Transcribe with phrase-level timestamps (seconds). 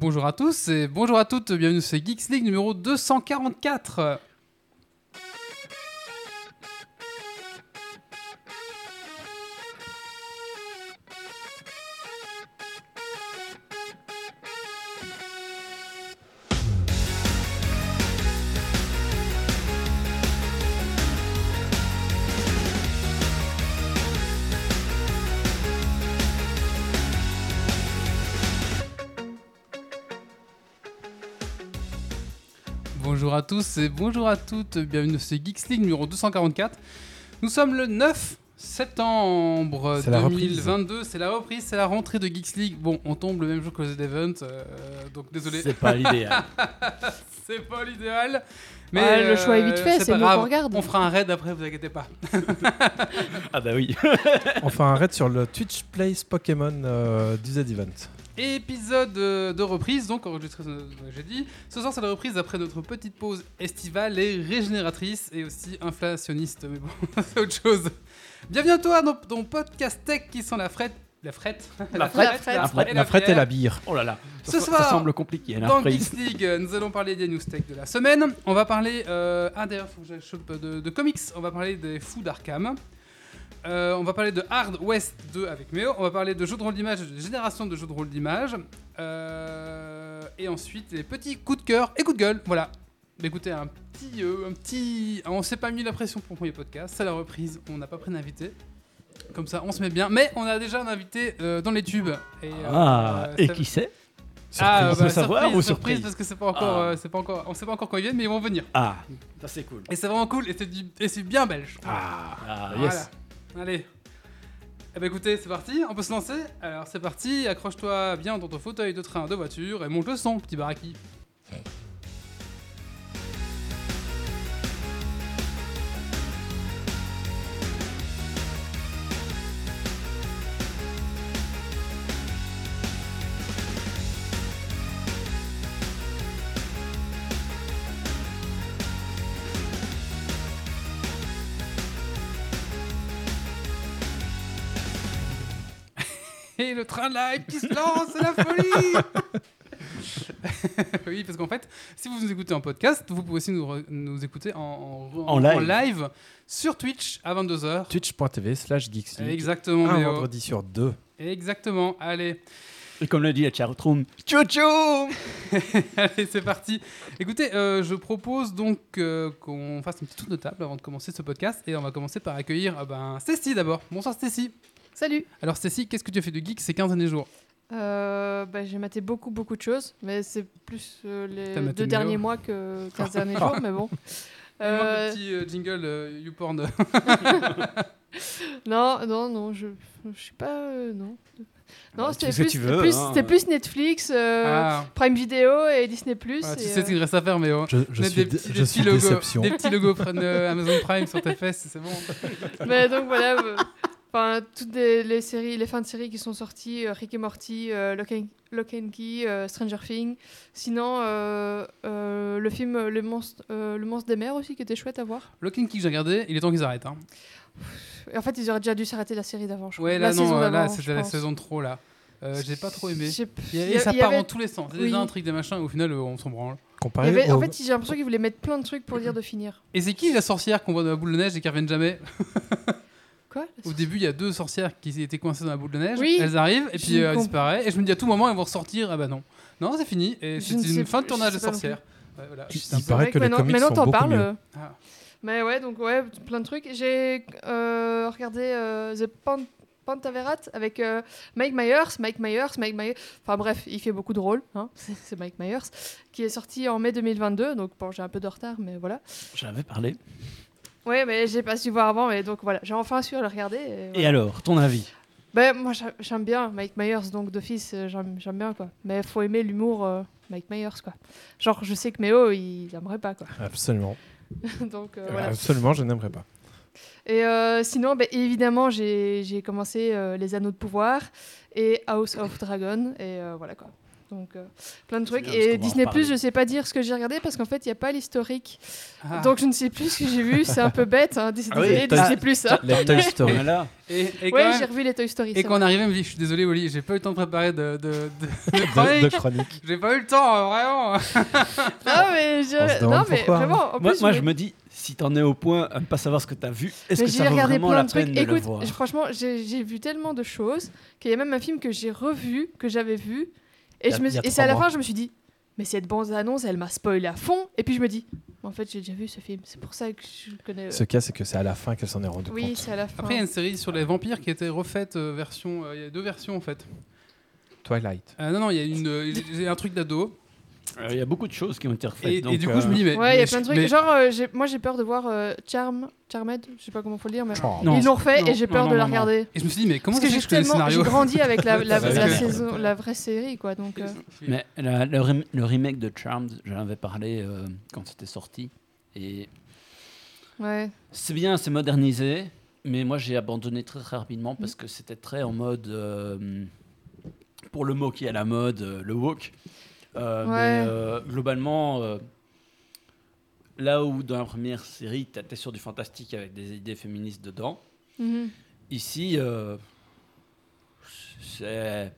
[0.00, 4.20] Bonjour à tous et bonjour à toutes, bienvenue sur Geeks League numéro 244.
[33.38, 36.76] À tous et bonjour à toutes, bienvenue sur Geeks League numéro 244.
[37.40, 42.26] Nous sommes le 9 septembre C'est la 2022, c'est la reprise, c'est la rentrée de
[42.26, 42.76] Geeks League.
[42.76, 44.64] Bon, on tombe le même jour que les Event, euh,
[45.14, 46.42] donc désolé, C'est pas l'idéal.
[47.46, 48.42] c'est pas l'idéal.
[48.90, 50.38] Mais Ouais, le choix est vite euh, fait, c'est grave.
[50.38, 50.74] qu'on regarde.
[50.74, 52.08] On fera un raid après, vous inquiétez pas.
[53.52, 53.94] ah bah oui.
[54.64, 57.86] On fait un raid sur le Twitch Plays Pokémon euh, du Z-Event.
[58.38, 60.62] Épisode euh, de reprise, donc enregistré,
[61.10, 61.44] j'ai dit.
[61.68, 66.64] Ce soir, c'est la reprise après notre petite pause estivale et régénératrice et aussi inflationniste,
[66.70, 66.88] mais bon,
[67.20, 67.90] c'est autre chose.
[68.48, 70.92] Bienvenue à toi dans ton podcast tech qui sent la frette.
[71.24, 73.82] La frette La frette, la la frette, La frette et la bière.
[73.88, 74.18] Oh là là.
[74.44, 75.56] Ce ça, soir, ça semble compliqué.
[75.58, 75.82] La Dans.
[75.82, 78.24] Geeks League, euh, nous allons parler des news tech de la semaine.
[78.46, 79.02] On va parler.
[79.08, 81.18] Euh, ah, d'ailleurs, faut que je chope de, de comics.
[81.34, 82.76] On va parler des fous d'Arkham.
[83.68, 85.92] Euh, on va parler de Hard West 2 avec Méo.
[85.98, 88.56] On va parler de jeux de rôle d'image, de génération de jeux de rôle d'image.
[88.98, 92.40] Euh, et ensuite, les petits coups de cœur et coups de gueule.
[92.46, 92.70] Voilà.
[93.20, 94.22] Mais écoutez, un petit.
[94.22, 95.22] euh, un petit...
[95.26, 96.94] On s'est pas mis la pression pour le premier podcast.
[96.96, 97.60] C'est la reprise.
[97.70, 98.52] On n'a pas pris d'invité.
[99.34, 100.08] Comme ça, on se met bien.
[100.08, 102.08] Mais on a déjà un invité euh, dans les tubes.
[102.42, 103.90] Et, euh, Ah, et qui c'est?
[104.60, 106.00] Ah, bah, peut savoir surprise, ou surprise surprise?
[106.00, 106.80] parce que c'est pas encore, Ah.
[106.84, 108.64] euh, c'est pas encore, on sait pas encore quand ils viennent, mais ils vont venir.
[108.72, 108.96] Ah,
[109.42, 109.82] ça c'est cool.
[109.90, 111.76] Et c'est vraiment cool et c'est du- et c'est bien belge.
[111.86, 112.94] Ah, ah, Voilà.
[113.56, 113.86] Allez.
[114.96, 116.40] Eh ben écoutez, c'est parti, on peut se lancer.
[116.60, 120.16] Alors c'est parti, accroche-toi bien dans ton fauteuil de train, de voiture et monte le
[120.16, 120.94] son, petit baraki.
[146.58, 148.94] Et le train live qui se lance, c'est la folie
[151.06, 153.84] Oui, parce qu'en fait, si vous nous écoutez en podcast, vous pouvez aussi nous, re-
[153.88, 155.68] nous écouter en, en- En live.
[155.68, 156.10] live
[156.46, 157.86] sur Twitch à 22h.
[157.88, 159.20] Twitch.tv slash Geeks.
[159.20, 160.94] Exactement, Un vendredi sur deux.
[161.18, 162.40] Exactement, allez.
[163.00, 164.38] Et comme l'a dit la chatroom, tchou
[165.96, 166.80] Allez, c'est parti.
[167.20, 170.82] Écoutez, euh, je propose donc euh, qu'on fasse un petit tour de table avant de
[170.82, 171.62] commencer ce podcast.
[171.68, 173.80] Et on va commencer par accueillir euh, ben, Stécie d'abord.
[173.92, 174.52] Bonsoir Stécie.
[174.98, 177.28] Salut Alors Stécie, qu'est-ce que tu as fait de geek ces 15 derniers jours
[177.72, 181.86] Euh, bah, J'ai maté beaucoup, beaucoup de choses, mais c'est plus euh, les deux Méo
[181.86, 183.88] derniers mois que 15 derniers jours, mais bon.
[184.60, 186.56] Euh, le petit euh, jingle euh, YouPorn.
[188.66, 189.68] non, non, non, je
[190.04, 191.16] je sais pas, euh, non.
[191.96, 193.22] Non, Bah, tu c'était plus, veux, plus, hein.
[193.22, 196.16] plus Netflix, euh, ah, Prime Video et Disney+.
[196.16, 197.66] ah, tu et, sais ce qu'il reste à faire, mais oh.
[197.68, 201.06] Je, je suis, des petits, je des suis petits logos, des petits logos Amazon Prime
[201.06, 201.90] sur tes fesses, c'est bon.
[202.66, 203.36] Mais donc voilà,
[204.12, 207.18] enfin toutes les, les séries, les fins de séries qui sont sorties, euh, Rick et
[207.18, 210.16] Morty, euh, Lock, and, Lock and Key, euh, Stranger Things.
[210.52, 214.76] Sinon, euh, euh, le film Le monstre, euh, le monstre des mers aussi qui était
[214.76, 215.32] chouette à voir.
[215.40, 216.86] Lock and Key que j'ai regardé, il est temps qu'ils arrêtent.
[216.86, 216.96] Hein.
[218.12, 219.70] Et en fait, ils auraient déjà dû s'arrêter la série d'avant.
[219.70, 219.88] je crois.
[219.90, 221.78] Ouais, la là, non, saison là, c'était la saison de trop, là.
[222.22, 223.04] Euh, j'ai pas trop aimé.
[223.06, 224.70] Et, il y et ça y part avait- dans tous les sens.
[224.72, 224.94] C'est des Oui.
[224.94, 226.56] intrigues, des machins, au final, on s'en branle.
[226.80, 229.14] Comparé avait- au- En fait, j'ai l'impression qu'ils voulaient mettre plein de trucs pour dire
[229.14, 229.62] de finir.
[229.74, 231.68] Et c'est qui la sorcière qu'on voit dans la boule de neige et qui reviennent
[231.68, 232.00] jamais?
[233.30, 235.78] Quoi Au début, il y a deux sorcières qui étaient coincées dans la boule de
[235.78, 235.98] neige.
[235.98, 236.16] Oui.
[236.20, 237.66] Elles arrivent et puis euh, elles disparaissent.
[237.66, 238.90] Et je me dis à tout moment, elles vont ressortir.
[238.90, 239.22] Ah bah non.
[239.60, 240.16] Non, c'est fini.
[240.22, 241.82] Et c'est ne une fin de tournage de sorcières.
[242.18, 242.46] Ouais, voilà.
[242.50, 244.10] Il- il paraît vrai que les maintenant, comics maintenant sont t'en beaucoup parles.
[244.14, 244.18] mieux.
[244.20, 244.74] euh, Ah.
[245.22, 246.68] Mais ouais, donc ouais, plein de trucs.
[246.72, 249.38] J'ai euh, regardé euh, The Pan-
[249.84, 251.02] Pantaverat avec euh,
[251.34, 252.94] Mike Myers, Mike Myers, Mike Myers.
[253.24, 254.42] Enfin bref, il fait beaucoup de rôles.
[254.54, 255.58] Hein, c'est c'est Mike Myers
[256.12, 257.54] qui est sorti en mai 2022.
[257.56, 259.00] Donc bon, j'ai un peu de retard, mais voilà.
[259.34, 259.96] J'en avais parlé.
[260.88, 263.90] Ouais, mais j'ai pas su voir avant, mais donc voilà, j'ai enfin su le regarder.
[263.94, 264.90] Et, alors, ton avis?
[265.34, 268.68] Ben, moi j'a- j'aime bien Mike Myers, donc d'office euh, j'aime j'aime bien quoi.
[268.86, 270.94] Mais faut aimer l'humour euh, Mike Myers quoi.
[271.38, 273.26] Genre je sais que Méo il aimerait pas quoi.
[273.38, 273.94] Absolument.
[274.60, 275.28] donc euh, voilà.
[275.28, 276.24] Absolument, je n'aimerais pas.
[277.04, 281.02] Et euh, sinon, ben, évidemment, j'ai j'ai commencé euh, Les Anneaux de Pouvoir
[281.54, 282.94] et House of Dragon.
[282.98, 283.68] Et euh, voilà quoi.
[284.10, 284.44] Donc, euh,
[284.86, 285.24] plein de trucs.
[285.24, 286.04] bien, qu'on Et Disney, reparler.
[286.04, 287.92] je sais pas dire ce que j'ai regardé parce qu'en fait, il n'y a pas
[287.92, 288.58] l'historique.
[289.04, 289.20] Ah.
[289.20, 290.44] Donc, je ne sais plus ce que j'ai vu.
[290.46, 291.18] C'est un peu bête.
[291.18, 291.30] Hein.
[291.30, 292.46] Dis- Ah oui, Disney Plus.
[292.46, 292.58] Hein.
[292.62, 293.34] Les Toy Story.
[293.34, 293.66] Voilà.
[293.90, 295.32] Et, et Ouais, j'ai revu les Toy Story.
[295.32, 295.64] et c'est quand on vrai.
[295.66, 297.76] arrivait, me dit Je suis désolé, Oli, j'ai pas eu le temps de préparer de,
[297.76, 299.02] de, de, de de, chronique.
[299.02, 299.62] de chronique.
[299.66, 300.92] J'ai pas eu le temps, euh, vraiment.
[301.86, 302.84] Non, mais, je...
[302.84, 303.24] Non, mais hein.
[303.26, 303.74] vraiment.
[303.76, 305.96] En Moi, plus, moi, je me dis, si t'en es au point à ne pas
[305.98, 307.88] savoir ce que t'as vu, est-ce que j'ai ça vaut regardé vraiment plein la de
[307.90, 308.04] trucs.
[308.06, 308.64] peine de le Écoute, voir?
[308.64, 310.70] je- franchement, j'ai vu tellement de choses
[311.00, 313.28] qu'il y a même un film que j'ai revu, que j'avais vu.
[313.80, 315.10] Et, je me, et c'est à la trois fin, je me suis dit,
[315.56, 317.48] mais cette bande-annonce, elle m'a spoilé à fond.
[317.56, 318.06] Et puis je me dis,
[318.42, 319.40] en fait, j'ai déjà vu ce film.
[319.44, 320.66] C'est pour ça que je connais.
[320.66, 322.56] euh, Ce cas, c'est que c'est à la fin qu'elle s'en est rendue Oui, compte.
[322.56, 323.00] c'est à la fin.
[323.00, 325.64] Après, il y a une série sur les vampires qui a été refaite euh, version.
[325.64, 326.66] euh, Il y a deux versions en fait.
[327.64, 328.16] Twilight.
[328.20, 330.16] Euh, non, non, il y a une, euh, j'ai un truc d'ado.
[330.80, 332.24] Euh, Il y a beaucoup de choses qui ont été refaites.
[332.26, 332.96] Et, du coup, euh, je me dis, mais.
[332.96, 333.56] Ouais, il y a plein de trucs.
[333.56, 336.98] mais- Genre, euh, moi, j'ai peur de voir euh, Charm, Charmed, je sais pas comment
[336.98, 337.56] faut le dire, mais Oh.
[337.64, 337.78] Non.
[337.78, 338.92] ils l'ont refait Non, et j'ai peur non, de la non, non.
[338.92, 339.26] regarder.
[339.34, 340.72] Et je me suis dit, mais comment Parce que se j'ai fait que tellement, j'ai
[340.72, 342.16] scénario grandi avec la, la, Ça va la bien.
[342.18, 343.54] saison, la vraie série, quoi.
[343.54, 343.86] Donc, euh,
[344.26, 348.50] Mais la- le, rem- le remake de Charmed, j'en avais parlé euh, quand c'était sorti.
[348.96, 349.28] Et
[350.40, 350.70] ouais.
[350.92, 352.24] c'est bien, c'est modernisé.
[352.64, 355.66] Mais moi, j'ai abandonné très, très rapidement parce que c'était très en mode.
[355.68, 356.44] euh,
[357.52, 359.32] pour le mot qui est à la mode, euh, le woke.
[359.96, 360.30] Euh, Ouais.
[360.30, 361.98] Mais euh, globalement, euh,
[363.56, 367.22] là où dans la première série, tu étais sur du fantastique avec des idées féministes
[367.24, 367.60] dedans,
[367.98, 368.28] Mhm.
[368.70, 369.18] Ici,
[371.20, 371.92] c'est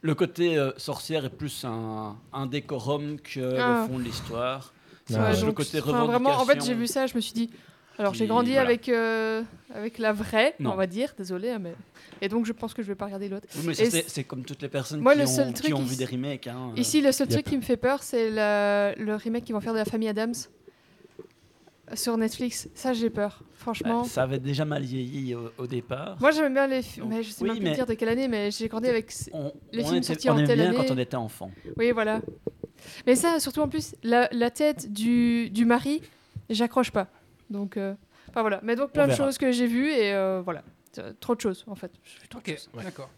[0.00, 3.82] le côté euh, sorcière est plus un, un décorum que Ah.
[3.82, 4.72] le fond de l'histoire.
[5.06, 5.40] C'est Ah, ouais.
[5.42, 6.76] le côté vraiment, en fait, j'ai revendication.
[6.76, 7.50] vu ça, je me suis dit.
[7.98, 8.66] Alors, j'ai grandi voilà.
[8.66, 9.42] avec, euh,
[9.74, 10.72] avec la vraie, Non.
[10.72, 11.74] on va dire, désolé, hein, mais.
[12.20, 13.46] Et donc, je pense que je vais pas regarder l'autre.
[13.66, 15.90] Oui, c'est comme toutes les personnes Moi, qui, le ont, seul qui truc ont ici-
[15.90, 16.46] vu des remakes.
[16.46, 16.80] hein, euh.
[16.80, 19.72] Ici, le seul truc qui me fait peur, c'est la- le remake qu'ils vont faire
[19.72, 20.34] de la famille Adams
[21.94, 22.68] sur Netflix.
[22.74, 24.02] Ça, j'ai peur, franchement.
[24.02, 26.16] Bah, ça avait déjà mal vieilli au, au départ.
[26.20, 28.28] Moi, j'aimais bien les films, mais je sais oui, même plus dire de quelle année,
[28.28, 29.12] mais j'ai grandi avec.
[29.32, 30.76] on, les on films était- sortis on en aimait telle bien année.
[30.76, 31.50] quand on était enfant.
[31.76, 32.20] Oui, voilà.
[33.06, 36.02] Mais ça, surtout en plus, la, la tête du, du mari,
[36.50, 37.08] j'accroche pas.
[37.50, 37.94] Donc, euh,
[38.28, 38.60] enfin voilà.
[38.62, 40.62] Mais donc, plein de choses que j'ai vues et euh, voilà.
[40.98, 41.92] Euh, Trop de choses, en fait.
[42.28, 42.68] Trop de choses.
[42.82, 43.10] d'accord.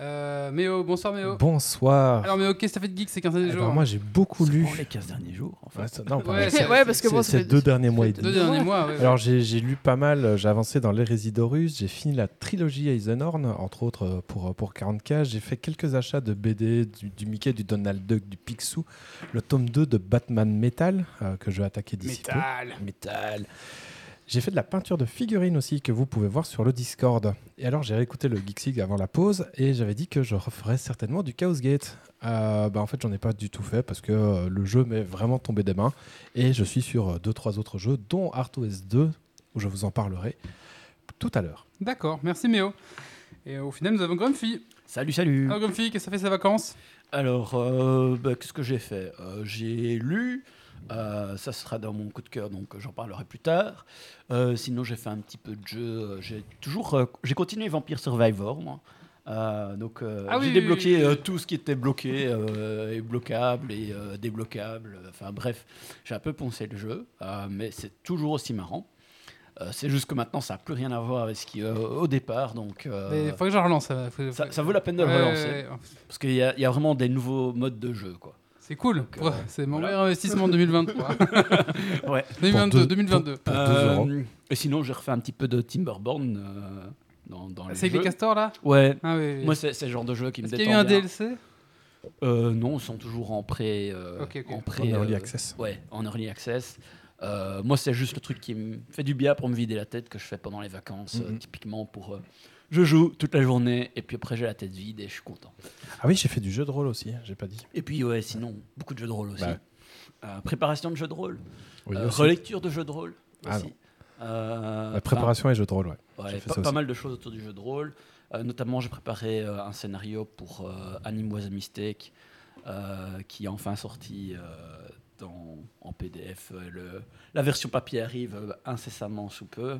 [0.00, 1.36] Euh, Méo, bonsoir Méo.
[1.36, 2.24] Bonsoir.
[2.24, 3.98] Alors Méo, qu'est-ce que t'as fait de geek ces 15 derniers Alors, jours moi, j'ai
[3.98, 4.66] beaucoup lu.
[4.78, 5.82] Les 15 derniers jours, en fait.
[5.82, 6.50] Ouais, ça- non, pas Ouais, mal.
[6.50, 8.34] c'est- ouais, parce que C'est bon, ça ces fait- deux derniers mois et Deux demi.
[8.34, 8.96] derniers mois, ouais.
[8.98, 12.88] Alors j'ai j'ai lu pas mal, euh, j'ai avancé dans l'Hérésidorus, j'ai fini la trilogie
[12.88, 17.10] Eisenhorn, entre autres euh, pour, euh, pour 40k, j'ai fait quelques achats de BD, du,
[17.10, 18.84] du Mickey, du Donald Duck, du Picsou,
[19.32, 22.32] le tome 2 de Batman Metal, euh, que je vais attaquer d'ici peu.
[22.34, 22.68] Métal.
[22.84, 23.46] Metal.
[24.26, 27.34] J'ai fait de la peinture de figurines aussi que vous pouvez voir sur le Discord.
[27.58, 30.78] Et alors j'ai réécouté le Geeksig avant la pause et j'avais dit que je referais
[30.78, 31.98] certainement du Chaos Gate.
[32.24, 34.84] Euh, bah, en fait j'en ai pas du tout fait parce que euh, le jeu
[34.84, 35.92] m'est vraiment tombé des mains
[36.34, 39.10] et je suis sur euh, deux trois autres jeux dont ArtOS 2
[39.54, 40.36] où je vous en parlerai
[41.18, 41.66] tout à l'heure.
[41.82, 42.72] D'accord, merci Méo.
[43.46, 44.62] Et au final, nous avons Grumpy.
[44.86, 45.46] Salut, salut.
[45.46, 46.74] Alors Grumpy, qu'est-ce que ça fait ses vacances?
[47.12, 49.12] Alors, euh, bah, qu'est-ce que j'ai fait?
[49.20, 50.44] Euh, J'ai lu,
[50.90, 53.86] euh, ça sera dans mon coup de cœur, donc j'en parlerai plus tard.
[54.30, 56.18] Euh, sinon, j'ai fait un petit peu de jeu.
[56.20, 58.80] J'ai toujours, euh, j'ai continué Vampire Survivor, moi.
[59.76, 61.16] Donc, Ah oui, j'ai débloqué oui, oui.
[61.24, 62.30] tout ce qui était bloqué,
[62.92, 64.98] et bloquable et débloquable.
[65.08, 65.64] Enfin bref,
[66.04, 67.06] j'ai un peu poncé le jeu,
[67.48, 68.86] mais c'est toujours aussi marrant.
[69.60, 71.74] Euh, c'est juste que maintenant, ça n'a plus rien à voir avec ce qui euh,
[71.74, 73.86] au départ, donc euh, faudrait que je relance.
[73.86, 75.78] Ça, faut- ça, faut- ça vaut la peine de le Ouais, relancer ouais, ouais.
[76.08, 78.34] parce qu'il y, y a vraiment des nouveaux modes de jeu, quoi.
[78.66, 79.04] C'est cool.
[79.20, 79.88] Euh, c'est mon voilà.
[79.88, 81.08] meilleur investissement en 2023.
[82.08, 82.24] Ouais.
[82.40, 83.36] 2022, deux- 2022.
[83.36, 84.08] Pour deux Euh, euros.
[84.48, 86.86] Et sinon, j'ai refait un petit peu de Timberborn euh,
[87.26, 88.96] dans, dans les C'est les castors là Ouais.
[89.02, 89.34] Ah oui.
[89.40, 89.44] oui.
[89.44, 90.80] Moi, c'est c'est le genre de jeu qui me Est-ce détend qu'il y a eu
[90.80, 90.98] un bien.
[91.00, 91.36] DLC
[92.22, 93.90] Euh, Non, ils sont toujours en pré.
[93.92, 94.52] euh, Ok, ok.
[94.52, 95.54] En En pré early euh, access.
[95.58, 96.78] Ouais, en early access.
[97.22, 99.84] Euh, moi, c'est juste le truc qui me fait du bien pour me vider la
[99.84, 101.38] tête que je fais pendant les vacances, euh, Mhm.
[101.38, 102.18] typiquement pour.
[102.74, 105.22] Je joue toute la journée et puis après j'ai la tête vide et je suis
[105.22, 105.52] content.
[106.00, 107.64] Ah oui j'ai fait du jeu de rôle aussi, j'ai pas dit.
[107.74, 109.42] Et puis ouais, sinon beaucoup de jeux de rôle aussi.
[109.44, 109.58] Bah.
[110.24, 111.38] Euh, préparation de jeux de rôle,
[111.86, 113.14] Oui, Euh, relecture de jeux de rôle
[113.46, 113.72] Ah aussi.
[114.20, 115.96] Euh, La préparation et jeu de rôle, ouais.
[116.18, 117.94] Ouais, fait pas, ça pas mal de choses autour du jeu de rôle.
[118.42, 120.68] Notamment, j'ai préparé un scénario pour
[121.04, 122.12] Anime Was a Mistake,
[123.28, 124.34] qui est enfin sorti
[125.18, 126.52] dans, en PDF.
[126.72, 127.02] Le-
[127.34, 129.78] la version papier arrive incessamment sous peu,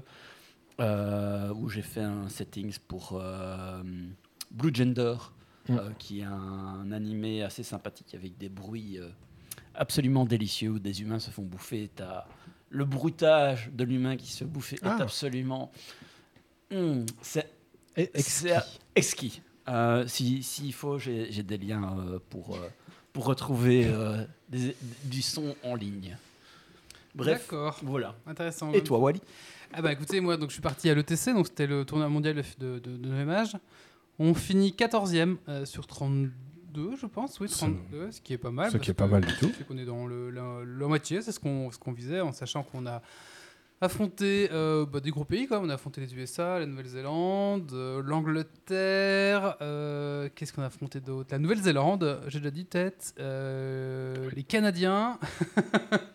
[0.79, 3.83] où j'ai fait un settings pour euh,
[4.51, 5.15] Blue Gender,
[5.67, 5.79] Mm.
[5.79, 9.09] euh, qui est un, animé assez sympathique avec des bruits euh,
[9.75, 11.91] absolument délicieux où des humains se font bouffer.
[11.97, 12.27] T'as
[12.69, 14.99] le bruitage de l'humain qui se bouffe est Ah.
[15.01, 15.73] absolument.
[16.71, 17.49] Hmm, c'est
[18.95, 19.41] exquis.
[19.69, 22.69] Euh, si- S'il faut, j'ai des liens euh, pour, euh,
[23.15, 26.17] pour retrouver euh, des- du son en ligne.
[27.15, 27.79] Bref, D'accord.
[27.83, 28.15] voilà.
[28.27, 28.71] Intéressant.
[28.73, 29.23] Et toi, Wally?
[29.77, 32.37] Ah bah écoutez, moi donc je suis parti à l'ETC, donc c'était le tournoi mondial
[32.37, 33.55] de, de, de, de 9
[34.19, 36.31] On finit 14e euh, sur 32
[36.75, 37.39] 32, je pense.
[37.39, 38.69] Oui, Ça- 32, ce qui est pas mal.
[38.71, 39.49] ce qui est pas mal du tout.
[39.57, 42.33] C'est qu'on est dans le, la, la moitié, c'est ce qu'on ce qu'on visait, en
[42.33, 43.01] sachant qu'on a
[43.81, 45.61] affronté euh, bah, des gros pays, quoi.
[45.61, 49.57] On a affronté les USA, la Nouvelle-Zélande, euh, l'Angleterre.
[49.63, 51.29] euh, Qu'est-ce qu'on a affronté d'autre?
[51.31, 53.15] La Nouvelle-Zélande, j'ai déjà dit tête.
[53.19, 55.19] les Canadiens.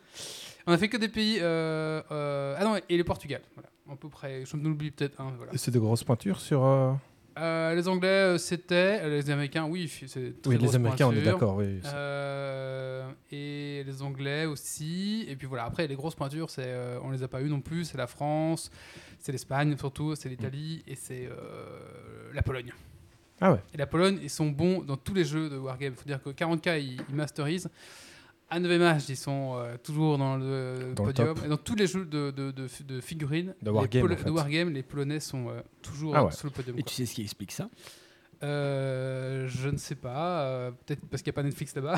[0.69, 1.37] On a fait que des pays.
[1.41, 3.41] euh, euh, ah non, et le Portugal.
[3.55, 4.43] Voilà, à peu près.
[4.45, 5.15] Je m'oublie peut-être.
[5.37, 5.51] Voilà.
[5.53, 6.63] Et C'est de grosses pointures sur.
[6.63, 9.09] euh, les Anglais, c'était.
[9.09, 9.85] Les Américains, oui.
[9.85, 11.55] f- c'est très Oui, les Américains, on est d'accord.
[11.55, 11.79] Oui.
[11.85, 15.25] Euh, et les Anglais aussi.
[15.27, 17.61] Et puis voilà, après, les grosses pointures, c'est, euh, on les a pas eues non
[17.61, 17.85] plus.
[17.85, 18.69] C'est la France,
[19.19, 21.29] c'est l'Espagne surtout, c'est l'Italie et c'est
[22.33, 22.71] la Pologne.
[23.41, 23.59] Ah ouais.
[23.73, 25.93] Et la Pologne, ils sont bons dans tous les jeux de Wargame.
[25.93, 27.69] Il faut dire que 40K, ils, ils masterisent.
[28.51, 31.35] À 9 ils sont euh, toujours dans le Dans podium.
[31.45, 34.43] et dans tous les jeux de, de, de, de figurines, De les Wargame, Polo- en
[34.45, 34.65] fait.
[34.65, 36.31] les Polonais sont euh, toujours Ah ouais.
[36.31, 36.75] sur le podium.
[36.77, 36.89] Et quoi.
[36.89, 37.69] tu sais ce qui explique ça?
[38.41, 40.41] Euh, je ne sais pas.
[40.43, 41.95] euh, Peut-être parce qu'il n'y a pas Netflix là-bas.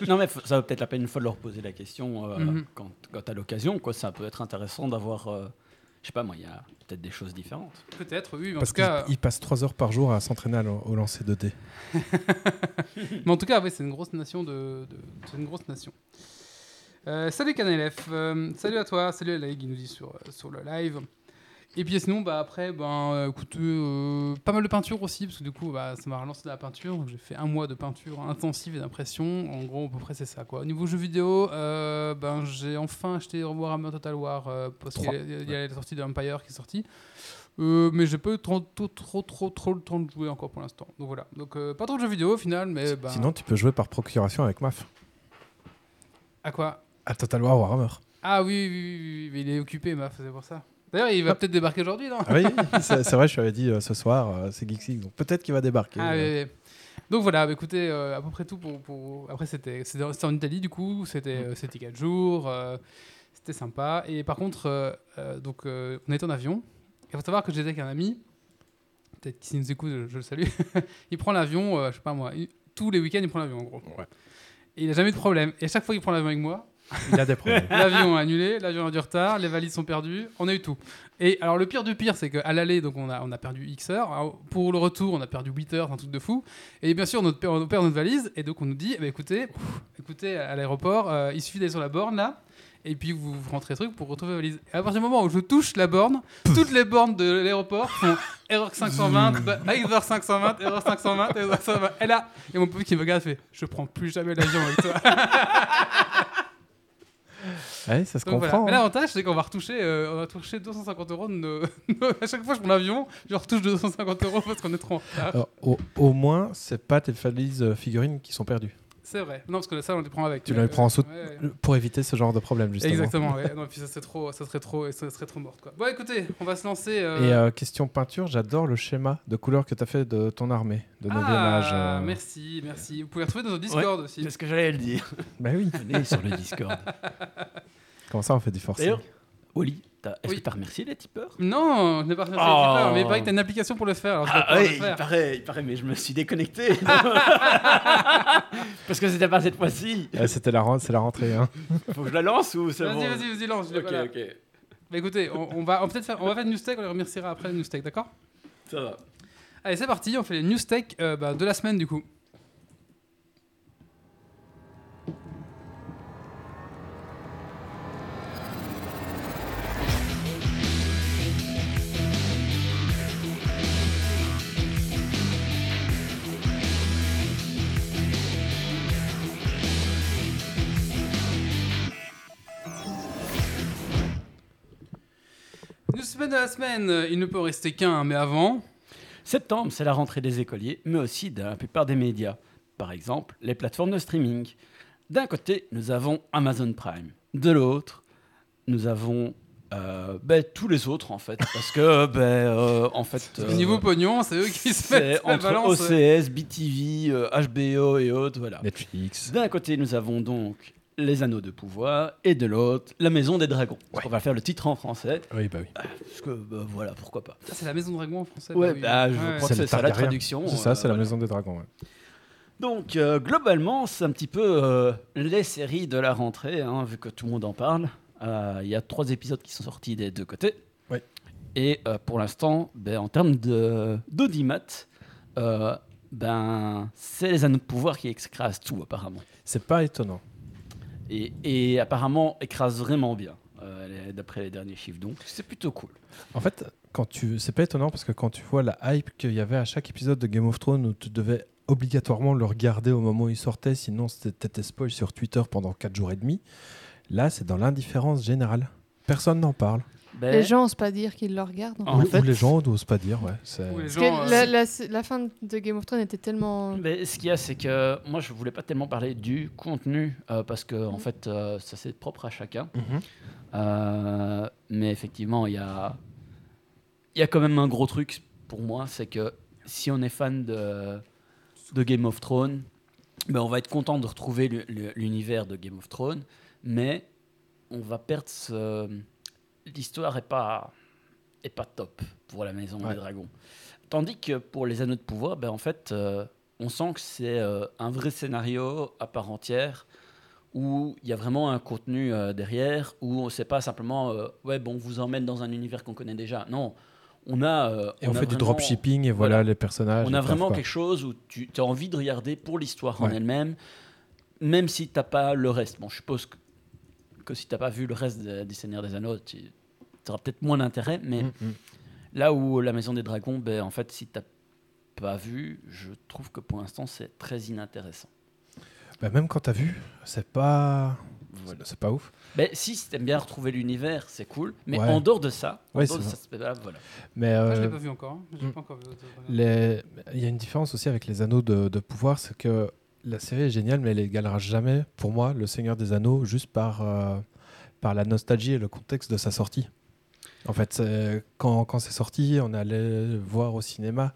[0.08, 2.38] Non, mais ça vaut peut-être la peine une fois de leur poser la question euh,
[2.38, 2.64] Mhm.
[2.74, 3.78] quand, quand tu as l'occasion.
[3.78, 3.92] quoi.
[3.92, 5.28] Ça peut être intéressant d'avoir.
[6.04, 7.72] Je sais pas, moi, il y a peut-être des choses différentes.
[7.96, 8.50] Peut-être, oui.
[8.50, 11.34] Mais en Parce tout cas, passent 3 heures par jour à s'entraîner au lancer de
[11.34, 11.52] dés.
[13.24, 14.98] Mais en tout cas, ouais, c'est une grosse nation de, de-
[15.30, 15.92] c'est une grosse nation.
[17.06, 20.30] Euh, salut Canelef, euh, salut à toi, salut à Laïg, il nous dit sur, euh,
[20.30, 21.00] sur le live.
[21.76, 25.38] Et puis sinon, bah, après, ben, euh, écoutez, euh, pas mal de peinture aussi, parce
[25.38, 27.04] que du coup, bah, ça m'a relancé de la peinture.
[27.08, 29.52] J'ai fait un mois de peinture intensive et d'impression.
[29.52, 30.44] En gros, à peu près, c'est ça.
[30.44, 30.60] Quoi.
[30.60, 35.04] Au niveau jeux vidéo, euh, ben, j'ai enfin acheté Warhammer Total War, euh, parce qu'il
[35.04, 36.84] y a, il y a la sortie de Empire qui est sortie.
[37.58, 40.62] Mais j'ai pas eu trop, trop, trop, trop, trop le temps de jouer encore pour
[40.62, 40.86] l'instant.
[40.98, 41.26] Donc voilà.
[41.36, 43.88] Donc pas trop de jeux vidéo au final, mais ben, Sinon, tu peux jouer par
[43.88, 44.86] procuration avec MAF.
[46.44, 46.84] à quoi?
[47.06, 47.88] À Total War Warhammer.
[48.22, 50.62] Ah oui, oui, oui, oui, mais il est occupé, Maf, c'est pour ça.
[50.94, 51.40] D'ailleurs, il va Hop.
[51.40, 52.44] peut-être débarquer aujourd'hui, non Ah oui,
[52.80, 55.52] c'est vrai, je lui avais dit euh, ce soir, euh, c'est Geeksy, donc peut-être qu'il
[55.52, 55.98] va débarquer.
[56.00, 56.44] Ah, euh.
[56.44, 56.72] oui, oui.
[57.10, 58.80] Donc voilà, bah, écoutez, euh, à peu près tout pour.
[58.80, 59.82] pour- Après, c'était
[60.22, 62.76] en Italie, du coup, c'était euh, c'était 4 jours, euh,
[63.32, 64.04] c'était sympa.
[64.06, 66.62] Et par contre, euh, euh, donc, euh, on était en avion.
[67.12, 68.20] Il faut savoir que j'étais avec un ami,
[69.20, 70.44] peut-être qu'il nous écoute, je, je le salue.
[71.10, 73.58] il prend l'avion, euh, je sais pas moi, il- tous les week-ends, il prend l'avion
[73.58, 73.82] en gros.
[73.98, 74.06] Ouais.
[74.76, 75.52] Et il n'a jamais eu de problème.
[75.60, 76.66] Et à chaque fois qu'il prend l'avion avec moi,
[77.12, 77.66] Il a des problèmes.
[77.70, 80.76] L'avion est annulé, l'avion a du retard, les valises sont perdues, on a eu tout.
[81.20, 83.66] Et alors le pire du pire, c'est qu'à l'aller, donc on a, on a perdu
[83.66, 84.12] X heures.
[84.12, 86.44] Alors, pour le retour, on a perdu 8 heures, un truc de fou.
[86.82, 89.00] Et bien sûr, on perd, on perd notre valise, et donc on nous dit, eh
[89.00, 89.46] ben, écoutez,
[89.98, 92.40] écoutez, à l'aéroport, euh, il suffit d'aller sur la borne là.
[92.86, 94.60] Et puis vous, vous rentrez truc pour retrouver la valise.
[94.72, 96.20] Et à partir du moment où je touche la borne,
[96.54, 98.14] toutes les bornes de l'aéroport font
[98.50, 101.90] erreur 520, bah, erreur 520, erreur 520, erreur 520.
[102.02, 104.10] Et là, il y a mon pote qui me regarde et fait Je prends plus
[104.10, 104.92] jamais l'avion avec toi.
[107.88, 108.50] Ouais, ça se Donc voilà.
[108.52, 108.64] comprend.
[108.66, 108.76] Mais hein.
[108.76, 111.62] l'avantage, c'est qu'on va retoucher, euh, on va toucher 250 euros de nos-
[112.20, 114.94] à chaque fois que je prends l'avion, je retouche 250 euros parce qu'on est trop
[114.96, 115.28] en retard.
[115.34, 118.76] Alors, au, au moins, c'est pas tes valises euh, figurines qui sont perdues.
[119.06, 119.44] C'est vrai.
[119.48, 120.44] Non, parce que ça, on les prend avec.
[120.44, 121.50] Tu Mais, les prends en euh, soute ouais, ouais.
[121.60, 122.90] pour éviter ce genre de problème, justement.
[122.94, 123.52] Exactement, ouais.
[123.54, 125.74] Non, puis ça serait trop, ça serait trop, ça serait trop morte, quoi.
[125.76, 127.00] Bon, écoutez, on va se lancer.
[127.00, 130.30] euh, Et euh, question peinture, j'adore le schéma de couleur que tu as fait de
[130.30, 131.70] ton armée, de 9 ah, âge.
[131.74, 132.00] euh.
[132.00, 133.02] merci, merci.
[133.02, 134.22] Vous pouvez retrouver dans notre Discord aussi.
[134.22, 135.04] C'est ce que j'allais le dire.
[135.38, 135.70] Bah oui.
[135.86, 136.74] Venez sur le Discord.
[138.14, 139.00] Comment ça, on fait du forcing D'ailleurs,
[139.56, 140.36] Wally, t'as- est-ce Oui.
[140.38, 142.54] que tu as remercié les tipeurs Non, je n'ai pas remercié Oh.
[142.60, 144.20] les tipeurs, mais il paraît que t'as une application pour le faire.
[144.22, 146.68] Alors je vais Ah pouvoir il paraît, il paraît, mais je me suis déconnecté.
[148.86, 150.08] Parce que c'était pas cette fois-ci.
[150.14, 151.34] Ouais, C'était la, ren- c'est la rentrée.
[151.34, 151.48] Hein.
[151.92, 153.66] Faut que je la lance ou c'est Vas-y, bon vas-y, vas-y, lance.
[153.70, 154.04] je l'ai Ok, pas là.
[154.04, 154.18] ok.
[154.92, 156.76] Bah, écoutez, on, on va, on, va peut-être faire, on va faire une news tech,
[156.78, 158.06] on les remerciera après une news tech, d'accord?
[158.70, 158.96] Ça va.
[159.64, 162.02] Allez, c'est parti, on fait les news tech euh, bah, de la semaine du coup.
[186.24, 188.62] De la semaine, euh, il ne peut rester qu'un, mais avant,
[189.24, 192.38] Septembre, c'est la rentrée des écoliers, mais aussi de la plupart des médias.
[192.78, 194.48] Par exemple, les plateformes de streaming.
[195.10, 197.12] D'un côté, nous avons Amazon Prime.
[197.34, 198.04] De l'autre,
[198.68, 199.34] nous avons
[199.74, 201.38] euh, ben, tous les autres, en fait.
[201.52, 203.30] Parce que, ben, euh, en fait...
[203.38, 205.80] au euh, niveau pognon, c'est eux qui se c'est mettent la entre balance.
[205.80, 208.60] OCS, BTV, euh, HBO et autres, voilà.
[208.62, 209.30] Netflix.
[209.30, 213.46] D'un côté, nous avons donc les anneaux de pouvoir, et de l'autre, la maison des
[213.46, 213.78] dragons.
[214.04, 215.66] On va faire le titre en français, Oui, bah oui.
[215.74, 217.36] parce que, ben, voilà, pourquoi pas.
[217.48, 218.80] Ah, c'est la maison de dragon en français Ouais, oui.
[218.80, 219.36] bah, je Ouais.
[219.38, 220.46] crois C'est que c'est ça la traduction.
[220.46, 220.98] C'est ça, euh, c'est la voilà.
[221.04, 221.58] maison des dragons.
[221.58, 221.88] ouais.
[222.60, 226.96] Donc, euh, globalement, c'est un petit peu euh, les séries de la rentrée, hein, vu
[226.98, 227.88] que tout le monde en parle.
[228.22, 230.54] Euh, Il y a trois épisodes qui sont sortis des deux côtés.
[230.88, 231.02] Ouais.
[231.56, 234.86] Et euh, pour l'instant, ben, en termes de- d'audimat,
[235.38, 235.76] euh,
[236.12, 239.20] ben, c'est les anneaux de pouvoir qui écrasent tout, apparemment.
[239.44, 240.20] C'est pas étonnant.
[241.10, 245.00] Et, apparemment, écrasent vraiment bien, euh, d'après les derniers chiffres.
[245.00, 245.90] Donc, c'est plutôt cool.
[246.34, 249.32] En fait, quand tu, c'est pas étonnant parce que quand tu vois la hype qu'il
[249.32, 252.92] y avait à chaque épisode de Game of Thrones où tu devais obligatoirement le regarder
[252.92, 256.40] au moment où il sortait, sinon c'était spoil sur Twitter pendant 4 jours et demi.
[257.10, 258.68] Là, c'est dans l'indifférence générale.
[259.06, 259.82] Personne n'en parle.
[260.20, 261.82] Ben, Les gens osent pas dire qu'ils le regardent.
[261.86, 262.20] en fait.
[262.20, 263.32] ou les gens n'osent pas dire, ouais.
[263.32, 263.56] Parce
[263.96, 266.76] que euh, la, la- la fin de Game of Thrones était tellement.
[266.76, 270.16] Mais ce qu'il y a, c'est que moi, je voulais pas tellement parler du contenu
[270.30, 270.94] euh, parce que, Mm.
[270.94, 272.68] en fait, euh, ça c'est propre à chacun.
[272.74, 273.00] Mhm.
[273.54, 275.96] Euh, mais effectivement, il y a,
[277.14, 279.32] il y a quand même un gros truc pour moi, c'est que
[279.66, 281.00] si on est fan de,
[281.74, 282.62] de Game of Thrones,
[283.28, 286.22] ben on va être content de retrouver l'u- l'u- l'univers de Game of Thrones,
[286.62, 287.06] mais
[287.70, 288.88] on va perdre ce...
[289.74, 290.72] L'histoire est pas,
[291.42, 292.90] est pas top pour la Maison Ouais.
[292.90, 293.28] des Dragons.
[293.90, 296.24] Tandis que pour les Anneaux de Pouvoir, ben en fait, euh,
[296.60, 299.86] on sent que c'est euh, un vrai scénario à part entière
[300.54, 304.58] où il y a vraiment un contenu euh, derrière, où on sait pas simplement, ouais,
[304.60, 306.46] bon, on vous emmène dans un univers qu'on connaît déjà.
[306.48, 306.74] Non,
[307.26, 307.70] on a.
[307.72, 309.48] euh, Et on, a fait du vraiment- dropshipping et voilà, voilà.
[309.48, 310.06] les personnages.
[310.08, 310.56] On a vraiment quoi.
[310.56, 313.56] quelque chose où tu as envie de regarder pour l'histoire en elle-même,
[314.40, 315.80] même si tu n'as pas le reste.
[315.80, 316.36] Bon, je suppose que,
[317.24, 319.38] que si tu n'as pas vu le reste de- des Seigneurs des Anneaux, tu
[320.08, 321.52] auras peut-être moins d'intérêt, mais Mm, mm.
[322.14, 324.24] là où La Maison des Dragons, ben, en fait, si tu n'as
[324.96, 328.08] pas vu, je trouve que pour l'instant, c'est très inintéressant.
[329.00, 330.96] Bah, même quand t'as vu, c'est pas,
[331.44, 331.64] Voilà.
[331.64, 332.12] c'est pas ouf.
[332.36, 334.54] Ben, si tu aimes bien retrouver l'univers, c'est cool.
[334.66, 334.88] Mais Ouais.
[334.88, 336.78] en dehors de ça, Ouais, dehors de ça, voilà.
[337.16, 338.12] Mais Moi, je euh, l'ai pas vu encore.
[338.12, 338.22] hein.
[338.40, 338.50] Mm.
[338.52, 338.84] pas encore vu.
[339.28, 339.82] Les-
[340.14, 342.70] Il y a une différence aussi avec les anneaux de, de pouvoir, c'est que
[343.04, 346.46] la série est géniale, mais elle égalera jamais, pour moi, le Seigneur des Anneaux, juste
[346.46, 347.16] par, euh,
[347.80, 349.68] par la nostalgie et le contexte de sa sortie.
[350.46, 350.82] En fait,
[351.38, 354.12] quand, quand c'est sorti, on allait voir au cinéma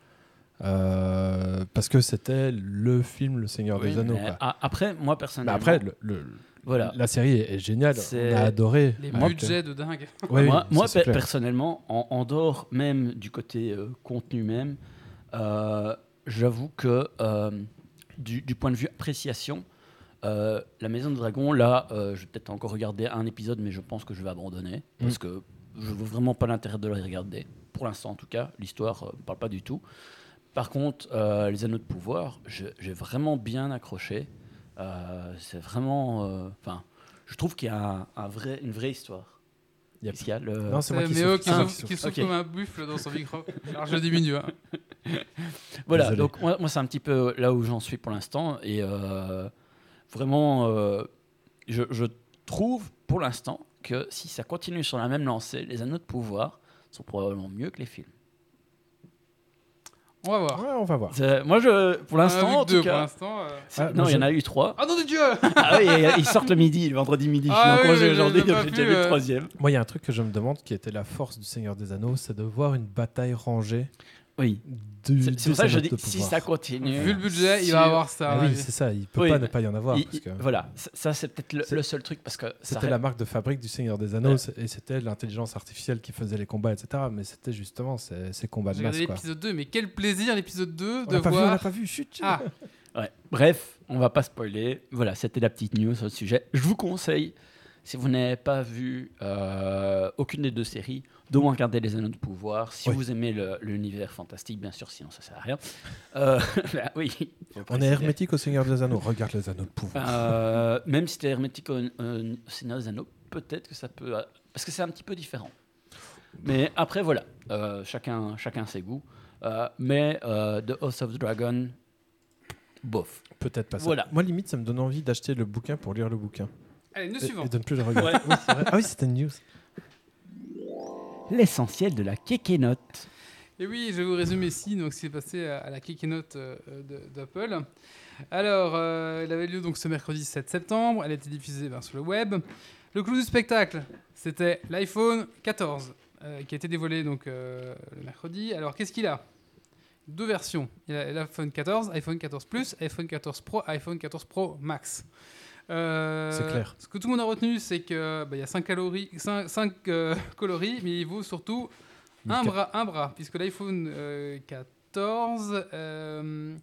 [0.62, 4.16] euh, parce que c'était le film Le Seigneur Oui, des Anneaux.
[4.16, 4.36] quoi.
[4.60, 6.26] après, moi Mais personnellement, après, le- le-
[6.64, 6.92] voilà.
[6.96, 8.96] la série est, est géniale, C'est- on a adoré.
[9.00, 10.08] Les Avec, budgets de dingue.
[10.30, 11.14] moi, oui, moi, ça, c'est pe- clair.
[11.16, 14.76] personnellement, en, en dehors même du côté euh, contenu même,
[15.34, 15.94] euh,
[16.26, 17.50] j'avoue que euh,
[18.18, 19.64] du, du point de vue appréciation,
[20.24, 23.70] euh, La Maison des Dragons, là, euh, je vais peut-être encore regarder un épisode, mais
[23.70, 25.18] je pense que je vais abandonner parce Mm.
[25.18, 25.42] que
[25.78, 27.46] je veux vraiment pas l'intérêt de le regarder.
[27.72, 29.80] Pour l'instant, en tout cas, l'histoire ne parle pas du tout.
[30.54, 34.26] Par contre, euh, les Anneaux de Pouvoir, j'ai vraiment bien accroché.
[34.80, 36.82] Euh, c'est vraiment, euh, enfin,
[37.26, 39.37] je trouve qu'il y a un- un vrai, une vraie histoire.
[40.02, 40.12] Yep.
[40.12, 42.20] Qu'est-ce qu'il y a le- Non, c'est moi qui Méo qui souffle, qui souffle.
[42.20, 42.26] Ok.
[42.26, 43.38] comme un buffle dans son micro.
[43.70, 44.36] Alors je diminue.
[44.36, 44.46] hein.
[45.86, 46.18] Voilà, Désolé.
[46.18, 48.58] donc moi, moi, c'est un petit peu là où j'en suis pour l'instant.
[48.62, 49.48] Et euh,
[50.12, 51.02] vraiment, euh,
[51.66, 52.04] je, je
[52.46, 56.60] trouve pour l'instant que si ça continue sur la même lancée, les anneaux de pouvoir
[56.90, 58.06] sont probablement mieux que les films.
[60.28, 60.60] On va voir.
[60.60, 61.10] Ouais, on va voir.
[61.46, 63.00] Moi, je, pour l'instant, en tout pour cas.
[63.00, 63.40] l'instant.
[63.40, 63.48] euh.
[63.78, 64.74] Ah, non, il y en a eu trois.
[64.76, 65.18] Ah non de Dieu
[65.56, 65.86] ah oui,
[66.18, 67.48] ils sortent le midi, le vendredi midi.
[67.50, 69.04] Ah je suis oui, en congé j'ai- aujourd'hui, j'ai pas j'ai déjà pu, vu le
[69.06, 69.48] troisième.
[69.58, 71.44] Moi, il y a un truc que je me demande qui était la force du
[71.46, 73.86] Seigneur des Anneaux, c'est de voir une bataille rangée
[74.38, 74.60] Oui,
[75.04, 75.14] c'est
[75.48, 77.00] pour ça que je anneaux dis, de si ça continue.
[77.00, 78.32] Vu le budget, il va avoir ça.
[78.32, 79.96] Ah oui, c'est ça, il peut Oui, pas ne pas y en avoir.
[79.98, 82.98] il- parce il- que Voilà, ça, c'est peut-être le, seul truc parce que C'était la
[82.98, 84.54] marque de fabrique du Seigneur des Anneaux Ouais.
[84.58, 87.04] et c'était l'intelligence artificielle qui faisait les combats, etc.
[87.10, 88.96] Mais c'était justement ces, ces combats de J'ai masse.
[89.00, 89.14] Quoi.
[89.14, 91.50] l'épisode 2, mais quel plaisir l'épisode 2 On de pas vu, on voir.
[91.52, 92.08] l'a pas vu, chut.
[92.14, 92.22] chut.
[92.24, 92.40] Ah,
[92.96, 93.10] Ouais.
[93.30, 94.82] Bref, on va pas spoiler.
[94.90, 96.46] Voilà, c'était la petite news sur le sujet.
[96.52, 97.32] Je vous conseille,
[97.88, 102.08] si vous n'avez pas vu euh, aucune des deux séries, de moins regarder Les Anneaux
[102.08, 102.74] de Pouvoir.
[102.74, 102.94] Si Oui.
[102.94, 105.58] vous aimez l'univers fantastique, bien sûr, sinon ça sert à rien.
[106.16, 106.38] Euh,
[106.74, 107.32] bah oui.
[107.70, 108.98] On est hermétique au Seigneur des Anneaux.
[108.98, 110.04] Regarde les Anneaux de pouvoir.
[110.06, 114.14] Euh, même si tu es hermétique au, au Seigneur des Anneaux, peut-être que ça peut.
[114.52, 115.50] Parce que c'est un petit peu différent.
[116.42, 119.02] Mais après, voilà, euh, chacun, chacun ses goûts.
[119.44, 121.68] Euh, mais euh, The House of Dragon,
[122.84, 123.22] bof.
[123.38, 123.84] Peut-être pas ça.
[123.84, 124.08] Voilà.
[124.12, 126.48] Moi, limite, ça me donne envie d'acheter le bouquin pour lire le bouquin.
[126.94, 127.46] Allez, news Et, suivante.
[127.46, 127.82] et de ne plus le.
[127.82, 127.92] Ouais.
[127.94, 128.64] Oui, c'est vrai.
[128.66, 129.30] Ah oui, c'était une news.
[131.30, 133.08] L'essentiel de la kékénote.
[133.58, 135.80] Et oui, je vais vous résumer ici donc, ce qui s'est passé à, à la
[135.80, 137.58] Keynote euh, de- d'Apple.
[138.30, 141.02] Alors, euh, elle avait lieu donc ce mercredi 7 septembre.
[141.04, 142.36] Elle a été diffusée ben, sur le web.
[142.94, 143.82] Le clou du spectacle,
[144.14, 148.54] c'était l'iPhone 14 euh, qui a été dévoilé donc euh, le mercredi.
[148.54, 149.24] Alors, qu'est-ce qu'il a?
[150.06, 150.68] Deux versions.
[150.86, 155.04] Il a l'iPhone 14, iPhone 14 Plus, iPhone 14 Pro, iPhone 14 Pro Max.
[155.70, 156.74] Euh, C'est clair.
[156.78, 159.72] Ce que tout le monde a retenu, c'est que bah, y a 5 calories, 5,
[160.36, 161.68] coloris, mais il vaut surtout
[162.28, 165.66] un bras, un bras, puisque l'iPhone euh, 14.
[165.72, 166.54] euh,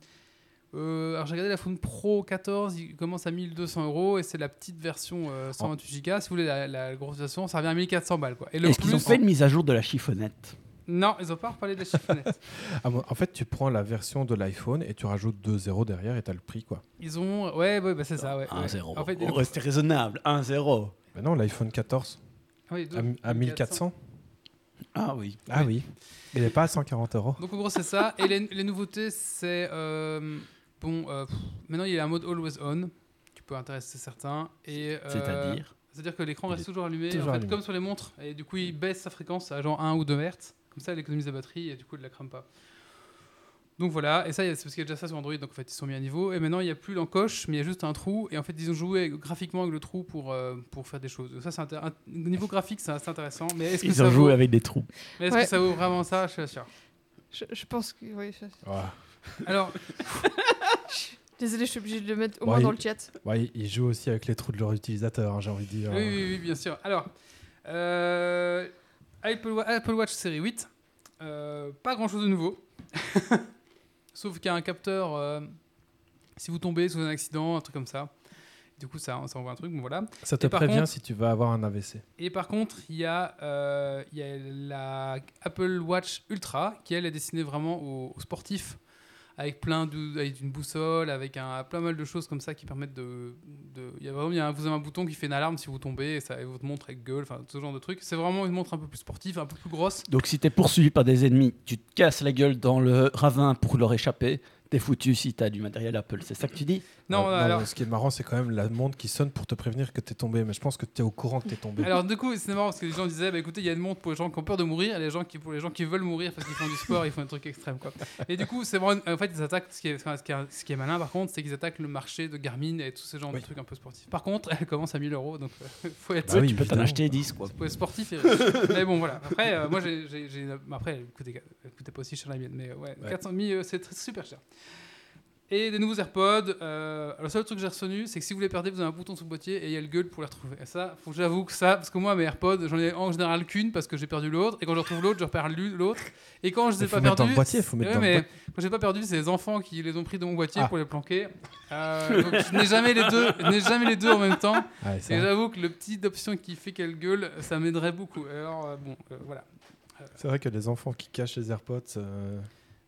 [0.74, 4.50] euh, alors j'ai regardé l'iPhone Pro 14, il commence à 1200 euros et c'est la
[4.50, 6.20] petite version euh, 128 Go.
[6.20, 8.50] Si vous voulez la, la grosse version, ça revient à 1400 balles quoi.
[8.52, 10.58] Et le Est-ce qu'ils ont plus, fait une mise à jour de la chiffonnette?
[10.88, 12.40] Non, ils ont pas reparlé de la chiffonnette.
[12.84, 15.84] Ah, moi, en fait, tu prends la version de l'iPhone et tu rajoutes 2 zéros
[15.86, 16.64] derrière et tu as le prix.
[16.64, 16.84] quoi.
[17.00, 17.56] Ils ont.
[17.56, 18.48] Ouais, ouais, bah c'est ça, ouais.
[18.52, 18.66] ouais.
[18.68, 18.98] 1-0.
[19.00, 20.22] En fait, On restait raisonnable.
[20.26, 20.90] 1-0.
[21.16, 22.22] Mais non, l'iPhone 14
[22.70, 23.92] Ah oui, deux- à, à 1400.
[24.94, 25.38] Ah oui.
[25.50, 25.84] Ah oui.
[26.34, 27.36] Il n'est pas à 140 euros.
[27.40, 28.14] Donc en gros c'est ça.
[28.18, 30.38] Et les, les nouveautés c'est euh,
[30.82, 31.06] bon.
[31.10, 31.36] euh, pff,
[31.70, 32.90] maintenant il y a un mode always on
[33.34, 34.50] qui peut intéresser certains.
[34.68, 37.50] Euh, C'est-à-dire c'est-à-dire que l'écran reste est toujours allumé, toujours en fait, allumé.
[37.50, 38.12] comme sur les montres.
[38.22, 40.54] Et du coup il baisse sa fréquence à genre 1 ou 2 Hz.
[40.76, 42.46] Comme ça elle économise la batterie et du coup elle la crame pas.
[43.78, 45.54] Donc voilà, et ça, c'est parce qu'il y a déjà ça sur Android, donc en
[45.54, 46.32] fait ils sont mis à niveau.
[46.32, 48.30] Et maintenant il n'y a plus l'encoche, mais il y a juste un trou.
[48.32, 51.10] Et en fait ils ont joué graphiquement avec le trou pour, euh, pour faire des
[51.10, 51.32] choses.
[51.32, 53.48] Donc ça, c'est un- niveau graphique, c'est assez intéressant.
[53.58, 54.86] Mais est-ce que, Ils ça ont joué vaut, avec des trous.
[55.20, 55.42] mais est-ce Ouais.
[55.44, 56.66] que ça vaut vraiment ça Je suis sûr.
[57.32, 58.06] Je, je pense que.
[58.14, 58.78] Oui, je- Ouais.
[59.46, 59.74] Alors,
[61.40, 63.12] Désolé, je suis obligée de le mettre au Ouais, moins dans le chat.
[63.26, 65.92] Ouais, ils jouent aussi avec les trous de leurs utilisateurs, hein, j'ai envie de dire.
[65.92, 66.78] Oui, oui, oui, bien sûr.
[66.82, 67.08] Alors,
[67.68, 68.70] euh,
[69.26, 70.70] Apple, Wa- Apple Watch série 8,
[71.22, 72.64] euh, pas grand chose de nouveau.
[74.14, 75.42] Sauf qu'il y a un capteur, euh,
[76.38, 78.10] si vous tombez sous un accident, un truc comme ça.
[78.80, 80.04] Du coup, ça, ça envoie un truc, bon voilà.
[80.24, 82.02] Ça te Et prévient contre- si tu vas avoir un AVC.
[82.20, 86.94] Et par contre, il y, a, euh, il y a la Apple Watch Ultra qui,
[86.94, 88.78] elle, est destinée vraiment aux, aux sportifs,
[89.38, 92.66] avec plein de, avec une boussole, avec un, plein mal de choses comme ça qui
[92.66, 93.34] permettent de.
[94.00, 96.16] il y a vraiment, vous avez un bouton qui fait une alarme si vous tombez,
[96.16, 98.00] et, ça, et votre montre avec gueule, enfin, ce genre de truc.
[98.02, 100.04] C'est vraiment une montre un peu plus sportive, un peu plus grosse.
[100.10, 103.56] Donc si t'es poursuivi par des ennemis, tu te casses la gueule dans le ravin
[103.56, 106.20] pour leur échapper, t'es foutu si t'as du matériel Apple.
[106.22, 106.82] C'est ça que tu dis?
[107.08, 107.68] Non, Ouais, alors.
[107.68, 110.02] Ce qui est marrant, c'est quand même la montre qui sonne pour te prévenir que
[110.02, 110.44] t'es tombé.
[110.44, 111.84] Mais je pense que tu es au courant que t'es tombé.
[111.86, 113.74] Alors du coup, c'est marrant parce que les gens disaient, bah écoutez, il y a
[113.74, 115.54] une montre pour les gens qui ont peur de mourir, et les gens qui pour
[115.54, 117.78] les gens qui veulent mourir parce qu'ils font du sport, ils font des trucs extrêmes
[117.78, 117.92] quoi.
[118.28, 119.68] Et du coup, c'est vraiment, en fait, ils attaquent.
[119.70, 121.80] Ce qui est, ce qui est, ce qui est malin par contre, c'est qu'ils attaquent
[121.80, 123.40] le marché de Garmin et tous ces genres Oui.
[123.40, 124.08] de trucs un peu sportifs.
[124.10, 125.52] Par contre, elle commence à 1000 euros, donc
[125.86, 127.48] euh, faut être Bah oui, Tu peux t'en acheter 10 quoi.
[127.56, 128.40] faut être sportif et riche.
[128.70, 129.22] mais bon voilà.
[129.24, 130.08] Après, euh, moi j'ai,
[130.72, 133.10] après, elle coûtait, elle coûtait pas aussi cher la mienne, mais ouais, Ouais.
[133.12, 134.40] 400 000, euh, c'est super cher.
[135.52, 136.56] Et des nouveaux AirPods.
[136.62, 138.90] Euh, le seul truc que j'ai retenu, c'est que si vous les perdez, vous avez
[138.90, 140.56] un bouton sur le boîtier et il y a le gueule pour les retrouver.
[140.60, 143.12] Et ça, faut que j'avoue que ça, parce que moi, mes AirPods, j'en ai en
[143.12, 144.58] général qu'une parce que j'ai perdu l'autre.
[144.62, 146.02] Et quand je retrouve l'autre, je repère l'autre.
[146.42, 148.02] Et quand je les ai Il faut pas dans le boîtier, faut mettre Ouais, dans
[148.02, 150.34] le mais quand j'ai pas perdu, c'est les enfants qui les ont pris dans mon
[150.34, 150.68] boîtier Ah.
[150.68, 151.28] pour les planquer.
[151.72, 154.64] Euh, donc je n'ai jamais les deux, je jamais les deux en même temps.
[154.84, 158.26] Ouais, ça Et j'avoue que le petit option qui fait qu'elle gueule, ça m'aiderait beaucoup.
[158.26, 159.44] Alors euh, bon, euh, voilà.
[160.16, 161.82] C'est vrai que les enfants qui cachent les AirPods.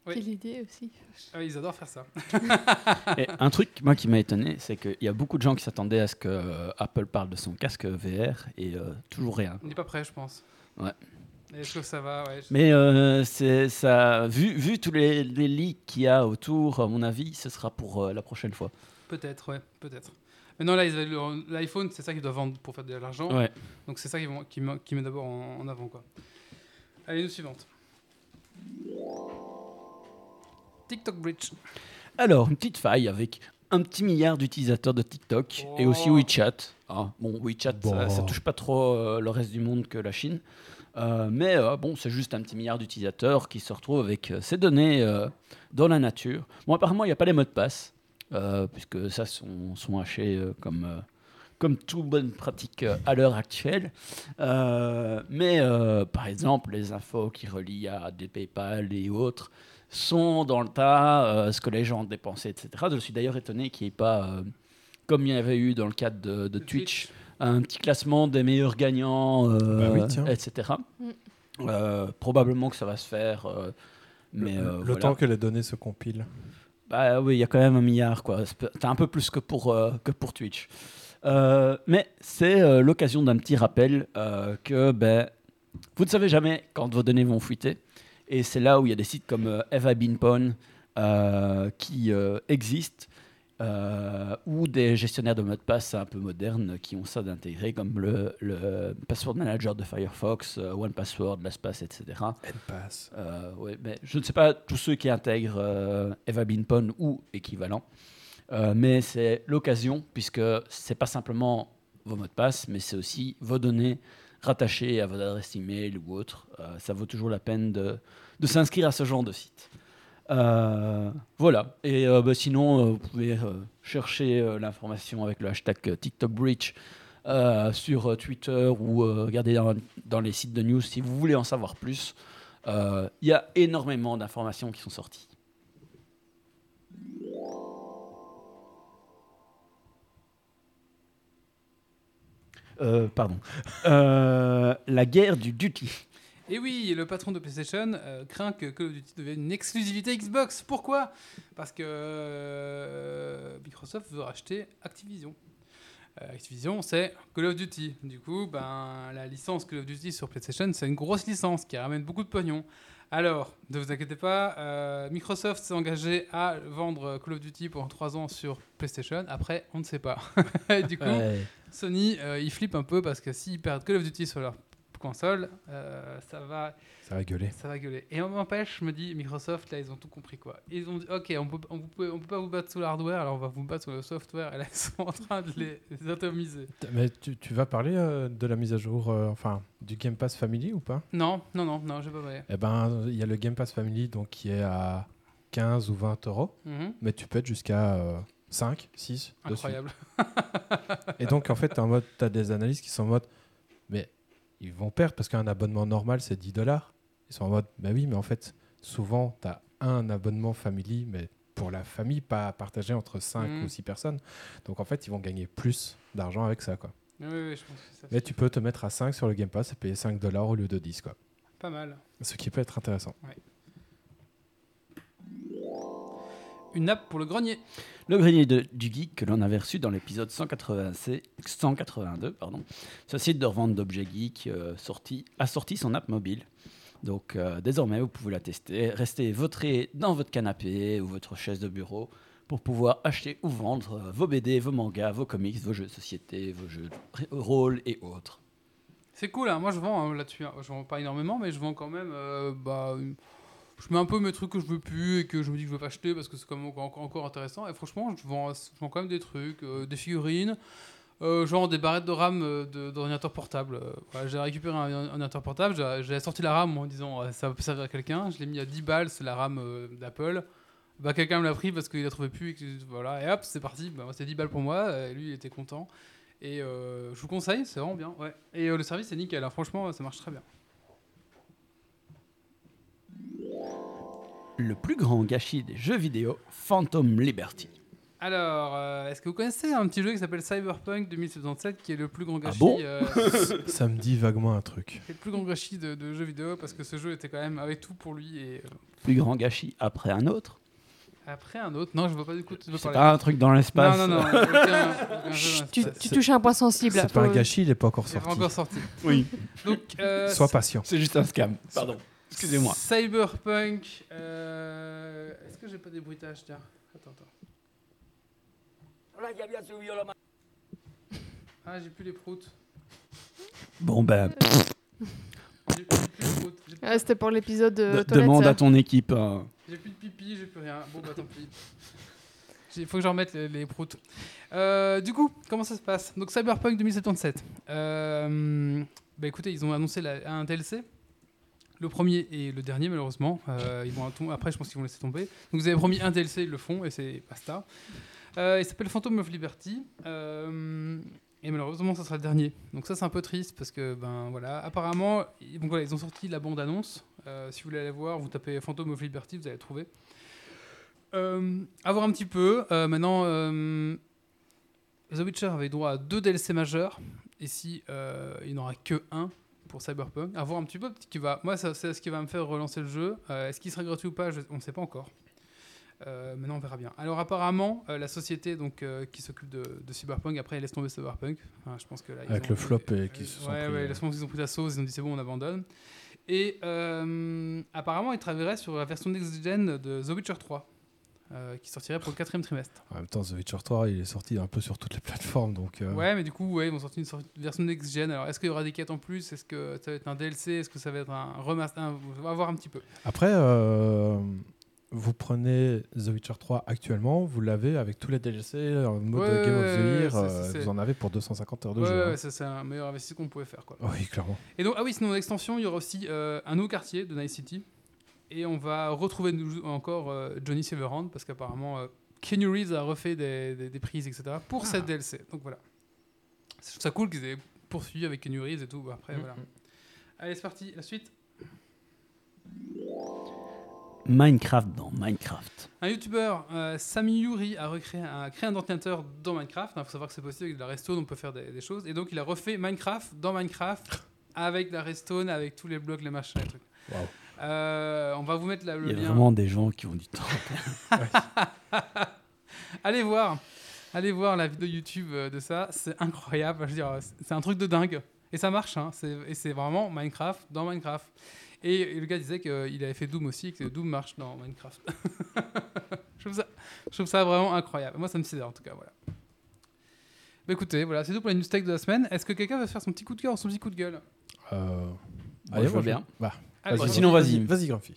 [0.07, 0.13] Oui.
[0.15, 0.89] Quelle idée aussi.
[1.33, 2.05] Ah, ils adorent faire ça.
[3.17, 5.63] Et un truc moi qui m'a étonné, c'est qu'il y a beaucoup de gens qui
[5.63, 9.59] s'attendaient à ce que euh, Apple parle de son casque VR et euh, toujours rien.
[9.63, 10.43] On n'est pas prêt, je pense.
[10.77, 10.91] Ouais.
[11.55, 15.47] Est-ce que ça va ouais, je- Mais euh, c'est ça, vu, vu tous les, les
[15.47, 18.69] leaks qu'il y a autour, à mon avis, ce sera pour euh, la prochaine fois.
[19.07, 20.11] Peut-être, ouais, peut-être.
[20.59, 20.83] Mais non, là,
[21.49, 23.31] l'iPhone, c'est ça qu'ils doivent vendre pour faire de l'argent.
[23.31, 23.49] Ouais.
[23.87, 24.59] Donc c'est ça qu'ils vont- qui
[24.95, 25.87] met, d'abord en, en avant.
[25.87, 26.03] Quoi.
[27.07, 27.65] Allez, news suivante.
[30.88, 31.52] TikTok Bridge.
[32.17, 33.39] Alors, une petite faille avec
[33.71, 36.15] un petit milliard d'utilisateurs de TikTok et aussi Oh.
[36.15, 36.54] WeChat.
[36.89, 38.10] Ah, bon, WeChat, ça, Bon.
[38.10, 40.39] ça touche pas trop euh, le reste du monde que la Chine.
[40.95, 44.41] Euh, mais euh, bon, c'est juste un petit milliard d'utilisateurs qui se retrouvent avec euh,
[44.41, 45.28] ces données euh,
[45.73, 46.47] dans la nature.
[46.65, 47.93] Bon, apparemment, il n'y a pas les mots de passe,
[48.34, 51.00] euh, puisque ça sont, sont hachés euh, comme, euh,
[51.60, 53.91] comme toute bonne pratique euh, à l'heure actuelle.
[54.39, 59.52] Euh, mais euh, par exemple, les infos qui relient à des PayPal et autres
[59.89, 62.69] sont dans le tas, euh, ce que les gens ont dépensé, etc.
[62.91, 64.43] Je suis d'ailleurs étonné qu'il n'y ait pas, euh,
[65.06, 68.43] comme il y avait eu dans le cadre de, de Twitch, un petit classement des
[68.43, 70.73] meilleurs gagnants, euh, Bah oui, etc.
[71.00, 71.10] Mm.
[71.62, 73.71] Euh, probablement que ça va se faire, euh,
[74.34, 75.00] mais le euh, le voilà.
[75.00, 76.26] temps que les données se compilent.
[76.89, 78.43] Bah oui, il y a quand même un milliard, quoi.
[78.45, 80.67] C'est un peu plus que pour, euh, que pour Twitch.
[81.26, 85.30] Euh, mais c'est euh, l'occasion d'un petit rappel euh, que ben,
[85.95, 87.80] vous ne savez jamais quand vos données vont fuiter.
[88.27, 90.55] Et c'est là où il y a des sites comme euh, Eva Binpon
[90.97, 93.05] euh, qui euh, existent,
[94.45, 97.99] ou des gestionnaires de mots de passe un peu modernes qui ont ça d'intégrer, comme
[97.99, 102.05] le, le Password Manager de Firefox, OnePassword, LastPass, etc.
[103.57, 107.81] ouais, mais je ne sais pas tous ceux qui intègrent Eva Binpon ou équivalent,
[108.51, 111.69] Euh, mais c'est l'occasion puisque c'est pas simplement
[112.05, 113.99] vos mots de passe, mais c'est aussi vos données
[114.41, 116.47] rattachées à votre adresse email ou autre.
[116.60, 117.97] Euh, ça vaut toujours la peine de,
[118.39, 119.69] de s'inscrire à ce genre de site.
[120.30, 121.76] Euh, voilà.
[121.84, 123.38] Et euh, bah, sinon, vous pouvez
[123.82, 126.73] chercher l'information avec le hashtag TikTokBreach
[127.26, 129.73] euh, sur Twitter ou regarder dans,
[130.06, 132.15] dans les sites de news si vous voulez en savoir plus.
[132.65, 135.28] Il y a énormément d'informations qui sont sorties.
[142.81, 143.39] Euh, pardon.
[143.85, 146.07] Euh, la guerre du duty.
[146.49, 150.15] Et oui, le patron de PlayStation euh, craint que Call of Duty devienne une exclusivité
[150.15, 150.61] Xbox.
[150.61, 151.11] Pourquoi?
[151.55, 155.35] Parce que Microsoft veut racheter Activision.
[156.19, 157.95] Activision, c'est Call of Duty.
[158.01, 161.77] Du coup, ben, la licence Call of Duty sur PlayStation, c'est une grosse licence qui
[161.77, 162.63] ramène beaucoup de pognon.
[163.09, 167.87] Alors, ne vous inquiétez pas, euh, Microsoft s'est engagé à vendre Call of Duty pendant
[167.87, 169.23] 3 ans sur PlayStation.
[169.29, 170.17] Après, on ne sait pas.
[170.89, 171.39] Du coup, Ouais.
[171.71, 174.55] Sony, euh, ils flippent un peu parce que s'ils perdent Call of Duty sur leur
[174.99, 177.49] console, euh, ça va Ça va gueuler.
[177.51, 178.05] ça va gueuler.
[178.12, 180.60] Et on m'empêche, je me dis, Microsoft, là, ils ont tout compris, quoi.
[180.69, 183.21] Ils ont dit, ok, on peut, on peut, on peut pas vous battre sur l'hardware,
[183.21, 184.53] alors on va vous battre sur le software.
[184.53, 186.67] Et là, ils sont en train de les, les atomiser.
[186.93, 190.15] Mais tu, tu vas parler euh, de la mise à jour, euh, enfin, du Game
[190.15, 191.01] Pass Family ou pas?
[191.13, 192.43] Non, non, non, non, j'ai pas vrai.
[192.49, 195.07] Eh ben, il y a le Game Pass Family donc, qui est à
[195.51, 196.93] 15 ou 20 euros, Mhm.
[197.01, 199.53] mais tu peux être jusqu'à euh, 5, 6 dessus.
[199.53, 199.91] Incroyable.
[201.19, 203.23] Et donc, en fait, tu as des analystes qui sont en mode,
[203.89, 204.10] mais
[204.59, 206.93] ils vont perdre parce qu'un abonnement normal, c'est 10 dollars.
[207.29, 211.05] Ils sont en mode, bah oui, mais en fait, souvent, tu as un abonnement family,
[211.05, 213.63] mais pour la famille, pas partagé entre 5 Mhm.
[213.65, 214.19] ou 6 personnes.
[214.65, 216.77] Donc, en fait, ils vont gagner plus d'argent avec ça.
[216.77, 216.91] Quoi.
[217.19, 219.33] Oui, oui, je pense que ça Mais tu peux te mettre à 5 sur le
[219.33, 221.01] Game Pass et payer 5 dollars au lieu de 10.
[221.01, 221.15] Quoi.
[221.59, 221.97] Pas mal.
[222.21, 223.15] Ce qui peut être intéressant.
[226.77, 227.57] Une app pour le grenier.
[228.07, 230.91] Le grenier de- du geek que l'on avait reçu dans l'épisode 180
[231.45, 232.63] 182, pardon.
[233.07, 236.43] Ce site de revente d'objets geeks euh, sorti, a sorti son app mobile.
[237.03, 238.89] Donc euh, désormais, vous pouvez la tester.
[238.91, 242.09] Restez vautré dans votre canapé ou votre chaise de bureau
[242.47, 245.91] pour pouvoir acheter ou vendre euh, vos BD, vos mangas, vos comics, vos jeux de
[245.91, 248.39] société, vos jeux de rôle et autres.
[249.13, 249.57] C'est cool, hein.
[249.59, 250.45] moi je vends hein, là-dessus.
[250.45, 250.53] hein.
[250.61, 252.11] Je vends pas énormément, mais je vends quand même.
[252.13, 252.95] euh, bah,
[253.79, 255.63] Je mets un peu mes trucs que je veux plus et que je me dis
[255.63, 257.67] que je veux pas acheter parce que c'est quand même encore, intéressant.
[257.67, 258.51] Et franchement, je vends,
[258.89, 260.57] quand même des trucs, euh, des figurines,
[261.21, 263.79] euh, genre des barrettes de RAM euh, d'ordinateur portable.
[264.25, 267.87] J'ai récupéré un, ordinateur portable, j'ai sorti la RAM en disant ça peut servir à
[267.87, 268.31] quelqu'un.
[268.31, 269.61] Je l'ai mis à 10 balles, c'est la RAM
[269.99, 270.43] d'Apple.
[270.99, 272.59] Bah, quelqu'un me l'a pris parce qu'il la trouvait plus.
[272.63, 273.91] Et, voilà, et hop, c'est parti.
[273.91, 275.09] Bah, c'est 10 balles pour moi.
[275.09, 275.87] Lui, il était content.
[276.41, 278.15] Et je vous conseille, c'est vraiment bien.
[278.17, 278.33] Ouais.
[278.55, 279.51] Et le service est nickel, hein.
[279.51, 280.41] franchement, ça marche très bien.
[284.57, 287.69] Le plus grand gâchis des jeux vidéo, Phantom Liberty.
[288.19, 291.95] Alors, euh, est-ce que vous connaissez un petit jeu qui s'appelle Cyberpunk 2077 qui est
[291.95, 293.01] le plus grand gâchis bon euh,
[293.67, 295.01] Ça me dit vaguement un truc.
[295.05, 297.39] c'est le plus grand gâchis de, de jeux vidéo parce que ce jeu était quand
[297.39, 298.69] même avec tout pour lui et euh,
[299.03, 300.59] Plus grand gâchis après un autre.
[301.27, 301.91] après un autre.
[301.93, 302.55] Non, je vois pas du coup.
[302.59, 303.95] C'est pas un truc dans l'espace.
[303.95, 304.27] Non, non, non.
[304.27, 305.65] aucun- aucun
[305.99, 306.95] Tu, touches un point sensible.
[306.95, 308.37] là, C'est pas un gâchis, il n'est pas encore C'est pas sorti.
[308.39, 308.77] encore sorti.
[309.03, 309.27] Oui.
[309.63, 310.81] Donc, euh, Sois patient.
[310.83, 311.55] C'est juste un scam.
[311.75, 311.97] Pardon.
[312.31, 312.73] Excusez-moi.
[312.75, 314.05] Cyberpunk.
[314.11, 316.59] euh, Est-ce que j'ai pas des bruitages Tiens,
[316.95, 317.25] attends, attends.
[321.65, 322.49] Ah, j'ai plus les proutes.
[323.79, 324.31] Bon ben,
[325.75, 326.59] J'ai plus, j'ai plus les proutes.
[326.67, 328.51] J'ai plus- Ah, C'était pour l'épisode de demande ça.
[328.51, 329.11] à ton équipe.
[329.11, 329.45] hein.
[329.69, 330.79] J'ai plus de pipi, j'ai plus rien.
[330.93, 331.47] Bon, bah tant pis.
[332.77, 333.97] Il faut que je remette les, les proutes.
[334.53, 336.13] Euh, du coup, comment ça se passe?
[336.15, 337.43] Donc, Cyberpunk 2077.
[337.69, 338.83] Euh,
[339.17, 340.83] bah écoutez, ils ont annoncé la- un DLC.
[341.79, 343.39] Le premier et le dernier, malheureusement.
[343.49, 343.85] Euh,
[344.31, 345.21] après, je pense qu'ils vont laisser tomber.
[345.51, 347.65] Donc, vous avez promis un DLC, ils le font et c'est basta.
[348.37, 349.83] Euh, il s'appelle Phantom of Liberty.
[350.05, 350.99] Euh,
[351.43, 352.51] et malheureusement, ça sera le dernier.
[352.73, 356.39] Donc, ça, c'est un peu triste parce que, ben voilà, apparemment, ils- ont sorti la
[356.39, 357.05] bande-annonce.
[357.27, 359.85] Euh, si vous voulez aller voir, vous tapez Phantom of Liberty, vous allez le trouver.
[361.13, 362.65] À voir un petit peu.
[362.71, 363.23] Maintenant,
[365.13, 366.99] The Witcher avait droit à deux DLC majeurs.
[367.39, 369.29] Ici, euh, il n'y en aura que un
[369.67, 370.36] pour Cyberpunk.
[370.36, 370.91] À voir un petit peu.
[371.10, 373.15] qu'il va, moi, c'est ce qui va me faire relancer le jeu.
[373.30, 375.10] Euh, Est-ce qu'il sera gratuit ou pas je- On ne sait pas encore.
[376.06, 376.91] Euh, maintenant, on verra bien.
[376.97, 380.71] Alors, apparemment, euh, la société donc, euh, qui s'occupe de, de Cyberpunk, après, elle laisse
[380.71, 381.39] tomber Cyberpunk.
[381.60, 383.65] Enfin, je pense que là, ils Avec ont- le flop et qu'ils se sont Ouais,
[383.65, 385.19] pris, ouais, je pense qu'ils ont pris la sauce, ils ont dit c'est bon, on
[385.19, 385.63] abandonne.
[386.27, 386.60] Et
[387.73, 390.69] apparemment, ils travailleraient sur la version next-gen de The Witcher 3,
[391.33, 392.83] euh, qui sortirait pour le quatrième trimestre.
[392.91, 395.53] En même temps, The Witcher 3, il est sorti un peu sur toutes les plateformes.
[395.53, 398.11] Donc, euh, Ouais, mais du coup, ouais, ils vont sortir une version next-gen.
[398.11, 399.31] Alors, est-ce qu'il y aura des quêtes en plus?
[399.33, 401.83] Est-ce que ça va être un DLC Est-ce que ça va être un remaster?
[401.83, 402.81] Un- On va voir un petit peu.
[403.05, 404.17] Après, euh,
[404.91, 409.45] vous prenez The Witcher 3 actuellement, vous l'avez avec tous les DLC en mode Ouais,
[409.45, 412.05] Game of the Year, vous en avez pour 250 heures de Ouais, jeu.
[412.05, 412.17] ouais, hein.
[412.17, 413.65] ça, c'est un meilleur investissement qu'on pouvait faire.
[413.65, 413.75] Quoi.
[413.81, 414.37] Oui, clairement.
[414.57, 417.13] Et donc, ah oui, sinon, en extension, il y aura aussi un nouveau quartier de
[417.15, 417.65] Night City.
[418.31, 421.87] Et on va retrouver encore euh, Johnny Silverhand, parce qu'apparemment, euh,
[422.21, 424.23] Keanu Reeves a refait des, des- des prises, etc.
[424.49, 425.21] pour cette DLC.
[425.31, 425.57] Donc voilà.
[426.63, 427.37] Je trouve ça cool qu'ils aient
[427.69, 428.81] poursuivi avec Keanu Reeves et tout.
[428.81, 429.35] Bah, Après, Mm, voilà.
[430.19, 430.73] Allez, c'est parti.
[430.75, 431.11] La suite.
[434.09, 435.69] Minecraft dans Minecraft.
[435.81, 439.73] Un youtubeur, euh, Sami Yuri, a, recréé, a créé un ordinateur dans Minecraft.
[439.75, 441.61] Il faut savoir que c'est possible avec de la resto, on peut faire des, des
[441.61, 441.85] choses.
[441.85, 444.01] Et donc, il a refait Minecraft dans Minecraft
[444.33, 446.61] avec la Restone, avec tous les blocs, les machins, les trucs.
[446.91, 447.05] Waouh.
[447.39, 449.08] Euh, on va vous mettre la- le Il y a lien.
[449.10, 450.23] vraiment des gens qui ont du temps.
[452.84, 453.38] Allez voir,
[453.93, 456.63] allez voir la vidéo YouTube euh, de ça, c'est incroyable.
[456.63, 458.02] Je veux dire, c'est- un truc de dingue.
[458.34, 458.89] Et ça marche, hein.
[458.93, 461.06] c'est- et c'est vraiment Minecraft dans Minecraft.
[461.63, 464.82] Et, et le gars disait qu'il avait fait Doom aussi, que Doom marche dans Minecraft.
[466.17, 466.45] je, trouve ça,
[466.91, 467.97] je trouve ça vraiment incroyable.
[467.97, 468.73] Moi, ça me sidère en tout cas.
[468.76, 468.91] Voilà.
[470.47, 472.08] Bah, écoutez, voilà, c'est tout pour la news tech de la semaine.
[472.12, 473.76] Est-ce que quelqu'un veut faire son petit coup de cœur ou son petit coup de
[473.76, 474.02] gueule?
[474.54, 474.88] Euh,
[475.51, 476.03] Moi, je veux bien.
[476.19, 476.33] Bah,
[476.63, 476.95] Allez, Vas-y, vas-y.
[476.95, 477.39] sinon, vas-y.
[477.45, 477.93] Vas-y, Grumpy.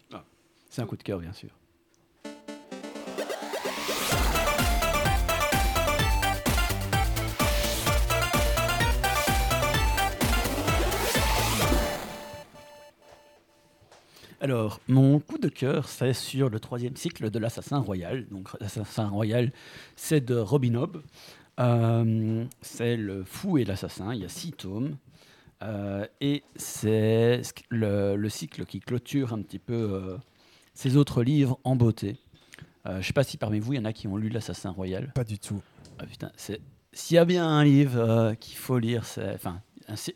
[0.69, 1.51] C'est un coup de cœur, bien sûr.
[14.41, 18.27] Alors, mon coup de cœur, c'est sur le troisième cycle de l'Assassin Royal.
[18.31, 19.53] Donc, l'Assassin Royal,
[19.97, 21.03] c'est de Robin Hobb.
[21.59, 24.15] Euh, c'est le fou et l'assassin.
[24.15, 24.97] Il y a six tomes.
[25.63, 30.17] Euh, et c'est le, le cycle qui clôture un petit peu euh,
[30.75, 32.17] ces autres livres en beauté.
[32.87, 34.31] Euh, je ne sais pas si parmi vous, il y en a qui ont lu
[34.31, 35.13] l'Assassin Royal.
[35.15, 35.61] Pas du tout.
[35.99, 36.33] Ah, putain,
[36.93, 39.61] S'il y a bien un livre qu'il faut lire, c'est enfin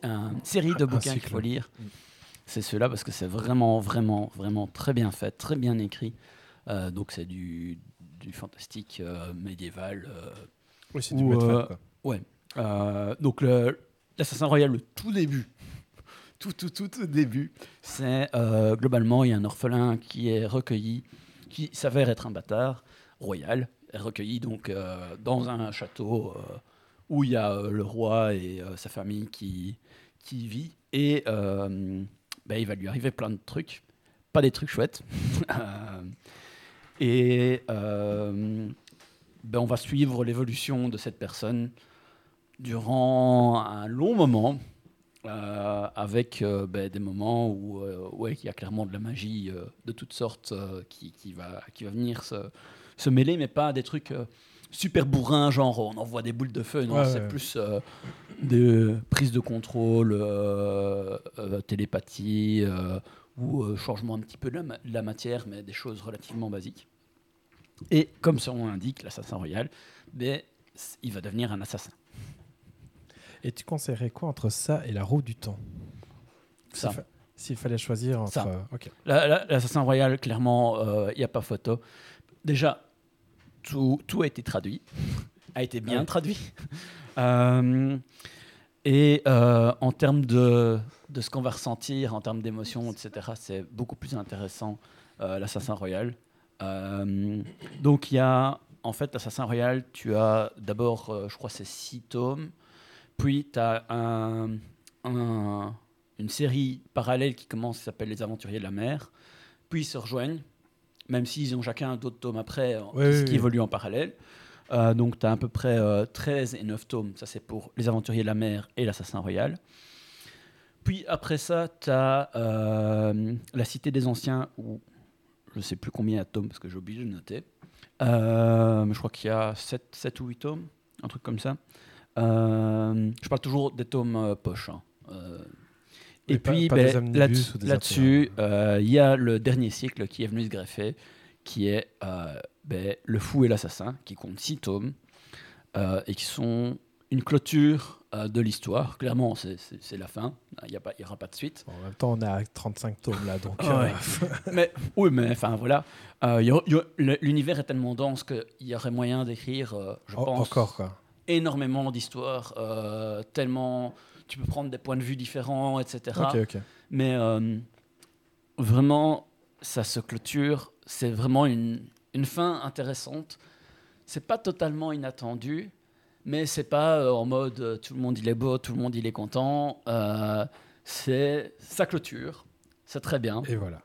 [0.02, 1.82] un- une série de bouquins qu'il faut lire, Mm.
[2.46, 6.14] c'est ceux-là parce que c'est vraiment, vraiment, vraiment très bien fait, très bien écrit.
[6.92, 9.02] Donc c'est du, du fantastique
[9.34, 10.08] médiéval.
[10.94, 11.78] Oui, c'est du euh, quoi.
[12.56, 13.78] euh, donc le-
[14.18, 15.48] l'Assassin Royal, le tout début,
[16.38, 21.04] tout, tout, tout, début, c'est euh, globalement, il y a un orphelin qui est recueilli,
[21.50, 22.84] qui s'avère être un bâtard.
[23.20, 26.58] Royal, recueilli donc euh, dans un château euh,
[27.08, 29.78] où il y a le roi et sa famille qui,
[30.18, 32.06] qui vit, et ben,
[32.56, 33.82] il va lui arriver plein de trucs,
[34.32, 35.02] pas des trucs chouettes.
[37.00, 38.74] Et ben,
[39.58, 41.70] on va suivre l'évolution de cette personne
[42.58, 44.58] durant un long moment,
[45.26, 48.98] euh, avec euh, ben, des moments où euh, ouais, il y a clairement de la
[48.98, 50.52] magie euh, de toutes sortes
[50.88, 52.36] qui, qui va, qui va venir se,
[52.96, 54.12] se mêler, mais pas des trucs
[54.70, 56.84] super bourrins, genre on envoie des boules de feu.
[56.84, 57.28] Non, Ouais, c'est ouais.
[57.28, 57.56] plus
[58.42, 60.12] des prises de contrôle,
[61.66, 62.64] télépathie
[63.36, 66.50] ou changement un petit peu de la, ma- de la matière, mais des choses relativement
[66.50, 66.86] basiques.
[67.90, 69.68] Et comme son nom l'indique, l'assassin royal,
[70.12, 70.40] ben,
[71.02, 71.90] il va devenir un assassin.
[73.44, 75.58] Et tu conseillerais quoi entre ça et la roue du temps?
[76.72, 76.88] Ça.
[76.88, 77.04] S'il fa-
[77.36, 78.32] S'il fallait choisir entre.
[78.32, 78.46] Ça.
[78.46, 78.62] euh.
[79.04, 80.80] La- la- L'assassin royal, clairement,
[81.10, 81.80] il n'y a pas photo.
[82.44, 82.80] Déjà,
[83.62, 84.80] tout, tout a été traduit,
[85.54, 86.04] a été bien Ouais.
[86.06, 86.38] traduit.
[87.16, 87.96] Euh,
[88.84, 90.80] et euh, en termes de,
[91.10, 94.80] de ce qu'on va ressentir, en termes d'émotions, etc., c'est beaucoup plus intéressant,
[95.20, 96.16] euh, l'assassin royal.
[96.60, 97.40] Euh,
[97.80, 101.64] donc, il y a, en fait, l'assassin royal, tu as d'abord, euh, je crois, c'est
[101.64, 102.50] six tomes.
[103.16, 104.58] Puis, tu as un,
[105.04, 105.74] un-
[106.18, 109.10] une série parallèle qui commence, qui s'appelle Les Aventuriers de la mer.
[109.68, 110.40] Puis, ils se rejoignent,
[111.08, 114.14] même s'ils ont chacun d'autres tomes après, euh, Ouais, qui, oui, évoluent en parallèle.
[114.72, 117.12] Euh, donc, tu as à peu près euh, 13 et 9 tomes.
[117.16, 119.58] Ça, c'est pour Les Aventuriers de la mer et l'Assassin Royal.
[120.84, 122.30] Puis, après ça, tu as
[123.54, 124.80] La Cité des Anciens, où
[125.52, 127.10] je ne sais plus combien il y a de tomes, parce que j'ai oublié de
[127.10, 127.44] noter.
[128.02, 130.66] Euh, mais je crois qu'il y a 7, 7 ou 8 tomes,
[131.02, 131.56] un truc comme ça.
[132.18, 134.68] Euh, je parle toujours des tomes euh, poches.
[134.70, 134.82] hein.
[135.10, 135.38] Euh,
[136.28, 137.26] et puis, ben, là-
[137.62, 140.96] là-dessus, euh, il y a le dernier cycle qui est venu se greffer,
[141.44, 144.92] qui est euh, ben, Le Fou et l'Assassin, qui compte 6 tomes,
[145.76, 146.78] euh, et qui sont
[147.10, 148.96] une clôture euh, de l'histoire.
[148.96, 149.58] Clairement, c'est-
[149.98, 150.34] la fin,
[150.66, 151.64] il n'y aura pas de suite.
[151.66, 153.56] Bon, en même temps, on est à 35 tomes là, donc.
[153.58, 153.88] Ah euh,
[154.52, 155.84] mais oui, mais enfin voilà,
[156.22, 156.74] Euh, a-
[157.10, 160.74] a- l'univers est tellement dense qu'il y aurait moyen d'écrire, euh, je en- pense, Encore
[160.76, 161.02] quoi.
[161.28, 163.94] Énormément d'histoires, euh, tellement
[164.26, 166.18] tu peux prendre des points de vue différents, etc.
[166.90, 167.58] Mais euh,
[168.56, 169.26] vraiment,
[169.60, 170.72] ça se clôture.
[170.86, 173.38] C'est vraiment une, une fin intéressante.
[174.06, 175.70] C'est pas totalement inattendu,
[176.24, 178.94] mais c'est pas euh, en mode tout le monde il est beau, tout le monde
[178.94, 179.80] il est content.
[180.84, 182.46] C'est sa clôture.
[182.86, 183.42] C'est très bien.
[183.48, 183.80] Et voilà.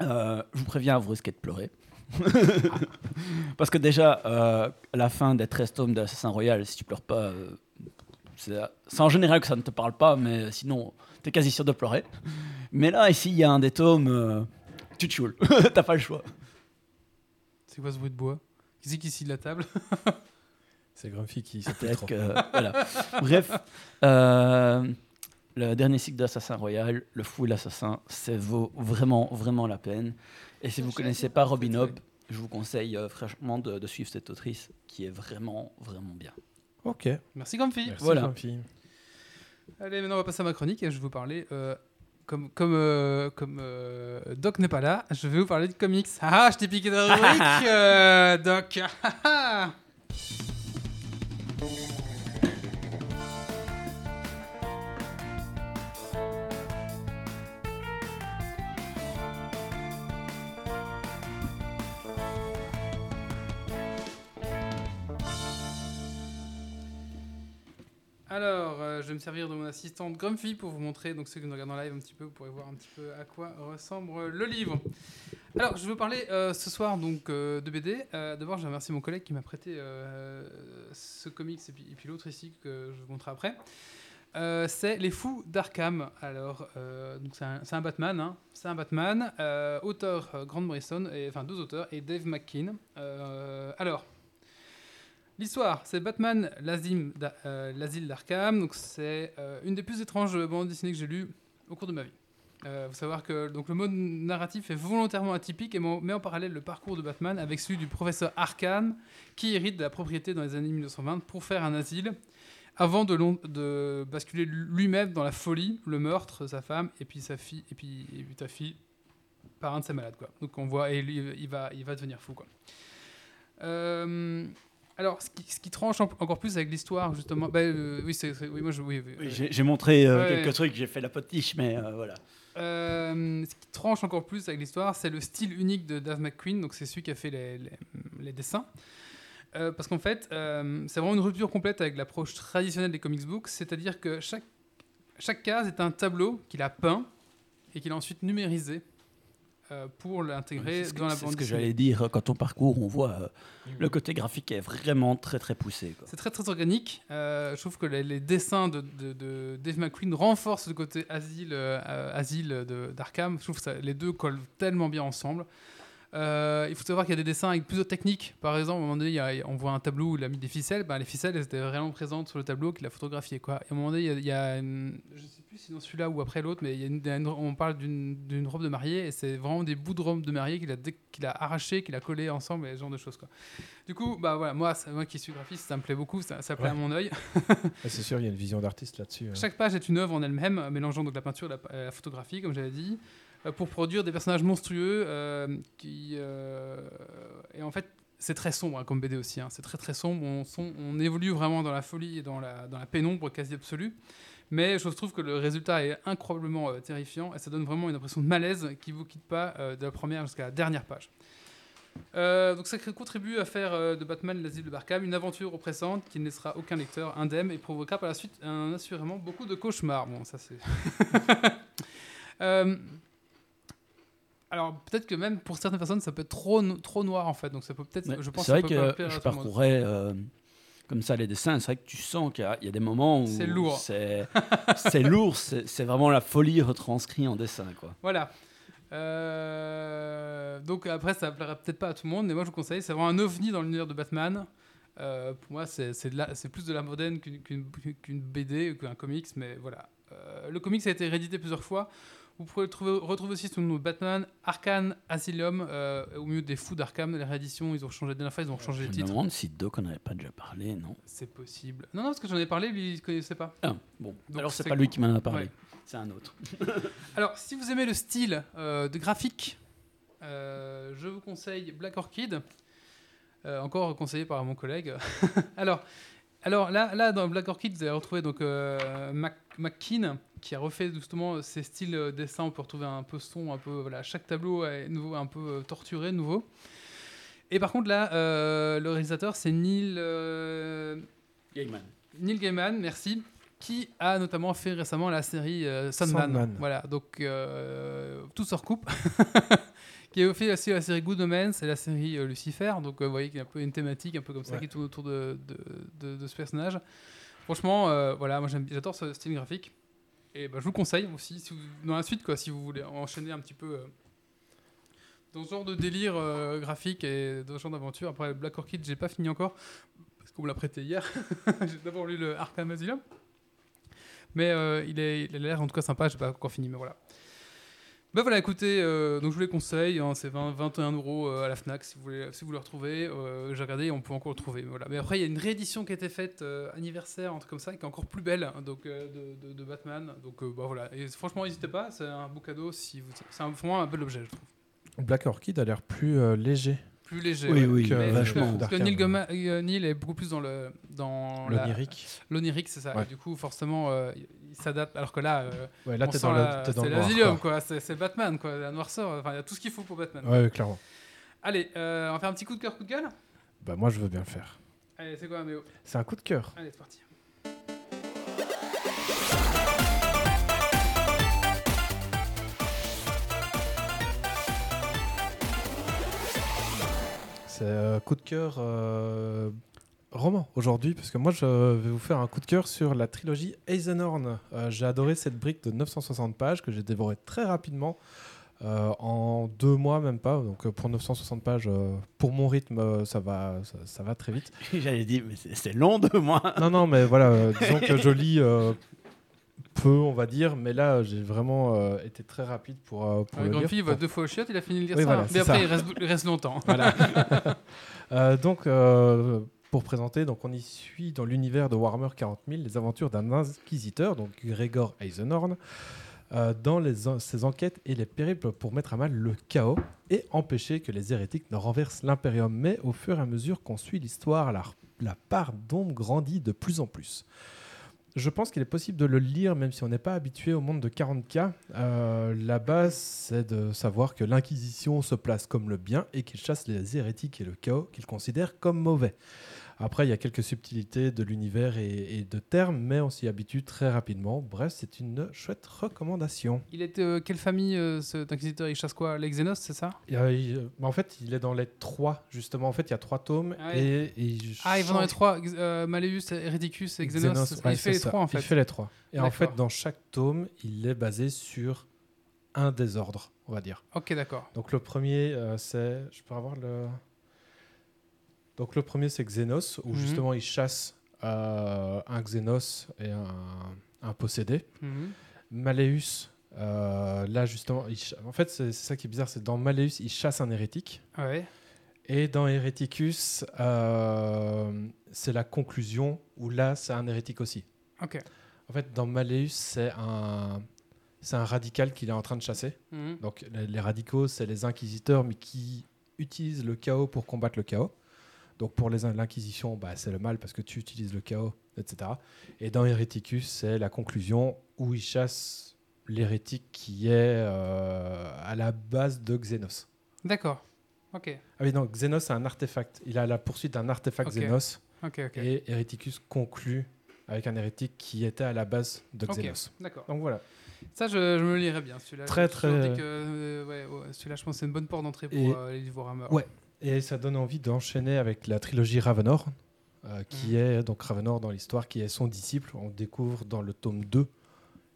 [0.00, 1.70] Je vous préviens, vous risquez de pleurer.
[3.56, 7.00] Parce que déjà, euh, à la fin des 13 tomes d'Assassin Royal, si tu pleures
[7.00, 7.50] pas, euh,
[8.36, 10.92] c'est en général que ça ne te parle pas, mais sinon,
[11.22, 12.04] tu es quasi sûr de pleurer.
[12.72, 14.42] Mais là, ici, il y a un des tomes, euh,
[14.98, 15.36] tu te choules,
[15.74, 16.22] t'as pas le choix.
[17.66, 18.38] C'est quoi ce bruit de bois?
[18.80, 19.64] Qui c'est qui scie de la table?
[20.94, 22.06] C'est Grumpy qui trop.
[22.06, 22.32] que.
[22.52, 22.72] Voilà.
[23.20, 23.50] Bref,
[24.02, 24.82] euh,
[25.56, 30.14] le dernier cycle d'Assassin Royal, Le Fou et l'Assassin, ça vaut vraiment, vraiment la peine.
[30.62, 31.02] Et si vous Cherchez.
[31.02, 31.98] connaissez pas Robin Hobb,
[32.28, 36.32] je vous conseille euh, franchement de, de suivre cette autrice qui est vraiment, vraiment bien.
[36.84, 37.08] Ok.
[37.34, 37.86] Merci Grumpy.
[37.88, 38.32] Merci Voilà.
[39.80, 41.46] Allez, maintenant on va passer à ma chronique et je vais vous parler.
[41.52, 41.74] euh,
[42.26, 46.08] comme comme, euh, comme euh, Doc n'est pas là, je vais vous parler de comics.
[46.20, 48.80] Ah, ah, je t'ai piqué de rubrique, euh, Doc.
[68.36, 71.40] Alors, euh, je vais me servir de mon assistante Grumpy pour vous montrer, donc ceux
[71.40, 73.24] qui nous regardent en live un petit peu, vous pourrez voir un petit peu à
[73.24, 74.78] quoi ressemble le livre.
[75.58, 78.04] Alors, je vous parler euh, ce soir donc euh, de BD.
[78.12, 79.80] D'abord, je remercie mon collègue qui m'a prêté
[80.92, 84.68] ce comics et puis, l'autre ici que je vous montrerai après.
[84.68, 86.10] C'est Les Fous d'Arkham.
[86.20, 86.68] Alors,
[87.32, 88.20] c'est un, Batman.
[88.20, 88.36] hein.
[88.52, 89.32] C'est un Batman.
[89.82, 92.74] auteur Grant Morrison, et, enfin deux auteurs, et Dave McKean.
[93.78, 94.04] Alors,
[95.38, 97.12] l'histoire, c'est Batman, l'asile
[97.44, 98.60] euh, d'Arkham.
[98.60, 101.28] Donc, c'est euh, une des plus étranges bandes dessinées que j'ai lues
[101.68, 102.12] au cours de ma vie.
[102.64, 106.52] Il faut savoir que donc, le mode narratif est volontairement atypique et met en parallèle
[106.52, 108.96] le parcours de Batman avec celui du professeur Arkham,
[109.36, 112.14] qui hérite de la propriété dans les années 1920 pour faire un asile
[112.76, 113.16] avant de,
[113.48, 117.64] de basculer lui-même dans la folie, le meurtre, sa femme et puis sa fille
[118.36, 118.76] ta fille
[119.60, 120.28] par un de ses malades quoi.
[120.40, 122.46] Donc on voit il va devenir fou quoi.
[123.62, 124.46] Euh,
[124.98, 128.14] alors ce qui, ce qui tranche en- encore plus avec l'histoire justement, bah, euh, oui
[128.14, 129.48] c'est c'est- oui moi je oui, oui, Oui, oui.
[129.50, 130.28] j'ai montré euh, Ouais.
[130.42, 132.14] quelques trucs, j'ai fait la potiche, mais euh, voilà.
[132.56, 136.60] Euh, ce qui tranche encore plus avec l'histoire, c'est le style unique de Dave McQueen,
[136.60, 137.70] donc c'est celui qui a fait les, les-
[138.20, 138.64] les dessins.
[139.54, 143.24] Euh, parce qu'en fait, euh, c'est vraiment une rupture complète avec l'approche traditionnelle des comics
[143.26, 144.42] books, c'est-à-dire que chaque,
[145.18, 147.06] chaque case est un tableau qu'il a peint
[147.74, 148.80] et qu'il a ensuite numérisé euh,
[149.98, 152.08] pour l'intégrer C'est dans la c'est bande ce que j'allais dire.
[152.12, 153.28] Quand on parcourt, on voit euh,
[153.78, 155.94] le côté graphique est vraiment très très poussé.
[156.06, 157.02] C'est très très organique.
[157.10, 161.04] Euh, je trouve que les, les dessins de, de- de Dave McQueen renforcent le côté
[161.08, 163.38] asile, euh, euh, d'Arkham.
[163.38, 165.44] Je trouve que ça- les deux collent tellement bien ensemble.
[166.14, 168.34] Euh, il faut savoir qu'il y a des dessins avec plusieurs techniques.
[168.40, 170.24] Par exemple, à un moment donné, il y a- on voit un tableau où il
[170.24, 170.84] a mis des ficelles.
[170.84, 173.38] Ben, les ficelles, elles étaient vraiment présentes sur le tableau qu'il a photographié.
[173.40, 173.56] Quoi.
[173.56, 175.58] Et à un moment donné, il y a, il y a une- je sais plus
[175.58, 178.46] si dans celui-là ou après l'autre, mais il y a une- une- on parle d'une
[178.46, 180.76] robe de mariée et c'est vraiment des bouts de robe de mariée qu'il a,
[181.12, 183.16] qu'il a arraché, qu'il a collé ensemble et ce genre de choses.
[183.16, 183.28] Quoi.
[183.86, 186.54] Du coup, bah voilà, moi, moi qui suis graphiste, ça me plaît beaucoup, ça, ça
[186.56, 186.70] plaît Ouais.
[186.70, 187.10] à mon œil.
[187.84, 189.26] C'est sûr, il y a une vision d'artiste là-dessus.
[189.28, 189.34] hein.
[189.34, 191.84] Chaque page est une œuvre en elle-même, euh, mélangeant donc la peinture et la, euh,
[191.86, 192.98] la photographie, comme j'avais dit,
[193.52, 196.12] pour produire des personnages monstrueux euh, qui.
[196.14, 196.88] euh,
[197.54, 197.86] et en fait,
[198.18, 199.40] c'est très sombre hein, comme BD aussi.
[199.40, 199.48] hein.
[199.50, 200.22] C'est très très sombre.
[200.58, 203.94] On, évolue vraiment dans la folie et dans la, dans la pénombre quasi absolue.
[204.50, 207.96] Mais je trouve que le résultat est incroyablement euh, terrifiant et ça donne vraiment une
[207.96, 210.84] impression de malaise qui ne vous quitte pas euh, de la première jusqu'à la dernière
[210.84, 211.10] page.
[212.14, 216.04] Euh, donc ça contribue à faire euh, de Batman l'asile de Arkham une aventure oppressante
[216.10, 219.54] qui ne laissera aucun lecteur indemne et provoquera par la suite un, assurément beaucoup de
[219.54, 220.06] cauchemars.
[220.06, 220.58] Bon, ça c'est.
[224.52, 227.26] Euh, alors peut-être que même pour certaines personnes ça peut être trop, no- trop noir
[227.28, 228.08] en fait, donc ça peut peut-être.
[228.08, 230.14] Ouais, je pense c'est vrai ça peut pas que à je parcourais euh,
[230.88, 231.58] comme ça les dessins.
[231.58, 233.46] C'est vrai que tu sens qu'il y a- il y, a des moments où C'est
[233.46, 233.76] lourd.
[233.78, 235.36] C'est lourd.
[235.66, 237.94] C'est vraiment la folie retranscrite en dessin, quoi.
[238.02, 238.30] Voilà.
[238.92, 242.54] Euh, donc après, ça plaira peut-être pas à tout le monde, mais moi je vous
[242.54, 244.46] conseille, c'est vraiment un ovni dans l'univers de Batman.
[244.98, 247.64] Euh, pour moi, c'est plus de la moderne qu'une
[248.20, 249.88] BD ou qu'un comics, mais voilà.
[250.12, 251.90] Euh, le comics a été réédité plusieurs fois.
[252.38, 256.42] Vous pouvez trouver, retrouver aussi sous le nom de Batman, Arkham Asylum, euh, au milieu
[256.42, 257.16] des fous d'Arkham.
[257.16, 259.08] Les rééditions, ils ont changé la dernière fois, ils ont changé Je le me titre.
[259.08, 261.86] demande si Doc en avait pas déjà parlé, non C'est possible.
[261.94, 263.54] Non, non, parce que j'en ai parlé, lui, il ne connaissait pas.
[263.62, 264.14] Ah, bon.
[264.28, 265.44] Donc Alors c'est pas lui qui m'en a parlé.
[265.44, 265.50] Ouais.
[265.86, 266.34] C'est un autre.
[267.16, 269.56] Alors, si vous aimez le style euh, de graphique,
[270.22, 272.42] euh, je vous conseille Black Orchid,
[273.44, 274.92] encore conseillé par mon collègue.
[275.56, 275.82] alors,
[276.42, 280.58] alors là, là, dans Black Orchid, vous allez retrouver donc euh, Mac- McKean qui a
[280.58, 282.44] refait justement ces styles euh, dessins.
[282.44, 285.40] On peut retrouver un peu son, un peu voilà, chaque tableau est nouveau, un peu
[285.40, 286.46] euh, torturé, nouveau.
[287.50, 289.94] Et par contre là, euh, le réalisateur c'est Neil.
[289.98, 290.96] euh,
[291.54, 291.82] Gaiman.
[292.18, 293.22] Neil Gaiman, merci,
[293.58, 296.22] qui a notamment fait récemment la série euh, Sandman.
[296.24, 296.56] Sandman.
[296.58, 298.88] Voilà, donc euh, tout se recoupe.
[300.12, 302.72] qui a fait aussi la série Good Omens et la série euh, Lucifer.
[302.82, 304.54] Donc euh, vous voyez qu'il y a un peu une thématique un peu comme ça
[304.54, 304.60] Ouais.
[304.60, 305.56] qui tourne autour de, de,
[306.00, 306.78] de- de ce personnage.
[307.44, 309.72] Franchement, euh, voilà, moi j'adore ce style graphique.
[310.38, 311.42] Et bah, je vous le conseille aussi
[311.82, 313.86] dans la suite, quoi, si vous voulez enchaîner un petit peu euh,
[315.32, 318.10] dans ce genre de délire euh, graphique et dans ce genre d'aventure.
[318.10, 319.54] Après, Black Orchid, j'ai pas fini encore
[320.18, 321.10] parce qu'on me l'a prêté hier.
[321.62, 323.00] j'ai d'abord lu le Arkham Asylum.
[324.34, 326.76] Mais euh, il, il a l'air en tout cas sympa, j'ai pas encore fini, mais
[326.76, 326.96] voilà.
[328.16, 331.44] Bah voilà, écoutez, euh, donc je vous les conseille, hein, c'est 20, 21 euros euh,
[331.44, 333.06] à la Fnac si vous voulez, si vous le retrouvez.
[333.06, 334.62] Euh, J'ai regardé, on peut encore le trouver.
[334.62, 334.86] Voilà.
[334.88, 337.50] Mais après, il y a une réédition qui a été faite euh, anniversaire, un truc
[337.50, 339.06] comme ça, qui est encore plus belle, hein, donc euh,
[339.42, 340.14] de, de- de Batman.
[340.24, 343.42] Donc euh, bah voilà, et franchement, n'hésitez pas, c'est un beau cadeau si vous, c'est
[343.42, 345.04] un, vraiment un bel objet, je trouve.
[345.06, 346.78] Black Orchid a l'air plus euh, léger.
[347.04, 347.50] Plus léger.
[347.52, 348.54] Oui, oui, que- Mais vachement.
[348.54, 348.76] Parce que.
[348.76, 352.06] Neil, Gaiman- euh, Neil est beaucoup plus dans le dans L'onirique.
[352.30, 352.96] l'onirique, c'est ça.
[352.96, 353.02] Ouais.
[353.02, 354.10] Et du coup, forcément, euh,
[354.56, 354.96] s'adapte.
[354.96, 357.60] Alors que là, euh, Ouais, là, c'est l'asylum, quoi.
[357.60, 358.56] C'est Batman, quoi.
[358.56, 359.10] La noirceur.
[359.10, 360.24] Enfin, il y a tout ce qu'il faut pour Batman.
[360.26, 360.78] Ouais, ouais, clairement.
[361.42, 363.08] Allez, euh, on va faire un petit coup de cœur, coup de gueule.
[363.62, 364.58] Bah, moi, je veux bien le faire.
[364.98, 366.52] Allez, c'est quoi, Méo C'est un coup de cœur.
[366.56, 367.00] Allez, c'est parti.
[377.46, 378.56] C'est euh, coup de cœur
[380.16, 383.06] roman aujourd'hui, parce que moi je vais vous faire un coup de cœur sur la
[383.06, 384.38] trilogie Eisenhorn.
[384.52, 387.96] Euh, j'ai adoré cette brique de 960 pages que j'ai dévorée très rapidement,
[388.64, 390.36] euh, en deux mois même pas.
[390.38, 394.32] Donc euh, pour 960 pages, euh, pour mon rythme, ça va, ça, ça va très
[394.32, 394.50] vite.
[394.72, 396.42] J'allais dire, mais c'est long de moi.
[396.60, 398.72] non, non, mais voilà, euh, disons que je lis euh,
[399.74, 403.38] peu, on va dire, mais là j'ai vraiment euh, été très rapide pour, euh, pour
[403.40, 403.68] Ouais, le Grand lire.
[403.68, 405.06] Fille, il va deux fois au chiottes, il a fini de lire Oui, ça.
[405.06, 405.60] voilà, Mais après, ça.
[405.62, 406.60] il reste, il reste longtemps.
[406.66, 406.94] Voilà.
[408.12, 409.40] Euh, donc, euh,
[409.76, 413.30] pour présenter, donc on y suit dans l'univers de Warhammer 40 000 les aventures d'un
[413.30, 415.58] inquisiteur, donc Gregor Eisenhorn,
[416.32, 416.80] euh, dans
[417.18, 419.76] ses enquêtes et les périples pour mettre à mal le chaos
[420.08, 422.50] et empêcher que les hérétiques ne renversent l'Imperium.
[422.54, 424.62] Mais au fur et à mesure qu'on suit l'histoire, la,
[425.02, 427.26] la part d'ombre grandit de plus en plus.
[428.16, 430.62] Je pense qu'il est possible de le lire même si on n'est pas habitué au
[430.62, 431.52] monde de 40K.
[431.74, 436.40] Euh, la base, c'est de savoir que l'Inquisition se place comme le bien et qu'il
[436.40, 439.14] chasse les hérétiques et le chaos qu'il considère comme mauvais.
[439.78, 443.28] Après, il y a quelques subtilités de l'univers et, et de termes, mais on s'y
[443.28, 444.40] habitue très rapidement.
[444.40, 446.62] Bref, c'est une chouette recommandation.
[446.72, 449.90] Il est de quelle famille, euh, cet inquisiteur Il chasse quoi Les Xenos, c'est ça?
[450.12, 452.68] Euh, il- en fait, il est dans les trois, justement.
[452.68, 453.54] En fait, il y a trois tomes.
[453.60, 453.78] Ah ouais.
[453.78, 457.52] et, et il Ah, ils vont dans les trois euh, Malleus, Hereticus et Xenos.
[457.64, 458.08] Ouais, il fait les ça.
[458.08, 458.38] trois, en fait.
[458.38, 458.90] Il fait les trois.
[459.12, 461.86] Et en fait, dans chaque tome, il est basé sur
[462.54, 463.84] un des ordres, on va dire.
[463.94, 464.50] Ok, d'accord.
[464.54, 466.04] Donc le premier, euh, c'est...
[466.10, 466.86] Je peux avoir le...
[468.56, 469.98] Donc le premier, c'est Xenos, où Mhm.
[469.98, 470.94] justement, il chasse
[471.24, 473.24] euh, un Xenos et un,
[474.02, 474.64] un possédé.
[474.82, 475.10] Mhm.
[475.50, 476.28] Malleus,
[476.58, 477.86] euh, là, justement...
[477.88, 481.00] il En fait, c'est ça qui est bizarre, c'est dans Malleus, il chasse un hérétique.
[481.18, 481.46] Ouais.
[482.06, 484.70] Et dans Hereticus, euh,
[485.10, 487.64] c'est la conclusion, où là, c'est un hérétique aussi.
[488.02, 488.18] Ok.
[488.68, 490.62] En fait, dans Malleus, c'est un...
[491.22, 492.76] C'est un radical qu'il est en train de chasser.
[492.92, 493.18] Mhm.
[493.20, 495.84] Donc les, les radicaux, c'est les inquisiteurs, mais qui
[496.18, 497.90] utilisent le chaos pour combattre le chaos.
[498.58, 502.12] Donc pour les l'Inquisition, bah, c'est le mal parce que tu utilises le chaos, etc.
[502.60, 505.76] Et dans Hereticus, c'est la conclusion où ils chassent
[506.08, 509.88] l'hérétique qui est euh, à la base de Xenos.
[510.24, 510.64] D'accord.
[511.12, 511.38] Ok.
[511.58, 513.02] Ah oui, non, Xenos, c'est un artefact.
[513.06, 514.36] Il a la poursuite d'un artefact Ok.
[514.36, 514.80] Xenos.
[515.02, 515.36] Ok, ok.
[515.38, 516.88] Et Hereticus conclut
[517.28, 519.72] avec un hérétique qui était à la base de Ok, Xenos.
[519.80, 520.04] D'accord.
[520.08, 520.40] Donc voilà.
[520.94, 522.24] Ça, je, je me lirai bien, celui-là.
[522.26, 525.28] Très, toujours très- euh, ouais, ouais, celui-là, je pense que c'est une bonne porte d'entrée
[525.28, 526.26] pour Et- euh, les livres Warhammer.
[526.30, 526.46] Ouais.
[526.80, 529.46] Et ça donne envie d'enchaîner avec la trilogie Ravenor,
[530.04, 530.56] euh, qui Mhm.
[530.56, 532.72] est donc Ravenor dans l'histoire, qui est son disciple.
[532.76, 534.26] On découvre dans le tome 2,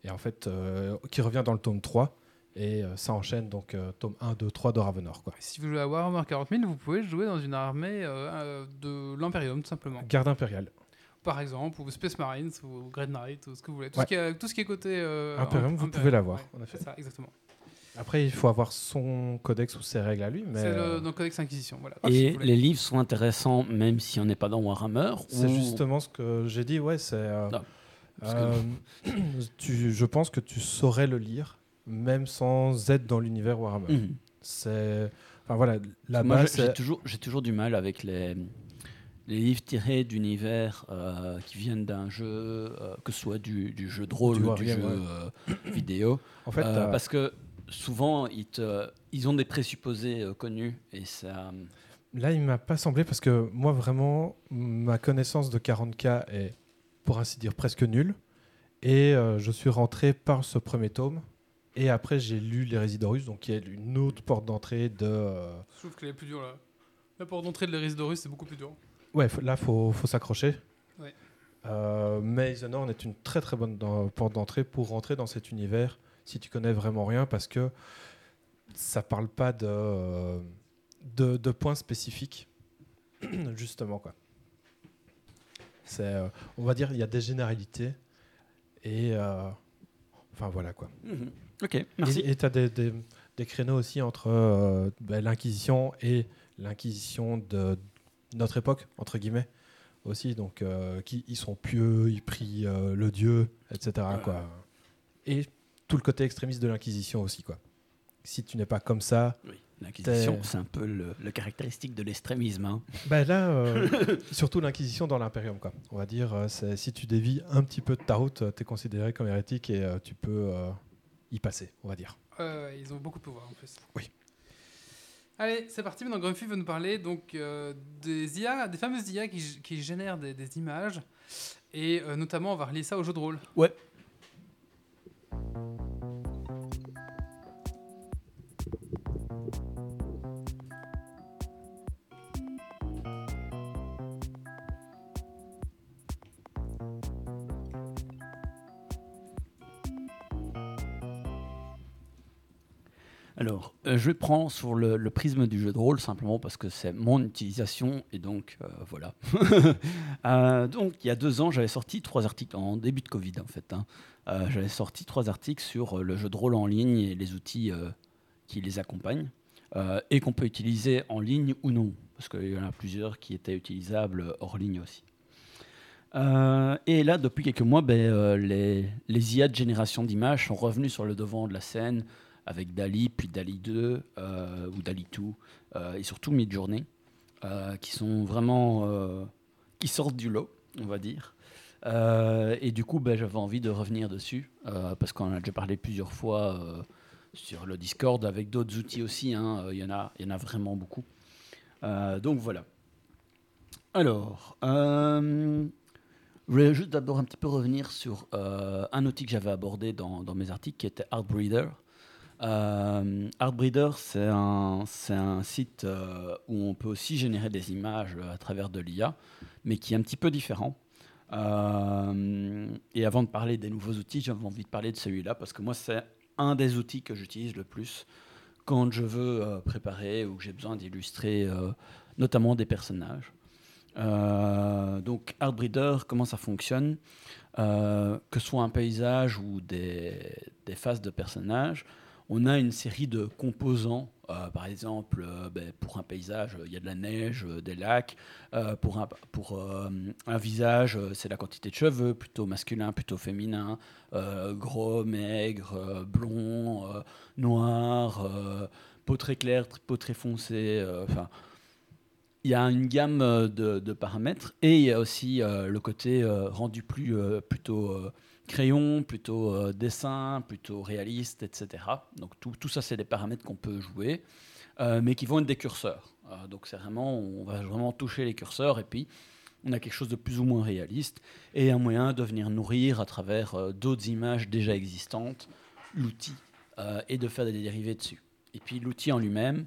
[0.04, 2.16] et en fait, euh, qui revient dans le tome 3.
[2.56, 5.22] Et euh, ça enchaîne donc tome 1, 2, 3 de Ravenor.
[5.22, 5.32] Quoi.
[5.38, 9.62] Si vous jouez à Warhammer 40 000, vous pouvez jouer dans une armée de l'Imperium,
[9.62, 10.02] tout simplement.
[10.08, 10.68] Garde impériale.
[11.22, 13.90] Par exemple, ou Space Marines, ou Great Knight, ou ce que vous voulez.
[13.90, 14.04] Tout, Ouais.
[14.04, 14.98] ce, qui est, tout ce qui est côté.
[15.38, 16.78] Imperium, vous Imperium, pouvez l'avoir, ouais, en effet.
[16.78, 17.28] C'est ça, exactement.
[17.96, 20.44] Après, il faut avoir son codex ou ses règles à lui.
[20.46, 21.78] mais C'est euh, le, le Codex Inquisition.
[21.80, 21.96] Voilà.
[22.08, 22.46] Et voulez.
[22.46, 25.14] les livres sont intéressants même si on n'est pas dans Warhammer.
[25.28, 26.78] c'est ou- justement ce que j'ai dit.
[26.78, 27.16] Ouais, c'est.
[27.16, 28.52] euh, que- euh,
[29.58, 33.92] tu, je pense que tu saurais le lire, même sans être dans l'univers Warhammer.
[33.92, 34.14] Mhm.
[34.40, 35.10] C'est.
[35.44, 35.78] Enfin voilà,
[36.08, 36.56] la Moi, base.
[36.56, 38.36] j'ai- toujours, j'ai toujours du mal avec les,
[39.26, 43.90] les livres tirés d'univers euh, qui viennent d'un jeu, euh, que ce soit du, du
[43.90, 45.28] jeu de rôle ou du jeu euh,
[45.72, 46.20] vidéo.
[46.46, 47.32] En fait, Euh, parce que
[47.70, 51.52] souvent, ils, te, ils ont des présupposés euh, connus et ça.
[52.12, 56.54] Là, il m'a pas semblé parce que moi, vraiment, ma connaissance de 40K est,
[57.04, 58.14] pour ainsi dire, presque nulle.
[58.82, 61.20] Et euh, je suis rentré par ce premier tome.
[61.76, 65.06] Et après, j'ai lu Les Résidorus, donc qui est une autre porte d'entrée de.
[65.06, 66.56] euh, Je trouve qu'elle est plus dure là.
[67.18, 68.72] La porte d'entrée de l'Eris Dorus, c'est beaucoup plus dur.
[69.12, 70.56] Ouais, là, faut, faut s'accrocher.
[70.98, 71.14] Ouais.
[71.66, 73.76] Euh, mais Eisenhorn est une très très bonne
[74.14, 75.98] porte d'entrée pour rentrer dans cet univers
[76.30, 77.70] si tu connais vraiment rien parce que
[78.74, 80.40] ça parle pas de,
[81.16, 82.48] de, de points spécifiques,
[83.56, 83.98] justement.
[83.98, 84.14] quoi.
[85.84, 87.92] C'est, euh, on va dire, il y a des généralités
[88.84, 89.12] et.
[89.14, 89.48] euh,
[90.32, 90.88] enfin voilà quoi.
[91.04, 91.30] Mhm.
[91.62, 92.20] Ok, merci.
[92.20, 92.94] Et tu as des, des-
[93.36, 96.26] des créneaux aussi entre euh, bah, l'Inquisition et
[96.58, 97.78] l'Inquisition de
[98.34, 99.48] notre époque, entre guillemets,
[100.04, 100.34] aussi.
[100.34, 104.06] Donc, euh, qui, ils sont pieux, ils prient euh, le Dieu, etc.
[104.22, 104.44] Quoi.
[105.26, 105.46] Et
[105.90, 107.42] tout le côté extrémiste de l'Inquisition aussi.
[107.42, 107.58] Quoi.
[108.24, 111.94] Si tu n'es pas comme ça, Oui, L'Inquisition, T'es- c'est un peu le, le caractéristique
[111.94, 112.66] de l'extrémisme.
[112.66, 112.82] hein.
[113.06, 113.88] bah là, euh,
[114.30, 115.58] surtout l'Inquisition dans l'Imperium.
[115.58, 115.72] Quoi.
[115.90, 118.64] On va dire, euh, si tu dévies un petit peu de ta route, tu es
[118.66, 120.70] considéré comme hérétique et euh, tu peux euh,
[121.32, 122.18] y passer, on va dire.
[122.40, 123.74] Euh, ils ont beaucoup de pouvoir en plus.
[123.96, 124.10] Oui.
[125.38, 126.04] Allez, c'est parti.
[126.04, 127.72] Maintenant, Grumpy veut nous parler donc euh,
[128.02, 131.00] des IA, des fameuses IA qui, génèrent des, des images.
[131.72, 133.38] Et euh, notamment, on va relier ça au jeu de rôle.
[133.56, 133.72] Ouais.
[153.40, 156.68] Alors, euh, je vais prendre sur le, prisme du jeu de rôle simplement parce que
[156.68, 159.14] c'est mon utilisation et donc euh, voilà.
[160.26, 163.32] Euh, donc, il y a deux ans, j'avais sorti trois articles en début de Covid
[163.42, 163.72] en fait.
[163.72, 163.86] hein.
[164.28, 167.72] Euh, j'avais sorti trois articles sur le jeu de rôle en ligne et les outils
[168.46, 169.30] qui les accompagnent
[170.10, 173.32] et qu'on peut utiliser en ligne ou non parce qu'il y en a plusieurs qui
[173.32, 175.02] étaient utilisables hors ligne aussi.
[176.86, 181.14] Et là, depuis quelques mois, ben, les IA de génération d'images sont revenus sur le
[181.14, 182.04] devant de la scène
[182.46, 185.22] avec Dali, puis Dali 2 euh, ou Dali 2
[185.76, 186.84] euh, et surtout Midjourney,
[187.44, 189.26] euh, qui sont vraiment
[189.78, 191.34] qui sortent du lot, on va dire.
[191.86, 194.50] Et du coup, ben, j'avais envie de revenir dessus
[194.98, 196.84] parce qu'on en a déjà parlé plusieurs fois
[197.32, 199.34] sur le Discord avec d'autres outils aussi.
[199.34, 199.66] hein.
[199.70, 201.04] Il y en a, il y en a vraiment beaucoup.
[201.82, 202.64] Donc voilà.
[203.94, 205.68] Alors, je
[206.46, 210.34] voulais juste d'abord un petit peu revenir sur un outil que j'avais abordé dans, dans
[210.34, 211.68] mes articles qui était Artbreeder.
[212.42, 218.38] Euh, Artbreeder, c'est un, un site euh, où on peut aussi générer des images à
[218.38, 219.14] travers de l'IA,
[219.64, 220.76] mais qui est un petit peu différent.
[221.32, 225.52] Euh, et avant de parler des nouveaux outils, j'avais envie de parler de celui-là parce
[225.52, 226.02] que moi, c'est
[226.38, 228.06] un des outils que j'utilise le plus
[228.64, 231.70] quand je veux euh, préparer ou que j'ai besoin d'illustrer euh,
[232.18, 233.32] notamment des personnages.
[233.96, 236.96] Euh, donc, Artbreeder, comment ça fonctionne?
[237.58, 240.18] Euh, Que ce soit un paysage ou des,
[240.66, 241.84] des faces de personnages,
[242.30, 244.08] on a une série de composants.
[244.30, 247.60] Euh, par exemple, euh, ben, pour un paysage, il y a de la neige, euh,
[247.60, 248.16] des lacs.
[248.80, 249.60] Pour un, pour,
[250.26, 253.78] un visage, c'est la quantité de cheveux, plutôt masculin, plutôt féminin,
[254.54, 257.04] gros, maigre, blond,
[257.36, 258.28] noir,
[259.06, 260.84] peau très claire, peau très foncée.
[262.42, 266.24] il y a une gamme de, de paramètres et il y a aussi le côté
[266.24, 267.14] rendu plus
[267.48, 268.10] plutôt
[268.50, 271.84] crayon, plutôt euh, dessin, plutôt réaliste, etc.
[272.16, 274.22] Donc tout, tout ça, c'est des paramètres qu'on peut jouer,
[274.80, 276.12] euh, mais qui vont être des curseurs.
[276.30, 279.06] Euh, donc c'est vraiment, on va vraiment toucher les curseurs et puis
[279.64, 281.20] on a quelque chose de plus ou moins réaliste
[281.54, 285.48] et un moyen de venir nourrir à travers d'autres images déjà existantes
[285.94, 286.34] l'outil
[287.08, 288.22] et de faire des dérivés dessus.
[288.54, 289.66] Et puis l'outil en lui-même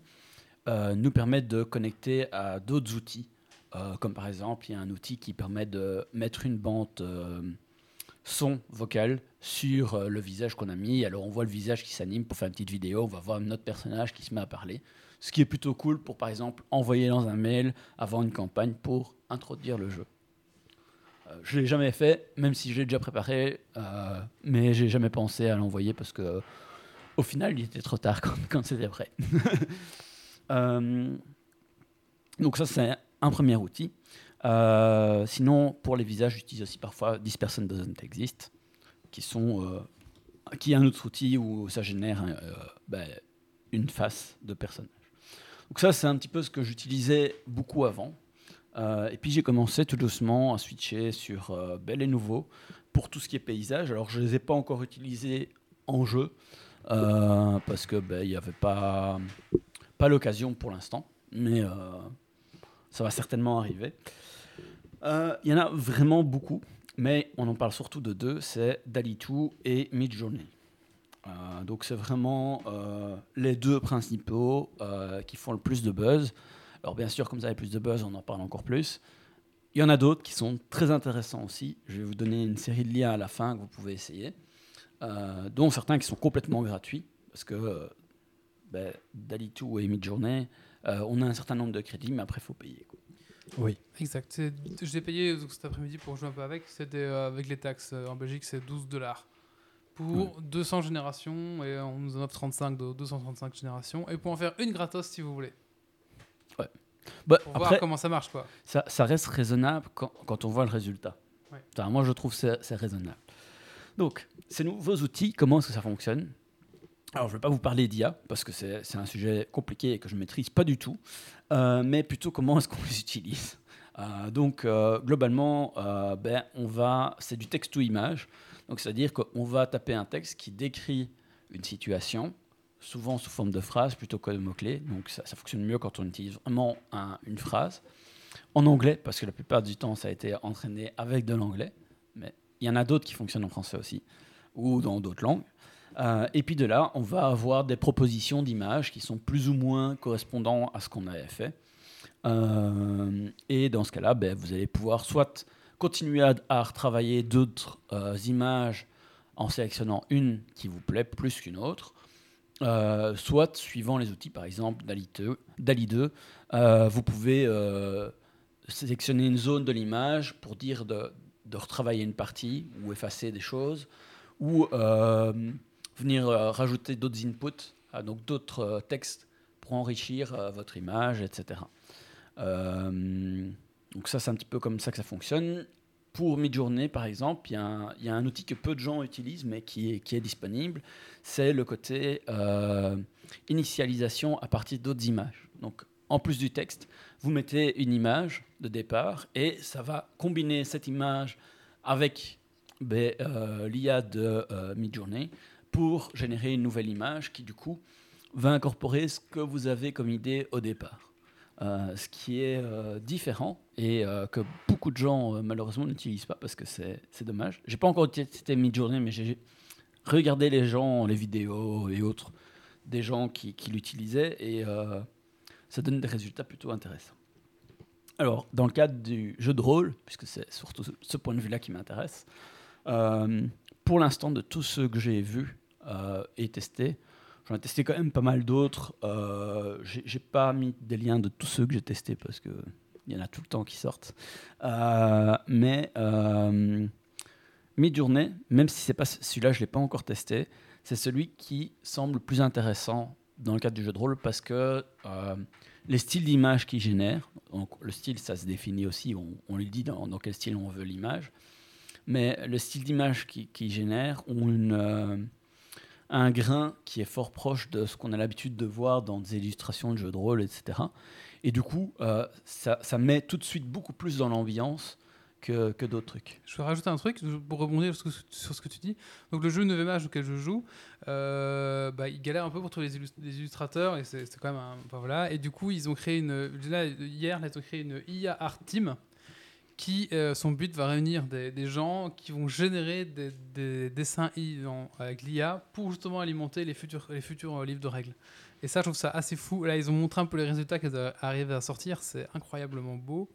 [0.66, 3.30] nous permet de connecter à d'autres outils,
[4.00, 6.90] comme par exemple, il y a un outil qui permet de mettre une bande
[8.24, 11.06] son vocal sur euh, le visage qu'on a mis.
[11.06, 13.40] Alors on voit le visage qui s'anime pour faire une petite vidéo, on va voir
[13.40, 14.82] notre personnage qui se met à parler.
[15.20, 18.74] Ce qui est plutôt cool pour, par exemple, envoyer dans un mail avant une campagne
[18.74, 20.06] pour introduire le jeu.
[21.28, 25.10] Euh, je l'ai jamais fait, même si je l'ai déjà préparé, euh, mais j'ai jamais
[25.10, 26.42] pensé à l'envoyer parce que,
[27.16, 29.12] au final, il était trop tard quand, quand c'était prêt.
[30.52, 31.16] Euh,
[32.38, 33.94] donc ça, c'est un premier outil.
[34.46, 38.52] Euh, sinon, pour les visages, j'utilise aussi parfois Dispersion Doesn't Exist,
[39.12, 39.80] qui, sont, euh,
[40.60, 42.54] qui est un autre outil où ça génère euh,
[42.88, 43.08] ben,
[43.72, 44.92] une face de personnage.
[45.70, 48.14] Donc ça, c'est un petit peu ce que j'utilisais beaucoup avant.
[49.12, 52.50] Et puis j'ai commencé tout doucement à switcher sur ben, les nouveaux
[52.92, 53.92] pour tout ce qui est paysage.
[53.92, 55.50] Alors je ne les ai pas encore utilisés
[55.86, 56.34] en jeu
[56.88, 59.20] parce que ben, il n'y avait pas,
[60.02, 61.62] l'occasion pour l'instant, mais
[62.90, 63.94] ça va certainement arriver.
[65.04, 66.62] Euh, Il y en a vraiment beaucoup,
[66.98, 70.48] mais on en parle surtout de deux, c'est Dali 2 et Midjourney.
[71.26, 76.34] Euh, donc c'est vraiment euh, les deux principaux euh, qui font le plus de buzz.
[76.84, 79.00] Alors bien sûr, comme ça a plus de buzz, on en parle encore plus.
[79.76, 81.78] Il y en a d'autres qui sont très intéressants aussi.
[81.88, 84.34] Je vais vous donner une série de liens à la fin que vous pouvez essayer,
[85.02, 87.88] euh, dont certains qui sont complètement gratuits, parce que euh,
[88.72, 90.48] ben, Dali 2 et Midjourney,
[90.86, 92.86] euh, on a un certain nombre de crédits, mais après il faut payer.
[93.58, 93.78] Oui.
[94.00, 94.42] Exact.
[94.94, 96.64] L'ai payé donc, cet après-midi pour jouer un peu avec.
[96.68, 99.28] C'était euh, avec les taxes euh, en Belgique, c'est 12 dollars
[99.96, 104.38] pour 200 générations et on nous en offre 35 de 235 générations et pour en
[104.38, 105.54] faire une gratos si vous voulez.
[107.28, 108.48] Bah, Pour voir après, comment ça marche quoi.
[108.64, 111.18] ça, ça reste raisonnable quand, quand on voit le résultat.
[111.52, 111.60] Ouais.
[111.78, 113.18] Enfin, moi, je trouve que c'est c'est raisonnable.
[113.98, 116.32] Donc, ces nouveaux outils, comment est-ce que ça fonctionne?
[117.14, 120.00] Alors, je ne vais pas vous parler d'IA, parce que c'est un sujet compliqué et
[120.00, 120.98] que je ne maîtrise pas du tout,
[121.52, 123.60] euh, mais plutôt comment est-ce qu'on les utilise.
[124.00, 125.74] Euh, donc, euh, globalement,
[126.18, 128.28] ben, on va, c'est du texte-to-image.
[128.68, 131.12] Donc, c'est-à-dire qu'on va taper un texte qui décrit
[131.52, 132.34] une situation,
[132.80, 134.80] souvent sous forme de phrase plutôt que de mots-clés.
[134.80, 137.84] Donc, ça, fonctionne mieux quand on utilise vraiment un- une phrase.
[138.56, 141.72] En anglais, parce que la plupart du temps, ça a été entraîné avec de l'anglais.
[142.16, 144.02] Mais il y en a d'autres qui fonctionnent en français aussi,
[144.56, 145.44] ou dans d'autres langues.
[146.00, 149.54] Euh, et puis de là, on va avoir des propositions d'images qui sont plus ou
[149.54, 151.54] moins correspondants à ce qu'on avait fait.
[152.26, 155.46] Euh, et dans ce cas-là, ben, vous allez pouvoir soit
[155.78, 158.88] continuer à, à retravailler d'autres euh, images
[159.36, 161.94] en sélectionnant une qui vous plaît plus qu'une autre,
[163.16, 166.12] soit suivant les outils, par exemple DALI 2, DALI 2
[166.54, 167.50] euh, vous pouvez
[168.70, 171.12] sélectionner une zone de l'image pour dire de,
[171.46, 173.88] de retravailler une partie ou effacer des choses,
[174.40, 174.68] ou
[175.98, 179.28] venir euh, rajouter d'autres inputs, ah, donc d'autres euh, textes
[179.62, 181.62] pour enrichir euh, votre image, etc.
[182.40, 183.50] Euh,
[183.94, 185.66] donc ça, c'est un petit peu comme ça que ça fonctionne.
[186.12, 187.58] Pour Midjourney, par exemple, il y,
[188.10, 190.82] a un- outil que peu de gens utilisent, mais qui est, qui est disponible.
[191.24, 192.96] C'est le côté euh,
[193.50, 195.50] initialisation à partir d'autres images.
[195.62, 196.88] Donc, en plus du texte,
[197.22, 201.38] vous mettez une image de départ et ça va combiner cette image
[201.84, 202.38] avec
[202.80, 205.32] ben, euh, l'IA de euh, Midjourney
[205.74, 207.82] pour générer une nouvelle image qui, du coup,
[208.34, 211.10] va incorporer ce que vous avez comme idée au départ.
[211.62, 216.36] Euh, ce qui est euh, différent et euh, que beaucoup de gens, malheureusement, n'utilisent pas
[216.36, 217.62] parce que c'est dommage.
[217.68, 219.38] J'ai pas encore testé Midjourney, mais j'ai
[220.06, 222.32] regardé les gens, les vidéos et autres,
[222.86, 224.64] des gens qui, qui l'utilisaient et
[225.70, 227.16] ça donne des résultats plutôt intéressants.
[228.20, 231.60] Alors, dans le cadre du jeu de rôle, puisque c'est surtout ce- point de vue-là
[231.60, 232.26] qui m'intéresse,
[233.86, 235.56] pour l'instant, de tous ceux que j'ai vus
[236.38, 236.98] et testés,
[237.48, 238.94] j'en ai testé quand même pas mal d'autres.
[239.04, 242.50] Euh, j'ai pas mis des liens de tous ceux que j'ai testés parce que
[243.08, 244.16] il y en a tout le temps qui sortent.
[244.64, 246.88] Euh, mais euh,
[247.78, 250.48] Midjourney, même si c'est pas celui-là, je l'ai pas encore testé,
[250.84, 254.42] c'est celui qui semble le plus intéressant dans le cadre du jeu de rôle parce
[254.42, 255.36] que euh,
[255.88, 259.70] les styles d'image qu'il génère, donc le style ça se définit aussi, on, on lui
[259.70, 261.32] dit dans, dans quel style on veut l'image,
[262.06, 265.18] mais le style d'image qu'il qui génère ont une, euh,
[266.14, 269.36] un grain qui est fort proche de ce qu'on a l'habitude de voir dans des
[269.36, 270.80] illustrations de jeux de rôle, etc.
[271.44, 274.98] Et du coup, euh, ça, ça met tout de suite beaucoup plus dans l'ambiance
[275.42, 276.42] que, que d'autres trucs.
[276.46, 278.96] Je vais rajouter un truc pour rebondir sur ce que- sur ce que tu dis.
[279.34, 280.64] Donc le jeu 9 âge auquel je joue,
[281.10, 282.88] euh, bah, il galère un peu pour trouver
[283.18, 285.32] les illustrateurs et c'est quand même un, enfin, voilà.
[285.32, 286.52] Et du coup ils ont créé une
[287.02, 288.96] hier ils ont créé une IA art team
[289.78, 294.32] qui euh, son but va réunir des, gens qui vont générer des, des dessins
[295.00, 298.14] avec l'IA pour justement alimenter les futurs les futurs euh, livres de règles.
[298.62, 299.64] Et ça je trouve ça assez fou.
[299.64, 303.30] Là ils ont montré un peu les résultats qu'ils arrivent à sortir, c'est incroyablement beau.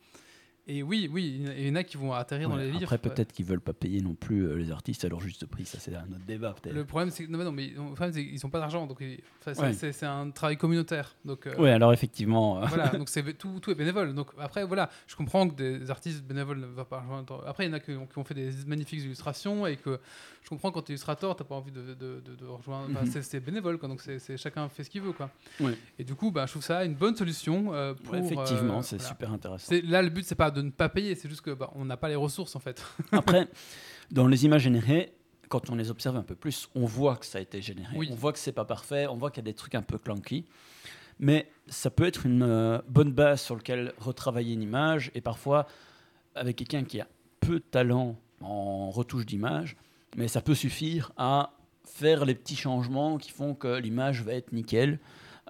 [0.70, 2.82] Et oui, oui, il y en a- qui vont atterrir dans les livres.
[2.92, 5.64] Après, peut-être qu'ils veulent pas payer non plus euh, les artistes à leur juste prix.
[5.64, 6.74] Ça, c'est un autre débat, peut-être.
[6.74, 7.68] Le problème, c'est non, mais non, mais
[8.12, 9.72] qu'ils n'ont pas d'argent, donc ils- c'est Ouais.
[9.72, 11.16] c'est- c'est un travail communautaire.
[11.24, 12.62] Donc euh, Oui, alors effectivement.
[12.62, 14.14] euh, voilà, donc c'est tout, tout est bénévole.
[14.14, 17.42] Donc après, voilà, je comprends que des artistes bénévoles ne vont pas rejoindre.
[17.46, 19.98] Après, il y en a qui ont, qui ont fait des magnifiques illustrations et que
[20.42, 22.88] je comprends quand tu es illustrateur, t'as pas envie de, de, de- de rejoindre.
[22.92, 23.10] enfin, Mhm.
[23.10, 23.88] c'est- C'est bénévole, quoi.
[23.88, 25.30] Donc c'est chacun fait ce qu'il veut, quoi.
[25.60, 25.76] Ouais.
[25.98, 28.14] Et du coup, bah, je trouve ça une bonne solution euh, pour.
[28.16, 29.08] effectivement, euh, c'est voilà.
[29.08, 29.74] super intéressant.
[29.84, 31.96] Là, le but, c'est pas de ne pas payer, c'est juste que bah, on n'a
[31.96, 32.84] pas les ressources en fait.
[33.12, 33.48] Après,
[34.10, 35.12] dans les images générées,
[35.48, 37.96] quand on les observe un peu plus, on voit que ça a été généré.
[37.96, 38.08] Oui.
[38.12, 39.98] On voit que c'est pas parfait, on voit qu'il y a des trucs un peu
[39.98, 40.44] clunky.
[41.20, 45.10] Mais ça peut être une euh, bonne base sur laquelle retravailler une image.
[45.14, 45.66] Et parfois,
[46.34, 47.08] avec quelqu'un qui a
[47.40, 49.76] peu de talent en retouche d'image,
[50.16, 51.54] mais ça peut suffire à
[51.84, 55.00] faire les petits changements qui font que l'image va être nickel.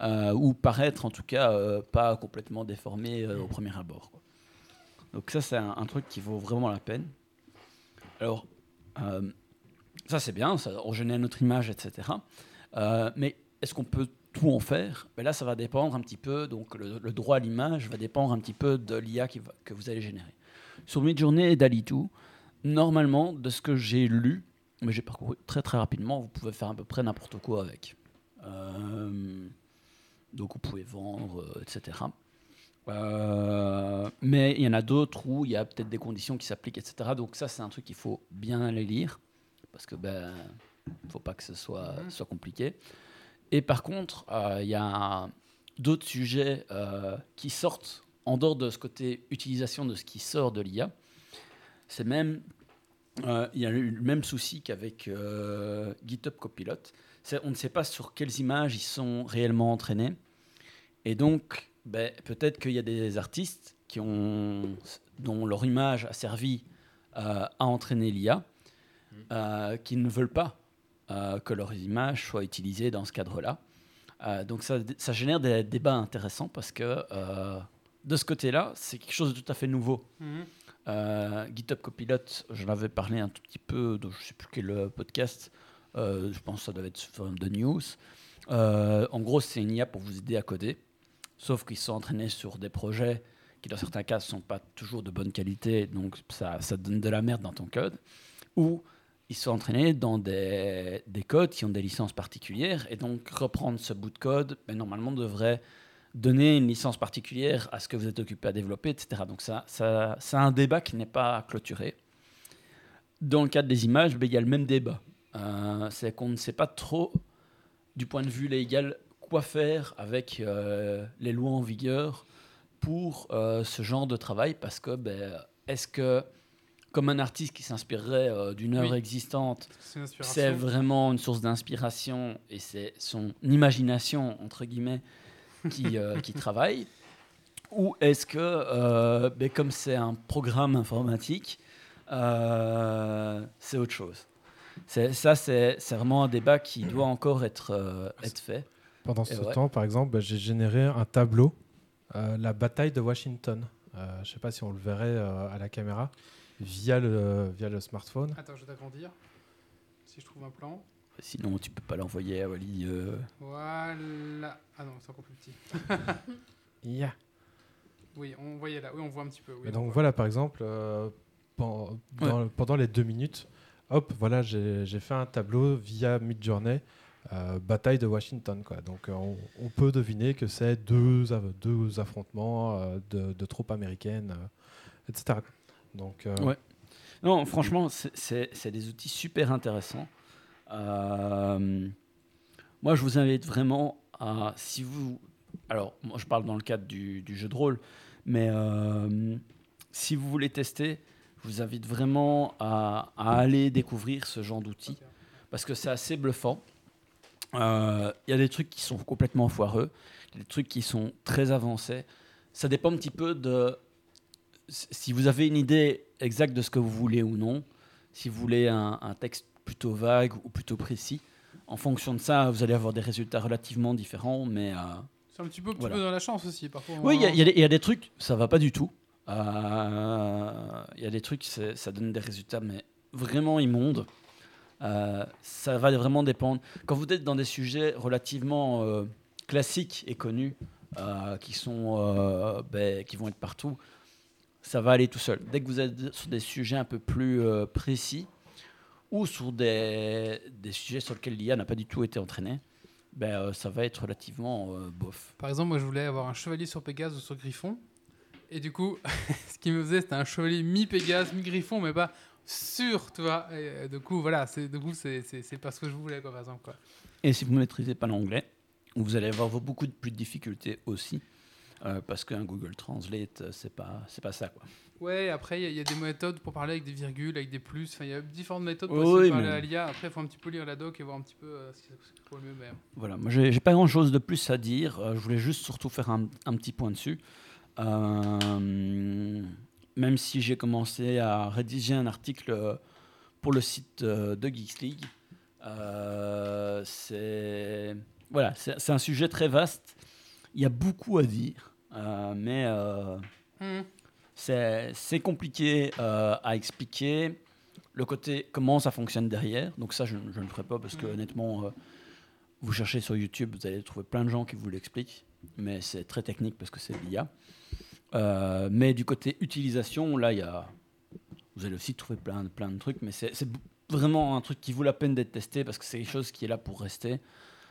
[0.00, 4.10] euh, ou paraître en tout cas euh, pas complètement déformée au premier abord.
[4.10, 4.17] quoi.
[5.12, 7.06] Donc ça c'est un, truc qui vaut vraiment la peine.
[8.20, 8.46] Alors
[9.00, 9.30] euh,
[10.06, 12.08] ça c'est bien, on génère notre image, etc.
[12.76, 15.08] Euh, mais est-ce qu'on peut tout en faire?
[15.16, 18.38] Là ça va dépendre un petit peu, donc le, droit à l'image va dépendre un
[18.38, 20.34] petit peu de l'IA que vous allez générer.
[20.86, 22.08] Sur Midjourney et DALI2,
[22.64, 24.44] normalement de ce que j'ai lu,
[24.82, 27.96] mais j'ai parcouru très très rapidement, vous pouvez faire à peu près n'importe quoi avec.
[28.44, 29.48] Euh,
[30.32, 31.98] donc vous pouvez vendre, etc.
[32.88, 36.46] Euh, mais il y en a d'autres où il y a peut-être des conditions qui
[36.46, 37.10] s'appliquent, etc.
[37.16, 39.20] Donc ça, c'est un truc qu'il faut bien aller lire,
[39.72, 40.34] parce que ben,
[41.08, 42.10] faut pas que ce soit, Mhm.
[42.10, 42.74] soit compliqué.
[43.52, 45.28] Et par contre, euh, il y a
[45.78, 50.52] d'autres sujets euh, qui sortent en dehors de ce côté utilisation de ce qui sort
[50.52, 50.90] de l'IA.
[51.88, 52.42] C'est même,
[53.24, 55.08] il y a eu le même souci qu'avec
[56.06, 56.74] GitHub Copilot.
[57.42, 60.12] On ne sait pas sur quelles images ils sont réellement entraînés.
[61.06, 64.76] Et donc, ben, peut-être qu'il y a des artistes qui ont,
[65.18, 66.62] dont leur image a servi
[67.16, 68.44] euh, à entraîner l'IA,
[69.32, 70.60] euh, qui ne veulent pas
[71.10, 73.58] euh, que leurs images soient utilisées dans ce cadre-là.
[74.46, 77.04] Donc ça, ça génère des débats intéressants parce que
[78.04, 80.04] de ce côté-là, c'est quelque chose de tout à fait nouveau.
[80.88, 82.18] Euh, GitHub Copilot,
[82.50, 85.52] j'en avais parlé un tout petit peu dans je ne sais plus quel podcast,
[85.94, 87.80] je pense que ça devait être sous forme de news.
[88.48, 90.78] En gros, c'est une IA pour vous aider à coder,
[91.38, 93.22] sauf qu'ils sont entraînés sur des projets
[93.62, 97.08] qui, dans certains cas, ne sont pas toujours de bonne qualité, donc ça, donne de
[97.08, 97.98] la merde dans ton code,
[98.56, 98.82] ou
[99.28, 103.78] ils sont entraînés dans des, des codes qui ont des licences particulières, et donc reprendre
[103.78, 105.60] ce bout de code, ben, normalement, devrait
[106.14, 109.22] donner une licence particulière à ce que vous êtes occupé à développer, etc.
[109.26, 111.96] Donc ça, ça, c'est un débat qui n'est pas clôturé.
[113.20, 115.00] Dans le cadre des images, ben, il y a le même débat.
[115.36, 117.12] Euh, c'est qu'on ne sait pas trop,
[117.96, 118.96] du point de vue légal,
[119.28, 122.24] quoi faire avec euh, les lois en vigueur
[122.80, 126.24] pour euh, ce genre de travail, parce que ben, est-ce que,
[126.92, 128.98] comme un artiste qui s'inspirerait euh, d'une œuvre Oui.
[128.98, 129.68] existante,
[130.20, 135.02] C'est vraiment une source d'inspiration et c'est son imagination, entre guillemets,
[135.70, 136.86] qui, qui travaille
[137.70, 141.58] Ou est-ce que, ben, comme c'est un programme informatique,
[142.08, 144.26] c'est autre chose?
[144.86, 148.64] Ça, c'est, c'est vraiment un débat qui doit encore être, être fait.
[149.04, 149.52] Pendant ce ouais.
[149.54, 151.54] temps, par exemple, bah, j'ai généré un tableau,
[152.14, 153.66] euh, la bataille de Washington.
[153.94, 156.10] Euh, je ne sais pas si on le verrait euh, à la caméra,
[156.60, 158.34] via le, via le smartphone.
[158.36, 159.10] Attends, je vais t'agrandir.
[160.04, 160.82] Si je trouve un plan.
[161.20, 162.84] Sinon, tu peux pas l'envoyer à Wally.
[162.86, 163.94] euh, Voilà.
[164.78, 165.52] Ah non, c'est encore plus petit.
[166.84, 167.12] Yeah.
[168.16, 168.90] Oui, on voyait là.
[168.94, 169.52] Oui, on voit un petit peu.
[169.52, 169.94] Oui, Et on donc voit.
[169.94, 171.08] voilà, par exemple, euh,
[171.56, 173.48] pen- dans- pendant les deux minutes,
[173.90, 176.80] hop, voilà, j'ai j'ai fait un tableau via Midjourney,
[177.32, 178.62] euh, bataille de Washington.
[178.64, 178.80] Quoi.
[178.80, 181.32] Donc euh, on, peut deviner que c'est deux,
[181.98, 184.34] affrontements euh, de, troupes américaines,
[185.08, 185.40] etc.
[185.94, 186.56] Donc Ouais.
[187.22, 190.06] Non, franchement, c'est- des outils super intéressants.
[190.70, 191.90] Moi,
[192.94, 195.20] je vous invite vraiment à, si vous,
[195.68, 197.80] alors, moi, je parle dans le cadre du, jeu de rôle,
[198.24, 198.48] mais
[199.90, 201.00] si vous voulez tester,
[201.42, 204.96] je vous invite vraiment à aller découvrir ce genre d'outils
[205.50, 206.62] parce que c'est assez bluffant.
[207.54, 209.90] Euh, Il y a des trucs qui sont complètement foireux,
[210.36, 212.04] des trucs qui sont très avancés.
[212.52, 213.76] Ça dépend un petit peu de
[214.68, 217.62] si vous avez une idée exacte de ce que vous voulez ou non,
[218.12, 221.20] si vous voulez un, un texte plutôt vague ou plutôt précis,
[221.66, 224.44] en fonction de ça, vous allez avoir des résultats relativement différents.
[224.44, 224.76] Mais euh,
[225.34, 225.94] C'est un petit peu, petit Voilà.
[225.96, 226.96] peu dans la chance aussi, parfois.
[227.02, 228.72] oui, il y, a- y des- il y a des trucs, ça va pas du
[228.72, 228.90] tout.
[229.28, 230.50] Euh,
[230.96, 234.06] Il y a des trucs, ça donne des résultats, mais vraiment immondes.
[234.82, 236.60] Euh, ça va vraiment dépendre.
[236.86, 239.04] Quand vous êtes dans des sujets relativement euh,
[239.46, 240.54] classiques et connus,
[240.98, 243.76] euh, qui, sont, ben, qui vont être partout,
[244.62, 245.40] ça va aller tout seul.
[245.52, 248.26] Dès que vous êtes sur des sujets un peu plus précis,
[249.10, 252.60] ou sur des, des sujets sur lesquels l'IA n'a pas du tout été entraînée,
[253.14, 255.34] ben, ça va être relativement bof.
[255.38, 257.78] Par exemple, moi, je voulais avoir un chevalier sur Pégase ou sur Griffon.
[258.50, 258.98] Et du coup,
[259.48, 262.12] ce qui me faisait, c'était un chevalier mi-Pégase, mi-Griffon, mais pas
[262.50, 263.46] sûr, tu vois.
[263.52, 265.94] Et, euh, du coup, voilà, c'est du coup, c'est c'est- c'est pas ce que je
[265.94, 266.60] voulais, quoi, par exemple.
[266.64, 266.74] Quoi.
[267.22, 268.48] Et si vous ne maîtrisez pas l'anglais,
[268.96, 271.20] vous allez avoir beaucoup de, plus de difficultés aussi,
[271.84, 274.48] euh, parce qu'un Google Translate, euh, c'est pas, c'est pas ça.
[274.48, 274.62] Quoi.
[275.00, 277.36] Ouais, après, il y a- il y, a des méthodes pour parler avec des virgules,
[277.36, 277.92] avec des plus.
[277.94, 279.86] Enfin, il y a différentes méthodes pour de oui, parler mais- à l'IA.
[279.86, 281.72] Après, il faut un petit peu lire la doc et voir un petit peu euh,
[281.72, 282.54] ce qui ce qui pour le mieux.
[282.58, 282.70] Mais...
[282.96, 285.62] Voilà, moi j'ai j'ai pas grand chose de plus à dire, euh, je voulais juste
[285.64, 287.18] surtout faire un, un petit point dessus.
[287.78, 289.42] Euh,
[289.98, 292.76] même si j'ai commencé à rédiger un article euh,
[293.42, 295.04] pour le site euh, de Geeks League,
[295.66, 297.96] euh, c'est
[298.30, 299.96] voilà, c'est un sujet très vaste.
[300.54, 303.18] Il y a beaucoup à dire, euh, mais euh,
[303.60, 303.82] Hmm.
[304.36, 307.40] c'est compliqué à expliquer.
[307.92, 310.78] Le côté comment ça fonctionne derrière, donc ça je, ne- je ne le ferai pas
[310.78, 311.12] parce que Mhm.
[311.14, 311.72] honnêtement,
[312.60, 315.26] vous cherchez sur YouTube, vous allez trouver plein de gens qui vous l'expliquent,
[315.56, 317.28] mais c'est très technique parce que c'est l'IA.
[318.14, 320.66] Euh, mais du côté utilisation, là, il y a,
[321.56, 323.32] vous allez aussi trouver plein, de- plein de trucs, mais c'est
[323.90, 326.44] vraiment un truc qui vaut la peine d'être testé parce que c'est quelque chose qui
[326.44, 327.20] est là pour rester.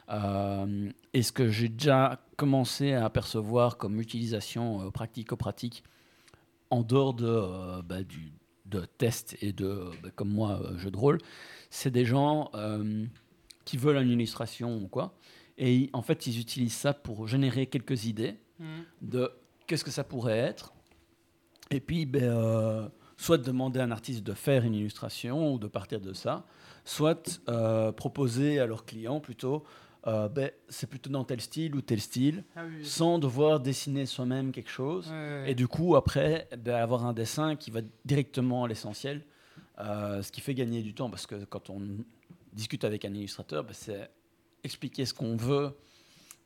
[0.09, 5.83] Euh, et ce que j'ai déjà commencé à apercevoir comme utilisation euh, pratico-pratique
[6.69, 8.31] en dehors de, euh, bah, du,
[8.65, 11.17] de test et de, bah, comme moi, euh, jeu de rôle,
[11.69, 13.05] c'est des gens euh,
[13.65, 15.13] qui veulent une illustration ou quoi.
[15.57, 18.83] Et en fait, ils utilisent ça pour générer quelques idées Mhm.
[19.03, 19.31] de
[19.67, 20.73] qu'est-ce que ça pourrait être.
[21.69, 22.87] Et puis, ben, euh,
[23.17, 26.45] soit de demander à un artiste de faire une illustration ou de partir de ça,
[26.85, 29.65] soit euh, proposer à leurs clients plutôt,
[30.07, 34.05] euh, ben, c'est plutôt dans tel style ou tel style, Ah oui, sans devoir dessiner
[34.05, 35.09] soi-même quelque chose.
[35.09, 35.51] Ouais, ouais.
[35.51, 39.25] Et du coup, après, ben, avoir un dessin qui va directement à l'essentiel,
[39.77, 41.81] ce qui fait gagner du temps, parce que quand on
[42.53, 44.09] discute avec un illustrateur, c'est
[44.63, 45.75] expliquer ce qu'on veut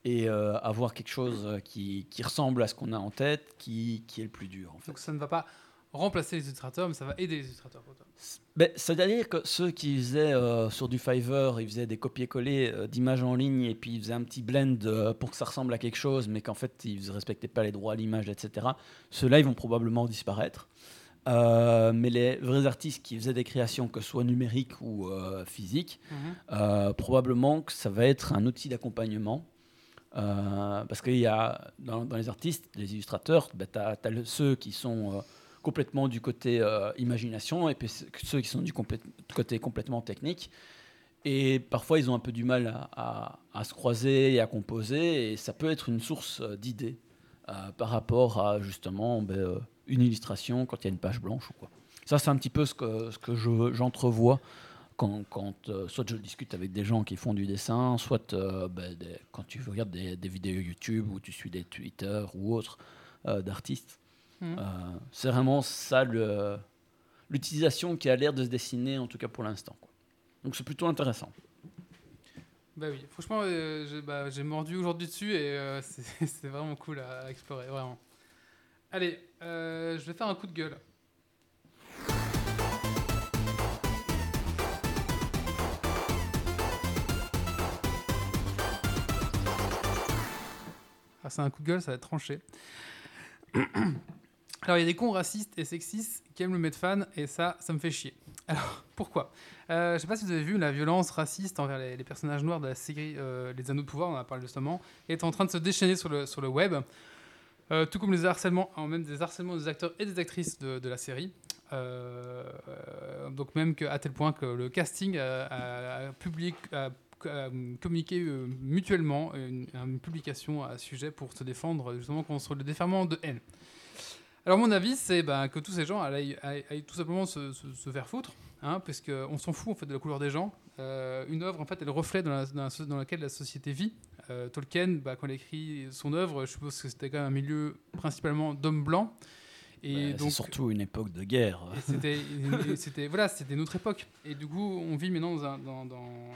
[0.03, 3.55] et euh, avoir quelque chose euh, qui, qui ressemble à ce qu'on a en tête,
[3.57, 4.73] qui, qui est le plus dur.
[4.75, 4.87] En fait.
[4.91, 5.45] Donc ça ne va pas
[5.93, 7.83] remplacer les illustrateurs, mais ça va aider les illustrateurs.
[8.55, 12.87] Ben, C'est-à-dire que ceux qui faisaient euh, sur du Fiverr, ils faisaient des copier-coller euh,
[12.87, 15.73] d'images en ligne et puis ils faisaient un petit blend euh, pour que ça ressemble
[15.73, 18.67] à quelque chose, mais qu'en fait ils ne respectaient pas les droits à l'image, etc.
[19.09, 20.69] Ceux-là, ils vont probablement disparaître.
[21.27, 25.09] Mais les vrais artistes qui faisaient des créations, que ce soit numériques ou
[25.45, 26.17] physiques, Mhm.
[26.53, 29.45] euh, probablement que ça va être un outil d'accompagnement.
[30.17, 34.71] Euh, parce qu'il y a dans, les artistes, les illustrateurs, ben, tu as, ceux qui
[34.71, 35.21] sont euh,
[35.61, 40.49] complètement du côté euh, imagination et ceux- qui sont du côté complètement technique.
[41.23, 45.37] Et parfois, ils ont un peu du mal à, se croiser et à composer, et
[45.37, 46.97] ça peut être une source d'idées
[47.77, 51.53] par rapport à justement ben, une illustration quand il y a une page blanche ou
[51.53, 51.69] quoi.
[52.05, 53.35] Ça, c'est un petit peu ce que,
[53.71, 54.39] j'entrevois
[55.01, 58.67] quand, quand, euh, soit je discute avec des gens qui font du dessin, soit euh,
[58.67, 62.53] ben, des- quand tu regardes des, des vidéos YouTube ou tu suis des Twitter ou
[62.53, 62.77] autres
[63.25, 63.99] euh, d'artistes.
[64.43, 64.55] Euh,
[65.11, 66.03] c'est vraiment ça
[67.31, 69.75] l'utilisation qui a l'air de se dessiner, en tout cas pour l'instant.
[70.43, 71.31] Donc c'est plutôt intéressant.
[72.77, 77.31] Bah oui, franchement, j'ai bah, j'ai mordu aujourd'hui dessus et c'est vraiment cool à, à
[77.31, 77.97] explorer, vraiment.
[78.91, 80.77] Allez, je vais faire un coup de gueule.
[91.31, 92.39] C'est un coup de gueule, ça va tranché.
[94.63, 97.25] Alors, il y a des cons racistes et sexistes qui aiment le mettre fan, et
[97.25, 98.13] ça, ça me fait chier.
[98.47, 99.31] Alors, pourquoi?
[99.71, 102.59] Euh, Je sais pas si vous avez vu la violence raciste envers les, personnages noirs
[102.59, 104.79] de la série euh, Les Anneaux de Pouvoir, on en a parlé justement,
[105.09, 106.75] est en train de se déchaîner sur le, sur le web,
[107.71, 110.89] Euh, tout comme les harcèlements, en même des harcèlements des acteurs et des actrices de,
[110.89, 111.31] la série.
[113.31, 116.53] Donc même à tel point que le casting a, a- publié,
[117.27, 117.49] a
[117.81, 122.63] communiqué euh, mutuellement une, une publication à ce sujet pour se défendre justement contre le
[122.63, 123.39] déferment de haine.
[124.45, 127.53] Alors mon avis, c'est ben, que tous ces gens aillent, aillent- aillent tout simplement se,
[127.53, 128.31] se- se faire foutre,
[128.63, 130.51] hein, parce qu'on s'en fout en fait de la couleur des gens.
[130.79, 133.29] Euh, une œuvre, en fait, elle reflète dans, la- dans, la so- dans laquelle la
[133.29, 133.93] société vit.
[134.31, 137.29] Euh, Tolkien, bah, quand il écrit son œuvre, je suppose que c'était quand même un
[137.29, 139.11] milieu principalement d'hommes blancs.
[139.83, 141.59] Et donc, surtout une époque de guerre.
[142.75, 144.07] c'était, voilà, c'était notre époque.
[144.25, 146.29] Et du coup, on vit maintenant dans un, dans, dans-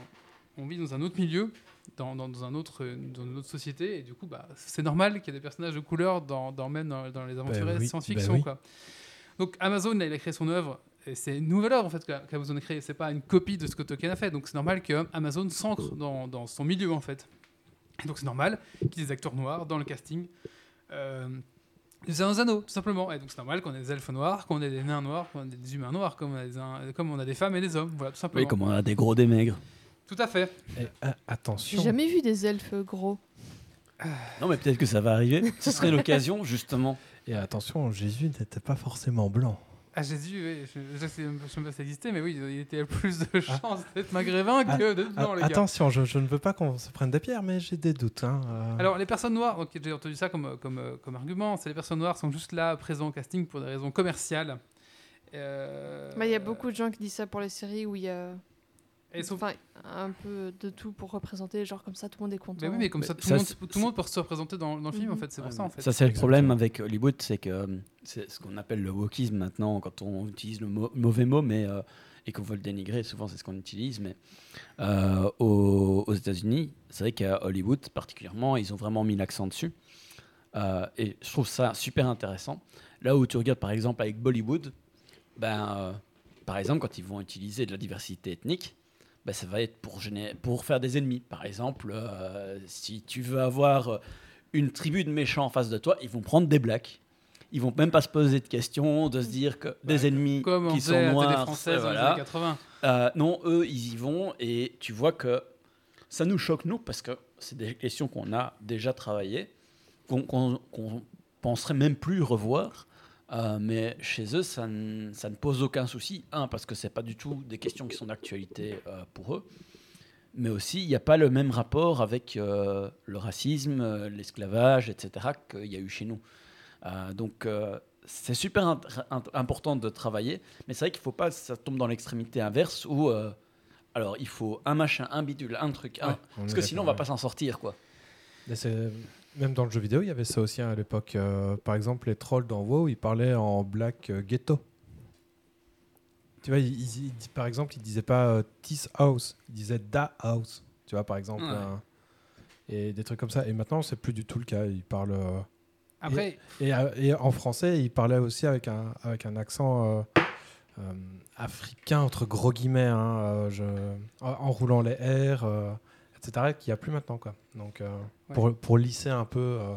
[0.58, 1.52] on vit dans un autre milieu,
[1.96, 2.84] dans, dans, dans un autre,
[3.14, 3.98] dans une autre société.
[3.98, 6.68] Et du coup, bah, c'est normal qu'il y ait des personnages de couleur dans, dans
[6.68, 8.32] même dans, les aventures oui, science-fiction.
[8.32, 8.42] bah oui.
[8.42, 8.58] quoi.
[9.38, 10.80] Donc Amazon, là, il a créé son œuvre.
[11.06, 12.80] Et c'est une nouvelle œuvre en fait qu'a- qu'Amazon a créée.
[12.80, 14.30] C'est pas une copie de ce que Tolkien a fait.
[14.30, 17.28] Donc c'est normal que Amazon s'ancre dans, dans son milieu en fait.
[18.02, 18.58] Et donc c'est normal
[18.90, 20.26] qu'il y ait des acteurs noirs dans le casting.
[20.90, 21.28] Euh,
[22.06, 23.12] des un anneaux, tout simplement.
[23.12, 25.44] Et donc c'est normal qu'on ait des elfes noirs, qu'on ait des nains noirs, qu'on
[25.44, 27.60] ait des humains noirs, comme on a des, un- comme on a des femmes et
[27.60, 27.92] des hommes.
[27.96, 28.42] Voilà, tout simplement.
[28.42, 29.58] Oui, comme on a des gros, des maigres.
[30.06, 30.50] Tout à fait.
[30.78, 31.82] Et, ah, J'ai attention.
[31.82, 33.18] jamais vu des elfes gros.
[34.40, 35.42] Non, mais peut-être que ça va arriver.
[35.60, 36.98] Ce serait l'occasion, justement.
[37.26, 39.58] Et attention, Jésus n'était pas forcément blanc.
[39.98, 42.84] Ah, Jésus, oui, je, je sais même pas si ça existait, mais oui, il était
[42.84, 45.46] plus de chance d'être maghrébin que d'être blanc, Ah, les gars.
[45.46, 48.22] attention, je, je ne veux pas qu'on se prenne des pierres, mais j'ai des doutes.
[48.22, 48.76] hein, euh.
[48.78, 51.74] Alors, les personnes noires, donc j'ai entendu ça comme, comme, euh, comme argument, c'est les
[51.74, 54.58] personnes noires sont juste là, présents au casting pour des raisons commerciales.
[55.32, 57.96] Euh, Bah, Il y a beaucoup de gens qui disent ça pour les séries où
[57.96, 58.32] il y a
[59.14, 59.54] Et sauf- enfin,
[59.84, 62.58] un peu de tout pour représenter, genre comme ça tout le monde est content.
[62.62, 64.18] Mais oui, mais comme ça, tout, ça, le monde, c'est- tout le monde peut se
[64.20, 65.20] représenter dans, dans le film, en Mhm.
[65.20, 65.32] fait.
[65.32, 65.80] C'est pour Ouais, ça, en fait.
[65.80, 67.66] Ça, c'est le problème avec Hollywood, c'est que euh,
[68.02, 71.64] c'est ce qu'on appelle le wokisme maintenant, quand on utilise le mo- mauvais mot, mais
[71.64, 71.80] euh,
[72.26, 74.00] et qu'on veut le dénigrer, souvent c'est ce qu'on utilise.
[74.00, 74.16] Mais
[74.80, 79.72] euh, aux, aux États-Unis, c'est vrai qu'à Hollywood particulièrement, ils ont vraiment mis l'accent dessus.
[80.56, 82.60] Euh, et je trouve ça super intéressant.
[83.02, 84.72] Là où tu regardes par exemple avec Bollywood,
[85.38, 85.92] ben, euh,
[86.44, 88.76] par exemple, quand ils vont utiliser de la diversité ethnique,
[89.26, 91.18] ben, ça va être pour, faire des ennemis.
[91.18, 93.98] Par exemple, euh, si tu veux avoir euh,
[94.52, 97.00] une tribu de méchants en face de toi, ils vont prendre des blacks.
[97.50, 100.72] Ils vont même pas se poser de questions, de se dire que des ennemis Comme
[100.72, 102.12] qui sont noirs, française voilà.
[102.12, 102.58] années 80.
[102.84, 105.42] Euh, non, eux, ils y vont et tu vois que
[106.08, 109.50] ça nous choque, nous, parce que c'est des questions qu'on a déjà travaillées,
[110.08, 111.02] qu'on qu'on
[111.40, 112.86] penserait même plus revoir.
[113.32, 116.24] Euh, mais chez eux, ça, ne- ça ne pose aucun souci.
[116.32, 119.44] Un, parce que c'est pas du tout des questions qui sont d'actualité euh, pour eux.
[120.34, 125.28] Mais aussi, il n'y a pas le même rapport avec euh, le racisme, l'esclavage, etc.,
[125.50, 126.20] qu'il y a eu chez nous.
[126.84, 128.78] Euh, donc, euh, c'est super
[129.32, 130.40] important de travailler.
[130.68, 133.32] Mais c'est vrai qu'il ne faut pas que ça tombe dans l'extrémité inverse où, euh,
[133.94, 136.84] alors, il faut un machin, un bidule, un truc, un- Ouais, parce que sinon, on
[136.84, 137.74] va d'accord, pas s'en sortir, quoi.
[138.46, 138.92] Mais c'est-
[139.38, 141.14] Même dans le jeu vidéo, il y avait ça aussi hein, à l'époque.
[141.14, 144.58] Euh, par exemple, les trolls dans WoW, ils parlaient en black euh, ghetto.
[146.42, 149.78] Tu vois, ils- ils- ils- par exemple, ils disaient pas euh, this house, ils disaient
[149.78, 150.64] da house.
[150.86, 151.42] Tu vois, par exemple.
[151.42, 151.50] Ouais.
[151.50, 151.76] euh,
[152.68, 153.46] et des trucs comme ça.
[153.46, 154.64] Et maintenant, c'est plus du tout le cas.
[154.66, 155.12] Ils parlent.
[155.12, 155.40] euh,
[156.00, 160.02] Après, et, euh, et en français, ils parlaient aussi avec un, avec un accent euh,
[160.80, 160.92] euh,
[161.36, 163.64] africain, entre gros guillemets, hein, euh, je-
[164.20, 165.72] en, en roulant les euh,
[166.28, 167.18] etc., qu'il n'y a plus maintenant.
[167.18, 167.34] Quoi.
[167.54, 167.88] Donc, euh,
[168.28, 168.34] Ouais.
[168.34, 169.58] pour, pour lisser un peu.
[169.60, 169.74] euh,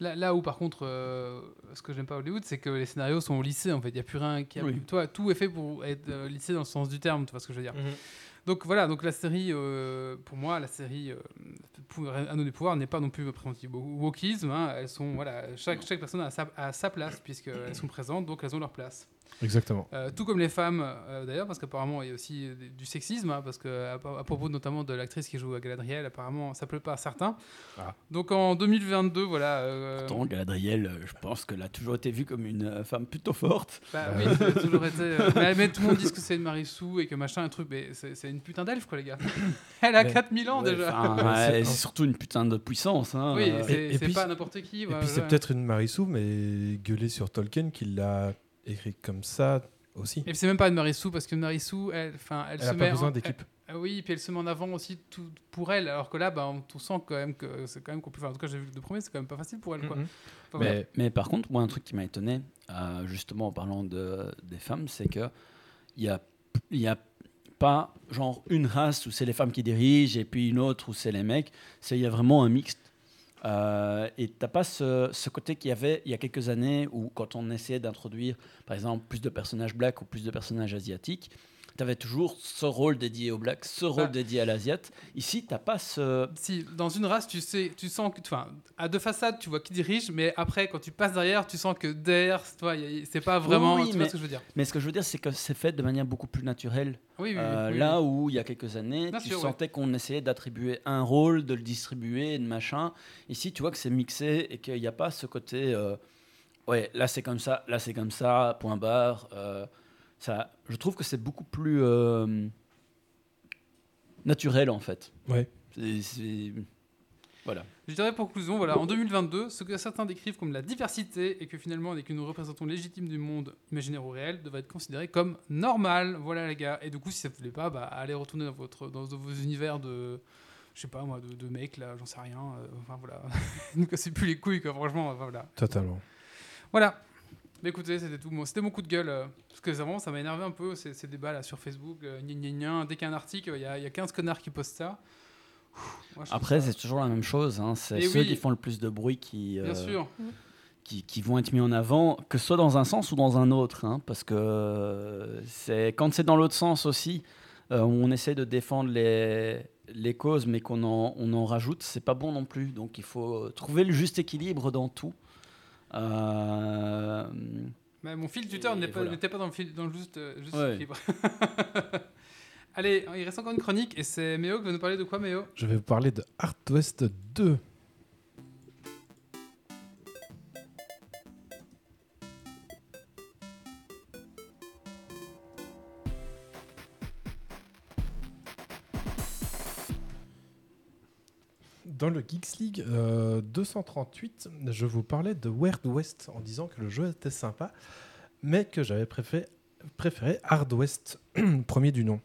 [0.00, 1.40] là, là où par contre, euh,
[1.74, 3.88] ce que j'aime pas à Hollywood, c'est que les scénarios sont au lycée en fait.
[3.90, 4.64] Il n'y a plus rien qui a.
[4.64, 4.80] Oui.
[4.86, 7.40] Toi, tout est fait pour être euh, lissé dans le sens du terme, tu vois
[7.40, 7.74] ce que je veux dire.
[8.46, 12.86] Donc voilà, donc la série, euh, pour moi, la série euh, Anneau des pouvoirs n'est
[12.86, 14.50] pas non plus représentative au wokisme.
[14.50, 14.72] hein.
[14.78, 18.42] elles sont, voilà, chaque, chaque personne a sa, a sa place puisqu'elles sont présentes, donc
[18.42, 19.06] elles ont leur place.
[19.42, 19.88] Exactement.
[19.94, 22.84] Euh, tout comme les femmes euh, d'ailleurs, parce qu'apparemment il y a aussi euh, du
[22.84, 26.52] sexisme, hein, parce que à, à propos notamment de l'actrice qui joue à Galadriel, apparemment
[26.54, 27.36] ça plaît pas à certains.
[27.78, 27.94] Ah.
[28.10, 29.60] Donc en 2022, voilà.
[29.60, 33.06] euh, Pourtant, Galadriel, euh, je pense qu'elle a toujours été vue comme une euh, femme
[33.06, 33.80] plutôt forte.
[33.92, 34.24] Bah oui,
[34.60, 35.00] toujours été.
[35.00, 37.48] euh, mais, mais tout le monde dit que c'est une Marissou et que machin, un
[37.48, 39.18] truc, mais c'est une putain d'elfe, quoi, les gars.
[39.80, 41.36] Elle a Mais- 4000 ans Ouais, déjà.
[41.50, 43.14] c'est- surtout une putain de puissance.
[43.14, 44.82] hein, oui, euh, c'est et c'est puis pas c'est- n'importe qui.
[44.82, 45.28] Et puis, c'est ouais.
[45.28, 48.32] peut-être une Marissou, mais gueulée sur Tolkien qui l'a
[48.70, 49.62] écrit comme ça
[49.94, 50.20] aussi.
[50.20, 52.66] Et puis c'est même pas une Marissou, parce qu'une Marissou, elle, enfin, elle, Elle se
[52.66, 52.78] n'a met.
[52.86, 53.36] pas besoin en- d'équipe.
[53.38, 56.16] elle- ah oui, puis elle se met en avant aussi tout pour elle, alors que
[56.16, 58.24] là, bah, on, on sent quand même que c'est quand même compliqué.
[58.26, 59.86] Enfin, en tout cas, j'ai vu le premier, c'est quand même pas facile pour elle,
[59.86, 59.96] quoi.
[59.96, 60.02] Mhm.
[60.48, 60.72] Enfin, voilà.
[60.72, 62.40] Mais Mais par contre, moi, un truc qui m'a étonné,
[62.70, 65.28] euh, justement en parlant de, des femmes, c'est que
[65.96, 66.20] il y a,
[66.72, 66.98] il y a
[67.60, 70.92] pas genre une race où c'est les femmes qui dirigent et puis une autre où
[70.94, 71.52] c'est les mecs.
[71.80, 72.79] C'est il y a vraiment un mixte.
[73.44, 76.88] Euh, et t'as pas ce, ce côté qu'il y avait il y a quelques années
[76.92, 78.36] où quand on essayait d'introduire,
[78.66, 81.30] par exemple, plus de personnages blacks ou plus de personnages asiatiques,
[81.76, 84.12] tu avais toujours ce rôle dédié aux blacks, ce rôle Ah.
[84.12, 84.90] dédié à l'asiate.
[85.14, 88.48] Ici, t'as pas ce, Si, dans une race, tu sais, tu sens que, enfin,
[88.78, 91.74] à deux façades, tu vois qui dirige, mais après, quand tu passes derrière, tu sens
[91.78, 93.74] que derrière, c'est pas vraiment.
[93.76, 95.04] oui, tu vois mais- ce que je veux dire Mais ce que je veux dire,
[95.04, 96.98] c'est que c'est fait de manière beaucoup plus naturelle.
[97.18, 99.42] Oui, Euh, là où il y a quelques années, Bien tu sûr, ouais.
[99.42, 102.92] sentais qu'on essayait d'attribuer un rôle, de le distribuer, de machin.
[103.28, 105.74] Ici, tu vois que c'est mixé et qu'il n'y a pas ce côté.
[105.74, 105.96] euh,
[106.66, 109.28] ouais, là c'est comme ça, là c'est comme ça, point barre.
[109.34, 109.66] euh,
[110.20, 112.46] ça, je trouve que c'est beaucoup plus euh,
[114.24, 115.12] naturel en fait.
[115.28, 115.48] Ouais.
[115.74, 116.52] C'est- c'est-
[117.46, 117.64] Voilà.
[117.88, 121.46] Je dirais pour conclusion, voilà, en 2022, ce que certains décrivent comme la diversité et
[121.46, 125.38] que finalement n'est qu'une représentation légitime du monde imaginaire ou réel devrait être considéré comme
[125.48, 126.16] normal.
[126.20, 126.78] Voilà les gars.
[126.82, 129.32] Et du coup, si ça vous plaît pas, bah, allez retourner dans, votre, dans vos
[129.32, 130.20] univers de,
[130.74, 132.38] je sais pas moi, de, de mecs là, j'en sais rien.
[132.58, 133.22] euh, enfin voilà,
[133.74, 134.74] ne cassez plus les couilles quoi.
[134.74, 135.48] Franchement, enfin, voilà.
[135.56, 135.98] totalement.
[136.72, 137.02] Voilà.
[137.62, 138.30] Mais écoutez, c'était tout.
[138.30, 139.08] Bon, c'était mon coup de gueule.
[139.08, 141.98] euh, parce que vraiment, ça m'a énervé un peu ces, ces débats là sur Facebook.
[142.04, 142.84] euh, gna, gna, gna.
[142.86, 144.76] Dès qu'il y a un article, il y, a- y a 15 connards qui postent
[144.76, 144.98] ça.
[145.76, 145.80] Ouh,
[146.16, 147.60] moi, Après, c'est toujours la même chose.
[147.60, 147.74] hein.
[147.74, 148.26] C'est ceux oui.
[148.26, 150.08] qui font le plus de bruit qui, Bien euh, sûr.
[150.84, 153.36] qui, qui vont être mis en avant, que ce soit dans un sens ou dans
[153.38, 153.84] un autre.
[153.84, 157.22] hein, parce que euh, c'est quand c'est dans l'autre sens aussi,
[157.72, 159.60] euh, on essaie de défendre les,
[159.94, 162.72] les causes, mais qu'on en, on en rajoute, c'est pas bon non plus.
[162.72, 165.12] Donc il faut trouver le juste équilibre dans tout.
[165.94, 167.24] Euh,
[168.02, 168.46] Mais mon fil
[168.88, 169.10] pas- voilà.
[169.10, 170.70] n'était pas dans le, fil, dans le juste, euh, juste Ouais.
[170.70, 170.96] équilibre.
[172.74, 175.18] Allez, il reste encore une chronique et c'est Méo qui va nous parler de quoi,
[175.18, 175.42] Méo?
[175.56, 177.58] Je vais vous parler de Art West 2.
[192.00, 196.80] Dans le Geeks League euh, 238, je vous parlais de Weird West en disant que
[196.80, 197.74] le jeu était sympa,
[198.42, 201.20] mais que j'avais préféré, Hard West,
[201.66, 202.22] premier du nom.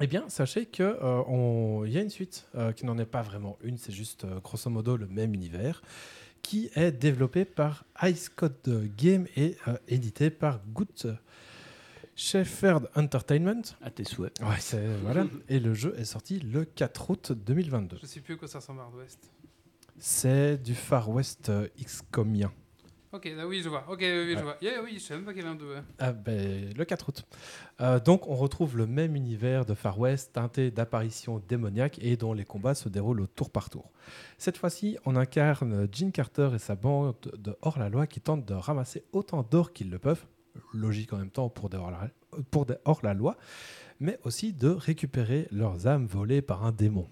[0.00, 3.78] Eh bien, sachez qu'il y a une suite euh, qui n'en est pas vraiment une,
[3.78, 5.82] c'est juste euh, grosso modo le même univers,
[6.42, 11.16] qui est développé par Ice Code Game et euh, édité par Good
[12.18, 13.62] Shepherd Entertainment.
[13.82, 14.32] à tes souhaits.
[14.40, 15.26] Ouais, c'est voilà.
[15.48, 17.98] Et le jeu est sorti le 4 août 2022.
[18.00, 19.30] Je sais plus à quoi ça ressemble Hard West.
[19.98, 22.50] C'est du Far West euh, X-comien.
[23.12, 23.84] Ok, là, oui, je vois.
[23.88, 24.56] Ok, oui, oui, je vois.
[24.60, 25.64] Yeah, oui, je savais même pas qu'il y un 2.
[25.66, 25.82] ouais.
[25.98, 27.24] Ah, ben, le 4 août.
[27.80, 32.32] Euh, donc, on retrouve le même univers de Far West teinté d'apparitions démoniaques et dont
[32.34, 33.90] les combats se déroulent au tour par tour.
[34.38, 39.04] Cette fois-ci, on incarne Gene Carter et sa bande de hors-la-loi qui tentent de ramasser
[39.12, 40.26] autant d'or qu'ils le peuvent,
[40.72, 41.78] logique en même temps pour des
[42.84, 43.36] hors-la-loi,
[44.00, 47.08] mais aussi de récupérer leurs âmes volées par un démon.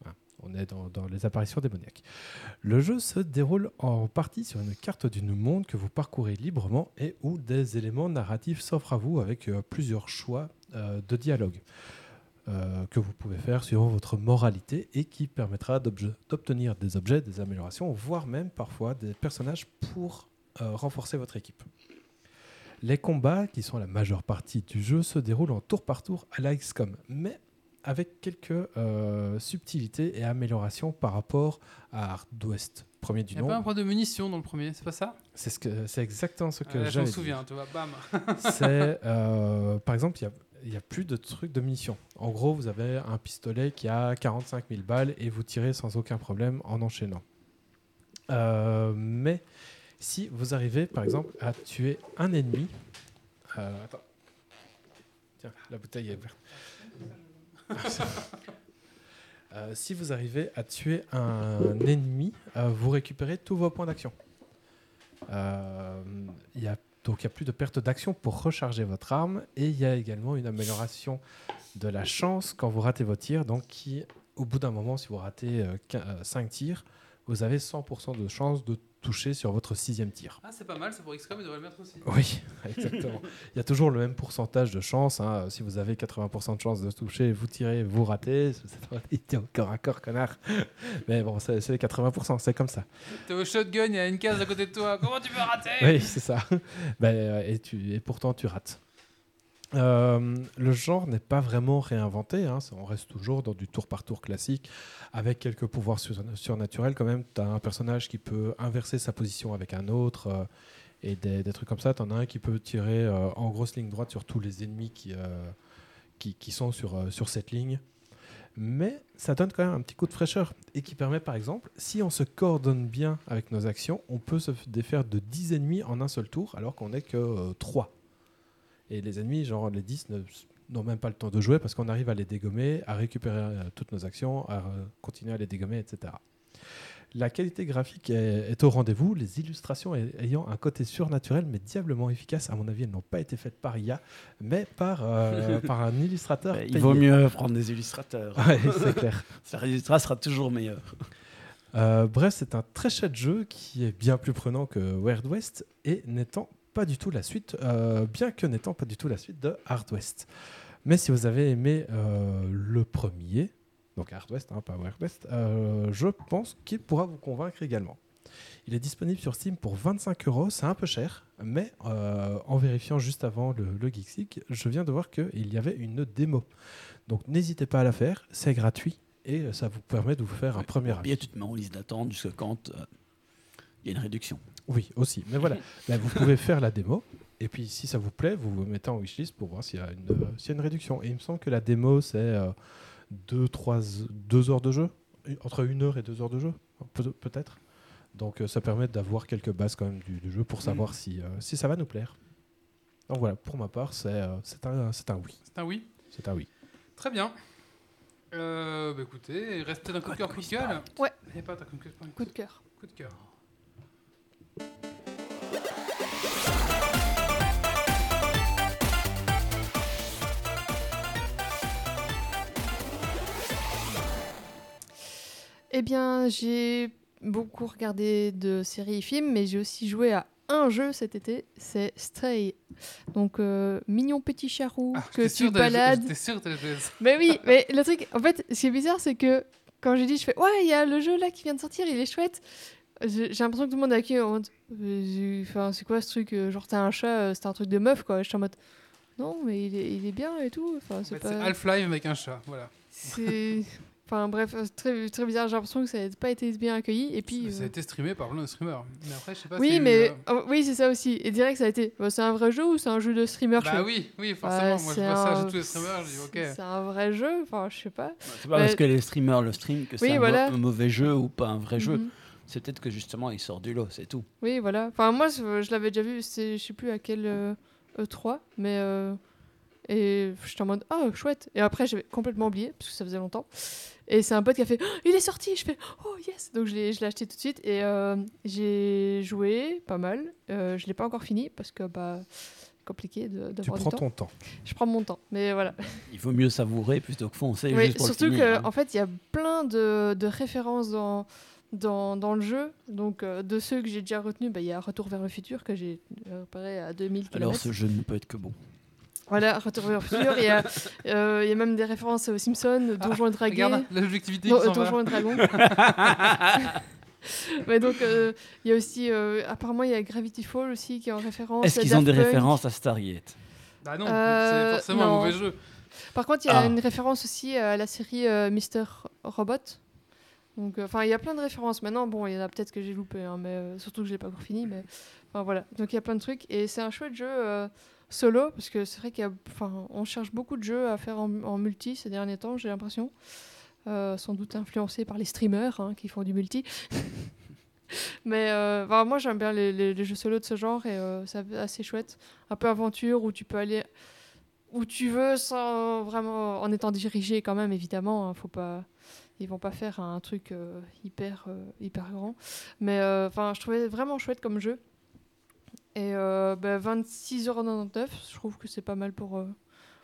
[0.00, 2.02] Voilà, On est dans, les apparitions démoniaques.
[2.60, 6.90] Le jeu se déroule en partie sur une carte du monde que vous parcourez librement
[6.98, 11.60] et où des éléments narratifs s'offrent à vous avec euh, plusieurs choix euh, de dialogue
[12.48, 17.40] euh, que vous pouvez faire suivant votre moralité et qui permettra d'obtenir des objets, des
[17.40, 20.28] améliorations, voire même parfois des personnages pour
[20.58, 21.62] renforcer votre équipe.
[22.82, 26.26] Les combats, qui sont la majeure partie du jeu, se déroulent en tour par tour
[26.30, 27.40] à la XCOM, mais
[27.84, 31.60] avec quelques euh, subtilités et améliorations par rapport
[31.92, 32.84] à Hard West.
[33.00, 34.82] Premier du Il n'y a pas un nom, problème de munitions dans le premier, c'est
[34.84, 35.16] pas ça?
[35.34, 37.08] C'est ce que- c'est exactement ce que Ouais, Je dire.
[37.08, 37.88] souviens, tu vois, bam.
[38.40, 40.32] C'est, euh, par exemple, il y a-
[40.64, 41.96] il n'y a, plus de trucs de munitions.
[42.18, 45.96] En gros, vous avez un pistolet qui a 45 000 balles et vous tirez sans
[45.96, 47.22] aucun problème en enchaînant.
[48.32, 49.44] Euh, mais
[49.98, 52.68] si vous arrivez, par exemple, à tuer un ennemi...
[53.58, 53.86] euh.
[55.38, 56.18] Tiens, la bouteille est.
[59.52, 64.12] Euh, si vous arrivez à tuer un ennemi, euh, vous récupérez tous vos points d'action.
[65.30, 65.30] Donc
[66.54, 66.76] il n'y a
[67.32, 71.20] plus de perte d'action pour recharger votre arme et il y a également une amélioration
[71.76, 73.46] de la chance quand vous ratez vos tirs.
[73.46, 74.04] Donc qui,
[74.34, 75.64] au bout d'un moment, si vous ratez
[76.22, 76.84] 5 tirs,
[77.26, 80.40] vous avez 100% de chance de toucher sur votre sixième tir.
[80.42, 81.94] Ah, c'est pas mal, c'est pour XCOM, il devrait le mettre aussi.
[82.06, 83.22] Oui, exactement.
[83.54, 85.20] Il y a toujours le même pourcentage de chance.
[85.20, 85.48] hein.
[85.48, 88.52] Si vous avez 80% de chance de toucher, vous tirez, vous ratez.
[88.66, 90.36] C'est était encore un corps, connard.
[91.08, 92.84] Mais bon, c'est les 80%, c'est comme ça.
[93.26, 95.40] T'es au shotgun, il y a une case à côté de toi, comment tu peux
[95.40, 95.70] rater?
[95.82, 96.38] Oui, c'est ça.
[97.00, 98.80] Ben, et, tu, et pourtant, tu rates.
[99.74, 102.46] Euh, le genre n'est pas vraiment réinventé.
[102.46, 102.58] hein.
[102.72, 104.70] On reste toujours dans du tour par tour classique,
[105.12, 107.24] avec quelques pouvoirs sur- surnaturels quand même.
[107.34, 110.44] Tu as un personnage qui peut inverser sa position avec un autre, euh,
[111.02, 111.94] et des, trucs comme ça.
[111.94, 114.64] Tu en as un qui peut tirer euh, en grosse ligne droite sur tous les
[114.64, 115.12] ennemis qui,
[116.52, 117.80] sont sur, sur cette ligne.
[118.56, 121.70] Mais ça donne quand même un petit coup de fraîcheur et qui permet par exemple,
[121.76, 125.82] si on se coordonne bien avec nos actions, on peut se défaire de 10 ennemis
[125.82, 127.95] en un seul tour alors qu'on n'est que 3.
[128.90, 130.22] Et les ennemis, genre les 10, ne-
[130.70, 133.36] n'ont même pas le temps de jouer parce qu'on arrive à les dégommer, à récupérer
[133.40, 136.12] euh, toutes nos actions, à euh, continuer à les dégommer, etc.
[137.14, 141.58] La qualité graphique est, est au rendez-vous, les illustrations ay- ayant un côté surnaturel mais
[141.60, 142.50] diablement efficace.
[142.50, 144.00] À mon avis, elles n'ont pas été faites par IA,
[144.40, 146.56] mais par, euh, par un illustrateur.
[146.68, 148.36] Il vaut mieux prendre des illustrateurs.
[148.46, 149.24] Ouais, c'est clair.
[149.52, 150.80] Résultat sera toujours meilleur.
[151.74, 155.64] Euh, bref, c'est un très chouette jeu qui est bien plus prenant que Weird West
[155.84, 159.16] et n'étant pas du tout la suite, euh, bien que n'étant pas du tout la
[159.16, 160.28] suite de Hard West.
[160.84, 163.50] Mais si vous avez aimé euh, le premier,
[163.96, 167.96] donc Hard West, hein, pas Weird West, euh, je pense qu'il pourra vous convaincre également.
[168.66, 172.98] Il est disponible sur Steam pour 25 euros, c'est un peu cher, mais en vérifiant
[172.98, 176.44] juste avant le, le Geeksig, je viens de voir qu'il y avait une démo.
[177.08, 180.58] Donc n'hésitez pas à la faire, c'est gratuit et ça vous permet de vous faire
[180.58, 181.10] un premier avis.
[181.12, 182.70] Et tu te mets en liste d'attente jusqu'à quand
[183.86, 184.38] il y a une réduction.
[184.68, 185.24] Oui, aussi.
[185.28, 185.56] Mais voilà,
[185.88, 187.02] Là, vous pouvez faire la démo.
[187.40, 189.82] Et puis, si ça vous plaît, vous vous mettez en wishlist pour voir s'il y,
[189.82, 191.02] a une, euh, s'il y a une réduction.
[191.02, 192.36] Et il me semble que la démo, c'est
[193.28, 193.46] 2
[194.10, 194.88] deux heures de jeu.
[195.44, 196.52] Entre une heure et deux heures de jeu,
[196.94, 197.58] peut- peut-être.
[198.14, 201.20] Donc, euh, ça permet d'avoir quelques bases quand même du, du jeu pour savoir si,
[201.20, 202.16] euh, si ça va nous plaire.
[203.08, 205.38] Donc voilà, pour ma part, c'est, euh, un, oui.
[205.44, 205.86] C'est un oui.
[206.10, 206.48] C'est un oui.
[206.96, 207.30] Très bien.
[208.34, 210.80] Euh, bah écoutez, il reste peut-être un coup de cœur, coup de gueule.
[210.98, 211.10] Ouais.
[211.38, 212.62] A pas un coup de cœur, Coup de cœur.
[212.80, 213.10] coup de cœur.
[225.78, 230.70] Eh bien, j'ai beaucoup regardé de séries et films, mais j'ai aussi joué à un
[230.70, 232.54] jeu cet été, c'est Stray.
[233.12, 236.00] Donc, euh, mignon petit charou Ah, que tu balades.
[236.00, 236.48] J'étais sûr que.
[237.02, 239.44] Mais oui, mais le truc, en fait, ce qui est bizarre, c'est que
[239.82, 241.60] quand j'ai dit, je fais, ouais, il y a le jeu là qui vient de
[241.60, 242.40] sortir, il est chouette.
[243.04, 244.46] J'ai l'impression que tout le monde est accueilli en mode,
[245.42, 247.78] enfin, c'est quoi ce truc euh, Genre, t'as un chat, euh, c'est un truc de
[247.78, 248.22] meuf, quoi.
[248.22, 248.56] Je suis en mode,
[249.18, 250.74] non, mais il est, il est bien et tout.
[250.78, 251.44] Enfin, En c'est fait, pas.
[251.44, 252.70] Half-Life avec un chat, voilà.
[252.90, 253.62] C'est.
[254.08, 255.48] Enfin, bref, euh, très, très bizarre.
[255.48, 257.10] J'ai l'impression que ça n'a pas été bien accueilli.
[257.12, 257.50] Et puis.
[257.50, 258.84] Ça a euh, été streamé par plein de streamers.
[259.04, 259.80] Mais après, je sais pas Oui, si.
[259.80, 261.20] mais euh, oh, oui, c'est ça aussi.
[261.24, 261.92] Et direct, ça a été.
[261.98, 264.62] bah, c'est un vrai jeu ou c'est un jeu de streamer Bah oui, oui, forcément.
[264.76, 266.38] Ouais, Moi, je c'est vois ça, un- j'ai tous les streamers, je dis ok.
[266.54, 267.42] C'est un vrai jeu.
[267.42, 268.12] Enfin, je sais pas.
[268.40, 270.50] C'est pas parce que les streamers le stream que c'est Oui, un, voilà.
[270.50, 272.00] mo- un mauvais jeu ou pas un vrai jeu.
[272.46, 274.24] C'est peut-être que justement, il sort du lot, c'est tout.
[274.42, 274.86] Oui, voilà.
[274.88, 277.54] Enfin, moi, je, je l'avais déjà vu, c'est- je sais plus à quel euh,
[277.98, 278.78] E3, mais.
[278.78, 279.14] euh,
[279.88, 281.48] et j'étais en mode, ah, chouette.
[281.54, 283.46] Et après, j'avais complètement oublié, parce que ça faisait longtemps.
[284.08, 286.50] Et c'est un pote qui a fait, Oh, il est sorti Je fais, oh yes
[286.52, 287.60] Donc je l'ai je l'ai acheté tout de suite.
[287.64, 290.32] Et euh, j'ai joué pas mal.
[290.50, 292.20] Euh, je l'ai pas encore fini, parce que, bah,
[292.84, 293.96] compliqué de- Tu d'avoir du prends temps.
[293.98, 294.30] ton temps.
[294.64, 295.74] Je prends mon temps, mais voilà.
[296.12, 297.72] Il vaut mieux savourer plutôt que foncer.
[297.74, 298.60] Oui, juste pour le surtout finir, que hein.
[298.64, 301.26] en fait, il y a plein de, de références dans,
[301.72, 302.72] dans, dans le jeu.
[302.88, 305.28] Donc, euh, de ceux que j'ai déjà retenus, bah, il y a Retour vers le
[305.28, 305.98] futur que j'ai
[306.30, 307.36] euh, repéré à 2000 km.
[307.36, 308.52] Alors ce jeu ne peut être que bon.
[309.28, 310.34] Voilà, Retour vers le futur.
[310.38, 310.62] Il y, a,
[311.06, 313.54] euh, il y a même des références aux Simpsons, Donjons et Dragons.
[313.54, 314.70] Regarde, l'objectivité Non, euh.
[314.72, 315.36] Donjons et Dragons.
[317.66, 318.32] Mais donc, euh,
[318.64, 321.18] il y a aussi, euh, apparemment, il y a Gravity Fall aussi qui est en
[321.18, 321.66] référence.
[321.66, 322.24] Est-ce qu'ils ont des Punk.
[322.24, 323.34] références à Stargate
[323.84, 325.54] Bah non, Euh, c'est forcément un mauvais jeu.
[326.14, 326.66] Par contre, il y a Ah.
[326.66, 328.84] une référence aussi à la série euh, Mister
[329.24, 329.54] Robot.
[330.56, 331.82] Donc, euh, enfin, il y a plein de références.
[331.82, 334.08] Maintenant, bon, il y en a peut-être que j'ai loupé, hein, mais euh, surtout que
[334.08, 334.66] je l'ai pas encore fini.
[334.66, 334.84] Mais
[335.34, 335.66] voilà.
[335.76, 337.68] Donc il y a plein de trucs et c'est un chouette jeu euh,
[338.08, 340.96] solo parce que c'est vrai qu'il y a, enfin, on cherche beaucoup de jeux à
[340.96, 342.56] faire en, multi ces derniers temps.
[342.56, 343.10] J'ai l'impression,
[343.84, 346.64] sans doute influencé par les streamers hein, qui font du multi.
[348.24, 352.18] Mais euh, moi j'aime bien les, jeux solo de ce genre et c'est assez chouette.
[352.48, 353.84] Un peu aventure où tu peux aller
[354.72, 358.28] où tu veux sans vraiment en étant dirigé quand même évidemment.
[358.28, 358.84] hein, faut pas,
[359.38, 362.34] ils vont pas faire un truc euh, hyper euh, hyper grand.
[362.80, 364.80] Mais euh, enfin je trouvais vraiment chouette comme jeu.
[365.94, 369.42] Et bah, 26,99€, je trouve que c'est pas mal pour,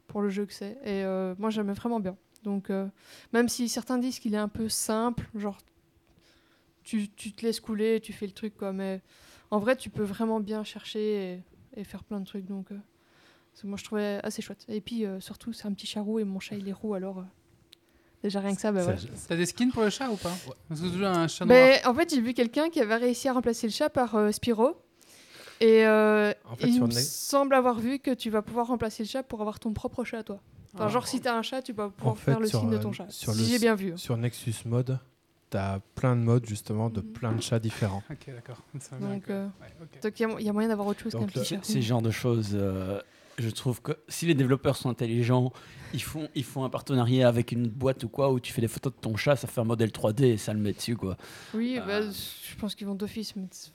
[0.07, 0.79] pour le jeu que c'est.
[0.87, 1.05] Et
[1.39, 2.17] moi j'aimais vraiment bien.
[2.45, 2.71] Donc
[3.35, 5.59] même si certains disent qu'il est un peu simple, genre
[6.83, 9.03] tu, tu te laisses couler, tu fais le truc quoi, mais
[9.51, 11.43] en vrai tu peux vraiment bien chercher
[11.77, 12.47] et, faire plein de trucs.
[12.47, 12.71] Donc
[13.63, 14.65] moi je trouvais assez chouette.
[14.69, 17.23] Et puis surtout c'est un petit chat roux et mon chat il est roux alors
[18.23, 19.01] déjà rien que ça, bah, Ça, voilà.
[19.01, 20.33] je- T'as des skins pour le chat ou pas?
[20.69, 21.57] Parce que tu as un chat noir.
[21.59, 24.31] Mais en fait j'ai vu quelqu'un qui avait réussi à remplacer le chat par euh,
[24.33, 24.77] Spyro.
[25.61, 29.09] Et euh, En fait, il me semble avoir vu que tu vas pouvoir remplacer le
[29.09, 30.41] chat pour avoir ton propre chat à toi.
[30.75, 30.89] Enfin, Ah.
[30.89, 32.81] genre si t'as un chat, tu vas pouvoir En fait, faire le signe de euh,
[32.81, 33.07] ton chat.
[33.11, 33.93] sur si j'ai bien vu.
[33.97, 34.99] Sur Nexus Mode,
[35.51, 37.07] t'as plein de modes justement de Mhm.
[37.13, 38.03] plein de chats différents.
[38.11, 38.59] Ok, d'accord.
[39.01, 40.01] Donc, euh, Ouais.
[40.03, 41.59] Donc il y y, a moyen d'avoir autre chose qu'un petit chat.
[41.63, 43.01] Ces genres de choses, euh,
[43.43, 45.53] je trouve que si les développeurs sont intelligents,
[45.95, 48.69] ils font, ils font un partenariat avec une boîte ou quoi où tu fais des
[48.69, 51.17] photos de ton chat, ça fait un modèle 3D et ça le met dessus quoi.
[51.55, 51.85] Oui, Ah.
[51.87, 53.35] bah, je pense qu'ils vont d'office.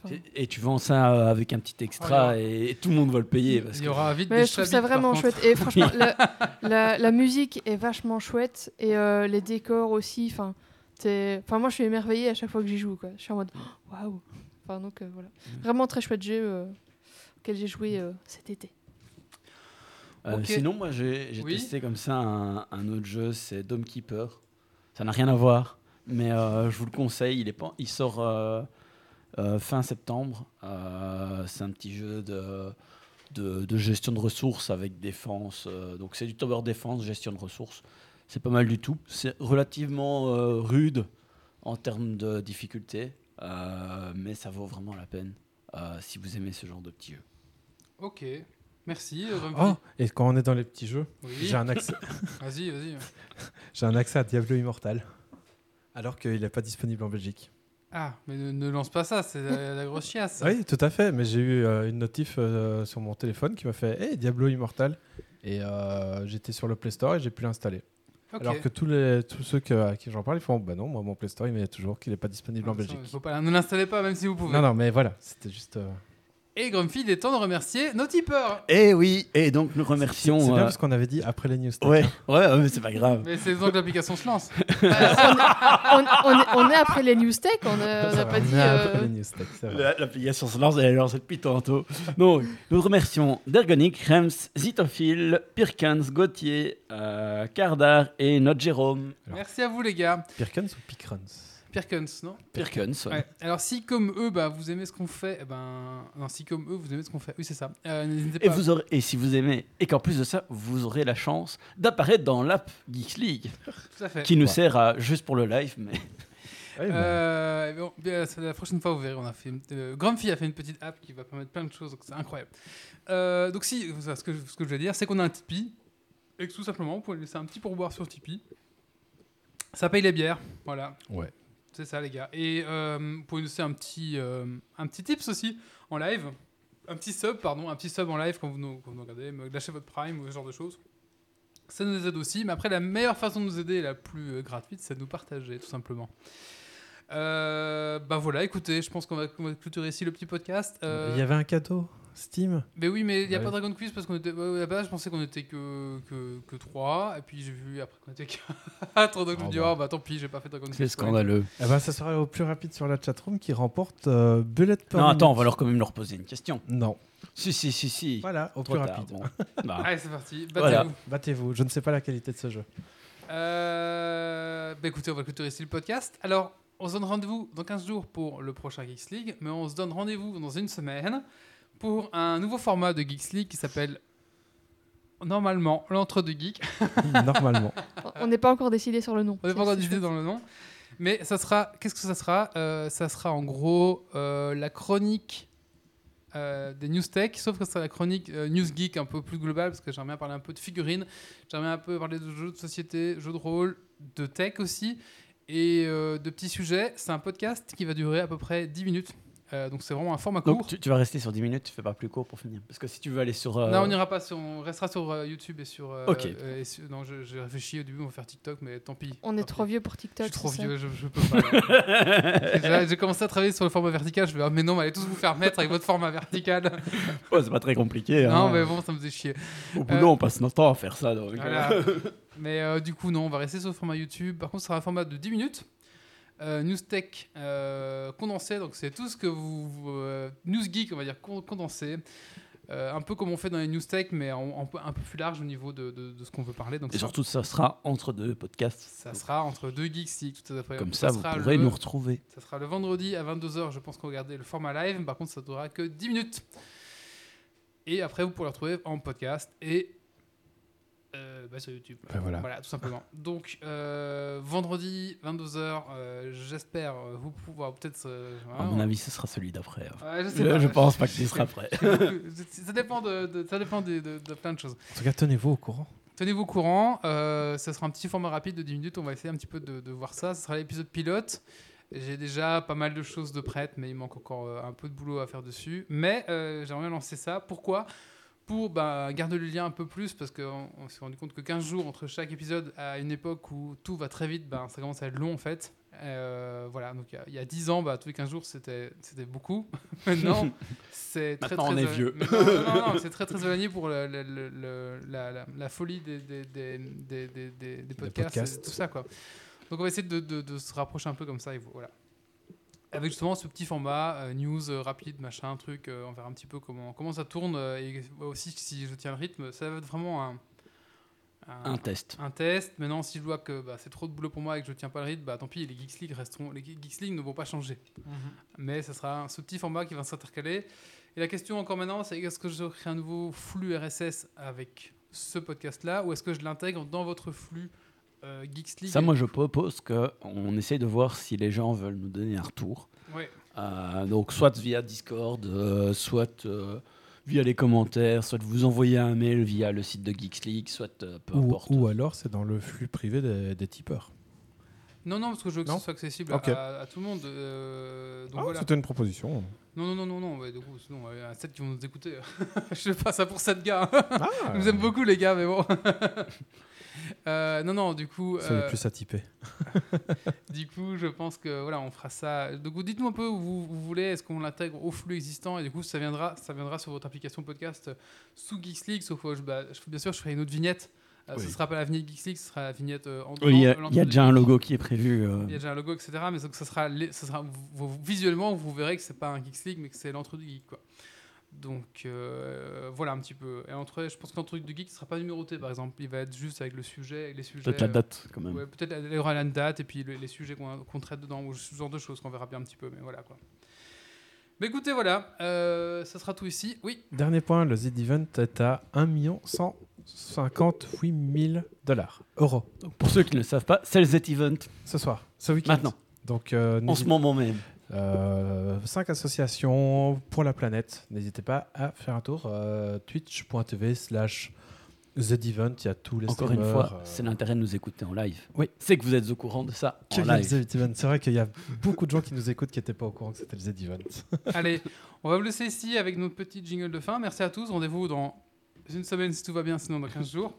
[0.09, 3.19] Et, et tu vends ça euh, avec un petit extra et, tout le monde va
[3.19, 3.61] le payer.
[3.61, 5.35] Parce Il y que- aura vite Mais des je trouve ça vraiment chouette.
[5.43, 6.15] Et franchement, la,
[6.63, 8.73] la- la musique est vachement chouette.
[8.79, 10.29] Et euh, les décors aussi.
[10.31, 10.55] Enfin,
[10.99, 12.95] t'es- enfin, moi, je suis émerveillée à chaque fois que j'y joue.
[12.95, 13.09] Quoi.
[13.17, 13.51] Je suis en mode
[13.91, 14.19] waouh.
[14.65, 15.29] Enfin, donc euh, voilà.
[15.29, 15.61] Mm.
[15.61, 16.65] Vraiment très chouette jeu euh,
[17.37, 18.71] auquel j'ai joué euh, cet été.
[20.27, 20.43] Euh.
[20.43, 21.53] Sinon, moi j'ai Oui.
[21.55, 24.41] testé comme ça un, un autre jeu, c'est Dome Keeper.
[24.93, 25.77] Ça n'a rien à voir,
[26.07, 27.39] mais euh, je vous le conseille.
[27.39, 28.63] Il, est pas, il sort euh,
[29.59, 30.45] fin septembre.
[30.61, 32.71] C'est un petit jeu de,
[33.35, 35.67] de, de gestion de ressources avec défense.
[35.99, 37.83] donc c'est du tower défense, gestion de ressources.
[38.27, 38.97] C'est pas mal du tout.
[39.07, 40.25] C'est relativement
[40.61, 41.05] rude
[41.61, 43.13] en termes de difficulté,
[44.15, 45.33] mais ça vaut vraiment la peine
[46.01, 47.23] si vous aimez ce genre de petits jeux.
[47.99, 48.25] Ok.
[48.87, 49.27] Merci.
[49.31, 49.37] euh.
[49.59, 51.29] Oh, et quand on est dans les petits jeux, oui.
[51.41, 51.93] j'ai un accès,
[52.41, 52.95] Vas-y, vas-y.
[53.73, 55.05] j'ai un accès à Diablo Immortal,
[55.93, 57.51] alors qu'il n'est pas disponible en Belgique.
[57.91, 60.41] Ah, mais ne, ne lance pas ça, c'est la, la grosse chiasse.
[60.45, 63.65] Oui, tout à fait, mais j'ai eu euh, une notif euh, sur mon téléphone qui
[63.65, 64.97] m'a fait Hey, Diablo Immortal
[65.43, 67.81] Et euh, j'étais sur le Play Store et j'ai pu l'installer.
[68.41, 70.87] Alors que tous, les, tous ceux que, à qui j'en parle, ils font Bah non,
[70.87, 73.09] moi mon Play Store il met toujours qu'il n'est pas disponible en Ah, ça, Belgique.
[73.09, 74.51] faut pas, ne l'installez pas, même si vous pouvez.
[74.53, 75.77] Non, non, mais voilà, c'était juste.
[75.77, 75.89] euh,
[76.59, 78.63] Et Grumpy, il est temps de remercier nos tipeurs.
[78.67, 80.39] Et oui, et donc nous remercions.
[80.39, 81.69] C'est bien euh, parce qu'on avait dit après les news.
[81.69, 83.21] tech, Ouais, ouais, ouais, mais c'est pas grave.
[83.25, 84.49] Mais c'est donc que l'application se lance.
[84.83, 87.59] Euh, on, est, on- on est- on est après les news tech.
[87.65, 88.55] On n'a Ça va, pas on dit.
[88.55, 89.83] est euh, après les news tech, c'est vrai.
[89.83, 91.85] La- L'application se lance, elle est lancée depuis tantôt.
[92.17, 99.13] Donc, nous remercions Dergonic, Rems, Zitophile, Pirkans, Gauthier, euh, Kardar et notre Jérôme.
[99.27, 99.37] Alors.
[99.37, 100.23] Merci à vous, les gars.
[100.37, 101.19] Pirkens ou Pickrons
[101.81, 103.11] Pirkens, non Pirkans, ouais.
[103.11, 103.25] Ouais.
[103.41, 106.03] Alors, si comme eux, bah, vous aimez ce qu'on fait, eh ben.
[106.15, 107.35] Non, si comme eux, vous aimez ce qu'on fait.
[107.37, 107.71] Oui, c'est ça.
[107.85, 108.05] Euh,
[108.41, 111.15] Et, vous aurez, et si vous aimez, et qu'en plus de ça, vous aurez la
[111.15, 113.51] chance d'apparaître dans l'app Geeks League,
[113.97, 114.23] Tout à fait.
[114.23, 114.51] qui nous Ouais.
[114.51, 115.91] sert à, juste pour le live, mais
[116.79, 117.93] Ouais, bah, Euh, bon,
[118.37, 119.49] la prochaine fois, vous verrez, on a fait.
[119.49, 122.01] Une, euh, Grumpy a fait une petite app qui va permettre plein de choses, donc
[122.03, 122.51] c'est incroyable.
[123.09, 125.29] Euh, donc, si, ça, ce que, ce que je veux dire, c'est qu'on a un
[125.29, 125.73] Tipeee,
[126.39, 128.41] et que tout simplement, vous pouvez laisser un petit pourboire sur Tipeee.
[129.73, 130.97] Ça paye les bières, voilà.
[131.09, 131.31] Ouais.
[131.77, 132.27] C'est ça, les gars.
[132.33, 134.47] Et euh, pouvez nous un petit, euh,
[134.79, 135.59] un petit tips aussi
[135.91, 136.25] en live.
[136.87, 139.03] Un petit sub, pardon, un petit sub en live quand vous nous, quand vous nous
[139.03, 140.79] regardez, lâchez votre prime ou ce genre de choses.
[141.69, 142.45] Ça nous aide aussi.
[142.45, 145.05] Mais après, la meilleure façon de nous aider, la plus euh, gratuite, c'est de nous
[145.05, 146.09] partager, tout simplement.
[147.11, 150.79] Euh, bah voilà, écoutez, je pense qu'on va, va clôturer ici le petit podcast.
[150.81, 151.87] Euh, Il y avait un cadeau?
[152.17, 153.43] Steam Mais oui, mais il n'y a Ouais.
[153.45, 154.31] pas Dragon Quiz parce qu'on était.
[154.31, 157.15] ouais, à la base, je pensais qu'on était que, que, que 3.
[157.19, 159.25] Et puis j'ai vu après qu'on était 4.
[159.25, 159.71] Donc je me Oh dis, bah.
[159.73, 160.75] oh bah tant pis, j'ai pas fait Dragon Quiz.
[160.75, 161.45] C'est scandaleux.
[161.61, 164.97] eh ben, Ça sera au plus rapide sur la chatroom qui remporte euh, Bullet per
[164.97, 165.15] Non, minute.
[165.17, 166.61] attends, on va leur quand même leur poser une question.
[166.67, 166.97] Non.
[167.33, 168.19] Si, si, si, si.
[168.21, 169.15] Voilà, au Trop plus tard, rapide.
[169.15, 169.23] bon.
[169.65, 170.47] Bah, Allez, c'est parti.
[170.53, 170.83] Voilà.
[170.83, 170.95] Battez-vous.
[171.07, 171.53] Battez-vous.
[171.55, 172.63] Je ne sais pas la qualité de ce jeu.
[173.47, 176.17] Euh, bah écoutez, on va clôturer ici le podcast.
[176.21, 179.67] Alors, on se donne rendez-vous dans 15 jours pour le prochain Geeks League, mais on
[179.67, 181.23] se donne rendez-vous dans une semaine
[181.79, 183.99] pour un nouveau format de Geeks League qui s'appelle
[185.25, 186.61] normalement l'entre-deux geeks.
[187.25, 187.73] Normalement.
[188.15, 189.39] On n'est pas encore décidé sur le nom.
[189.43, 190.41] On n'a pas C'est- encore c'est décidé dans le nom.
[190.99, 191.71] Mais ça sera.
[191.79, 192.49] Qu'est-ce que ça sera?
[192.55, 195.49] Euh, Ça sera en gros euh, la chronique
[196.35, 199.21] euh, des news tech, sauf que ce sera la chronique euh, news geek un peu
[199.21, 201.05] plus globale, parce que j'aimerais bien parler un peu de figurines,
[201.51, 203.77] j'aimerais bien un peu parler de jeux de société, jeux de rôle,
[204.15, 204.97] de tech aussi,
[205.47, 206.93] et euh, de petits sujets.
[206.95, 209.09] C'est un podcast qui va durer à peu près 10 minutes.
[209.53, 210.53] Euh, donc c'est vraiment un format court.
[210.57, 212.59] Donc tu, tu vas rester sur 10 minutes, tu fais pas plus court pour finir.
[212.67, 213.57] Parce que si tu veux aller sur.
[213.57, 215.91] euh, Non, on n'ira pas sur, on restera sur euh, YouTube et sur.
[215.91, 216.25] euh, Ok.
[216.25, 218.93] euh, et sur- non, je- j'ai réfléchi au début, on va faire TikTok, mais tant
[218.95, 219.13] pis.
[219.23, 219.69] On est trop pis.
[219.69, 220.25] vieux pour Je TikTok.
[220.27, 222.85] suis trop vieux, je, je peux pas.
[222.87, 224.27] J'ai- commencé à travailler sur le format vertical.
[224.27, 226.71] Je vais, ah, mais non, mais allez tous vous faire mettre avec votre format vertical.
[227.31, 228.25] Ouais, c'est pas très compliqué.
[228.25, 228.29] hein.
[228.29, 229.33] non, mais bon, ça me faisait chier.
[229.75, 231.13] Au boulot, on passe notre temps à faire ça.
[231.15, 231.69] Donc, Voilà.
[232.37, 234.37] mais euh, du coup, non, on va rester sur le format YouTube.
[234.39, 235.63] Par contre, ce sera un format de 10 minutes.
[236.41, 239.67] Euh, news Tech euh, condensé, donc c'est tout ce que vous.
[239.67, 241.97] vous, euh, news Geek, on va dire con- condensé.
[242.69, 244.91] Euh, un peu comme on fait dans les news tech, mais en, en peu- un
[244.91, 246.79] peu plus large au niveau de, de- de ce qu'on veut parler.
[246.79, 248.81] Donc Et surtout, ça sera entre deux podcasts.
[248.81, 250.75] ça sera entre deux geeks Geek, tout à fait.
[250.75, 252.21] Comme ça, vous pourrez le- nous retrouver.
[252.35, 255.01] Ça sera le vendredi à 22h, je pense qu'on va garder le format live.
[255.05, 256.43] Par contre, ça ne durera que 10 minutes.
[257.85, 259.96] Et après, vous pourrez le retrouver en podcast et
[261.15, 261.97] euh, bah, sur YouTube.
[262.13, 262.57] Ben voilà.
[262.61, 263.01] tout simplement.
[263.13, 265.83] Donc, euh, vendredi, 22h,
[266.31, 268.05] j'espère euh, vous pouvoir peut-être.
[268.05, 269.87] euh, À voilà, mon on- avis, ce sera celui d'après.
[269.87, 270.23] hein.
[270.23, 270.59] Je sais Je, pas.
[270.59, 271.69] je pense pas que tu seras prêt.
[272.51, 274.75] ça dépend, de, de- ça dépend de, de- de plein de choses.
[274.93, 275.87] En tout cas, tenez-vous au courant.
[276.15, 276.99] Tenez-vous au courant.
[277.05, 278.97] euh, ça sera un petit format rapide de 10 minutes.
[278.97, 280.33] On va essayer un petit peu de, de voir ça.
[280.33, 281.41] Ce sera l'épisode pilote.
[281.91, 284.89] J'ai déjà pas mal de choses de prêtes, mais il manque encore euh, un peu
[284.89, 285.85] de boulot à faire dessus.
[285.89, 287.39] Mais euh, j'aimerais bien lancer ça.
[287.39, 287.85] Pourquoi?
[288.47, 291.41] Pour bah, garder le lien un peu plus, parce qu'on on s'est rendu compte que
[291.41, 294.81] 15 jours entre chaque épisode, à une époque où tout va très vite, ben, ça
[294.81, 295.73] commence à être long en fait.
[296.01, 298.29] Euh, voilà, donc il y a- il y, a 10 ans, bah, tous les 15
[298.29, 298.91] jours, c'était
[299.27, 299.67] beaucoup.
[300.07, 300.49] Maintenant,
[300.91, 302.13] c'est très Maintenant, très on est vieux.
[302.15, 305.31] Mais Non, non, non, non, c'est très très éloigné pour le- le- le- le- la,
[305.31, 308.57] la- la folie des, des, des, des, des- des- des podcasts, podcasts.
[308.59, 309.01] et tout ça quoi.
[309.69, 311.89] Donc on va essayer de, de- de se rapprocher un peu comme ça et voilà.
[312.97, 316.33] Avec justement ce petit format, euh, news euh, rapide, machin, truc, euh, on verra un
[316.33, 319.69] petit peu comment, comment ça tourne euh, et aussi si je tiens le rythme, ça
[319.69, 320.39] va être vraiment un,
[321.47, 322.17] un, Un test.
[322.19, 322.77] un test.
[322.79, 324.73] Maintenant, si je vois que bah, c'est trop de boulot pour moi et que je
[324.73, 327.21] tiens pas le rythme, bah tant pis, les Geeks League resteront, les Geeks League ne
[327.21, 327.77] vont pas changer.
[328.57, 330.65] Mais ça sera un- ce petit format qui va s'intercaler.
[331.15, 334.93] Et la question encore maintenant, c'est est-ce que je crée un nouveau flux RSS avec
[335.11, 337.71] ce podcast-là ou est-ce que je l'intègre dans votre flux
[338.23, 341.95] euh, Geeks League Ça, moi, je propose qu'on essaye de voir si les gens veulent
[341.95, 342.89] nous donner un retour.
[343.15, 343.29] Ouais.
[343.57, 346.79] Euh, donc, soit via Discord, euh, soit euh,
[347.25, 351.03] via les commentaires, soit vous envoyer un mail via le site de Geeks League, soit
[351.03, 351.67] euh, peu Ou, importe.
[351.71, 354.11] ou alors, c'est dans le flux privé des, des tipeurs.
[355.05, 357.05] Non, non, parce que je veux que Non ce soit accessible à, à tout le
[357.05, 357.21] monde.
[357.23, 358.59] euh, donc Ah, voilà.
[358.59, 359.41] C'était une proposition.
[359.77, 360.37] Non, non, non, non, non.
[360.39, 362.15] ouais, du coup, sinon, il y a 7 qui vont nous écouter.
[362.71, 363.89] je fais pas ça pour 7 gars.
[363.93, 365.63] Ah, Je vous aime beaucoup, les gars, mais bon.
[367.27, 368.37] Euh, non, non, du coup.
[368.41, 369.21] C'est euh, les plus à typer.
[370.51, 372.55] Du coup, je pense que voilà, on fera ça.
[372.55, 374.03] Donc, vous dites-nous un peu où vous, vous voulez.
[374.03, 377.05] Est-ce qu'on l'intègre au flux existant et du coup, ça viendra, ça viendra sur votre
[377.07, 377.93] application podcast euh,
[378.35, 379.01] sous Geeks League.
[379.01, 380.89] Sauf que je, bah, je- bien sûr, je ferai une autre vignette.
[381.29, 381.43] Euh, Oui.
[381.43, 383.59] Ce sera pas la vignette Geeks League, ce sera la vignette euh, en Oui, il
[383.59, 384.35] y a, y déjà un geeks.
[384.35, 385.25] logo qui est prévu.
[385.27, 385.39] euh.
[385.43, 386.11] Il y a déjà un logo, etc.
[386.31, 389.27] Mais donc, ça sera, les- ça sera vous- vous- visuellement, vous verrez que c'est pas
[389.29, 390.79] un Geeks League, mais que c'est l'entre-deux geek, quoi.
[391.53, 393.63] Donc euh, voilà un petit peu.
[393.67, 395.95] Et entre, je pense que l'entre-deux de geek ne sera pas numéroté, par exemple.
[396.01, 397.63] Il va être juste avec le sujet, avec les sujets.
[397.63, 398.55] Peut-être la date, quand même.
[398.55, 401.43] Ouais, peut-être il y aura la date et puis le- les sujets qu'on traite dedans,
[401.43, 403.37] ou ce genre de choses qu'on verra bien un petit peu, mais voilà quoi.
[404.59, 406.77] Mais écoutez, voilà, euh, ça sera tout ici.
[406.83, 409.07] Oui, Dernier point, le Z-Event est à 1
[409.43, 411.13] 158
[411.53, 412.23] 000 dollars.
[412.37, 412.63] Euros.
[412.81, 414.55] Donc, pour ceux qui ne le savent pas, c'est le Z-Event.
[414.85, 415.73] Ce soir, ce week-end.
[415.73, 415.93] Maintenant,
[416.25, 417.55] Donc, euh, en ce moment même.
[417.91, 421.07] Euh, cinq associations pour la planète.
[421.11, 422.43] N'hésitez pas à faire un tour.
[422.45, 424.53] euh, Twitch.tv slash
[425.15, 425.75] TheEvent.
[425.79, 428.13] Il y a tous les Encore une fois, euh, c'est l'intérêt de nous écouter en
[428.13, 428.39] live.
[428.55, 428.69] Oui.
[428.79, 430.67] C'est que vous êtes au courant de ça en live.
[430.75, 430.91] Event.
[430.93, 431.47] C'est vrai qu'il y a
[431.81, 433.97] beaucoup de gens qui nous écoutent qui n'étaient pas au courant que c'était le
[434.53, 434.81] allez,
[435.23, 437.19] on va vous laisser ici avec notre petit jingle de fin.
[437.19, 437.69] Merci à tous.
[437.69, 438.35] Rendez-vous dans
[438.93, 440.53] une semaine si tout va bien, sinon dans 15 jours.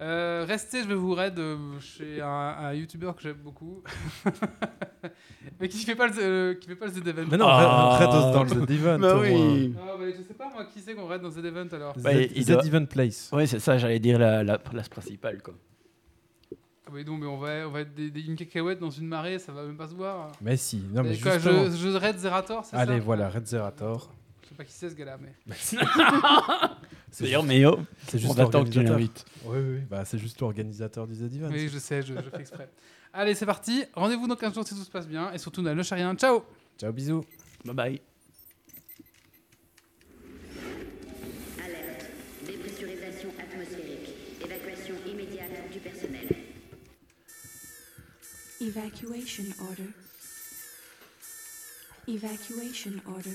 [0.00, 3.82] Euh, restez, je vais vous raid euh, chez un, un youtubeur que j'aime beaucoup.
[5.60, 7.24] Mais qui fait pas le, euh, qui fait pas le The Event.
[7.30, 7.98] Mais non, Ah.
[8.00, 8.98] Red dans le Z Event.
[9.00, 9.74] Bah oui.
[9.76, 11.94] Ah, bah, je sais pas moi qui c'est qu'on raid dans The Event alors.
[11.98, 13.28] Bah, il Z doit- Event Place.
[13.32, 15.42] Oui, c'est ça, j'allais dire la, la place principale.
[15.42, 15.54] Quoi.
[16.52, 19.08] Ah, oui, non, mais on va, on va être des, des- une cacahuète dans une
[19.08, 20.30] marée, ça va même pas se voir.
[20.40, 21.64] Mais si, non mais quoi, justement.
[21.64, 22.82] je, je raid Zerator, c'est ça?
[22.82, 24.12] Allez, voilà, Red Zerator.
[24.44, 25.34] Je sais pas qui c'est ce gars-là, mais.
[27.10, 28.92] C'est D'ailleurs, oh, c'est juste attend que tu l'organisateur.
[28.98, 29.24] l'invites.
[29.44, 31.48] Oui, oui, bah, c'est juste l'organisateur du Z Event.
[31.50, 32.68] Oui, je sais, je, je fais exprès.
[33.12, 33.84] Allez, c'est parti.
[33.94, 35.32] Rendez-vous dans 15 jours si tout se passe bien.
[35.32, 36.14] Et surtout, ne lâchez rien.
[36.14, 36.42] Ciao
[36.78, 37.24] Ciao, bisous.
[37.64, 38.00] Bye bye.
[41.64, 42.06] Alerte.
[42.46, 44.10] Dépressurisation atmosphérique.
[44.44, 46.28] Évacuation immédiate du personnel.
[48.60, 49.90] Evacuation order.
[52.06, 53.34] Evacuation order.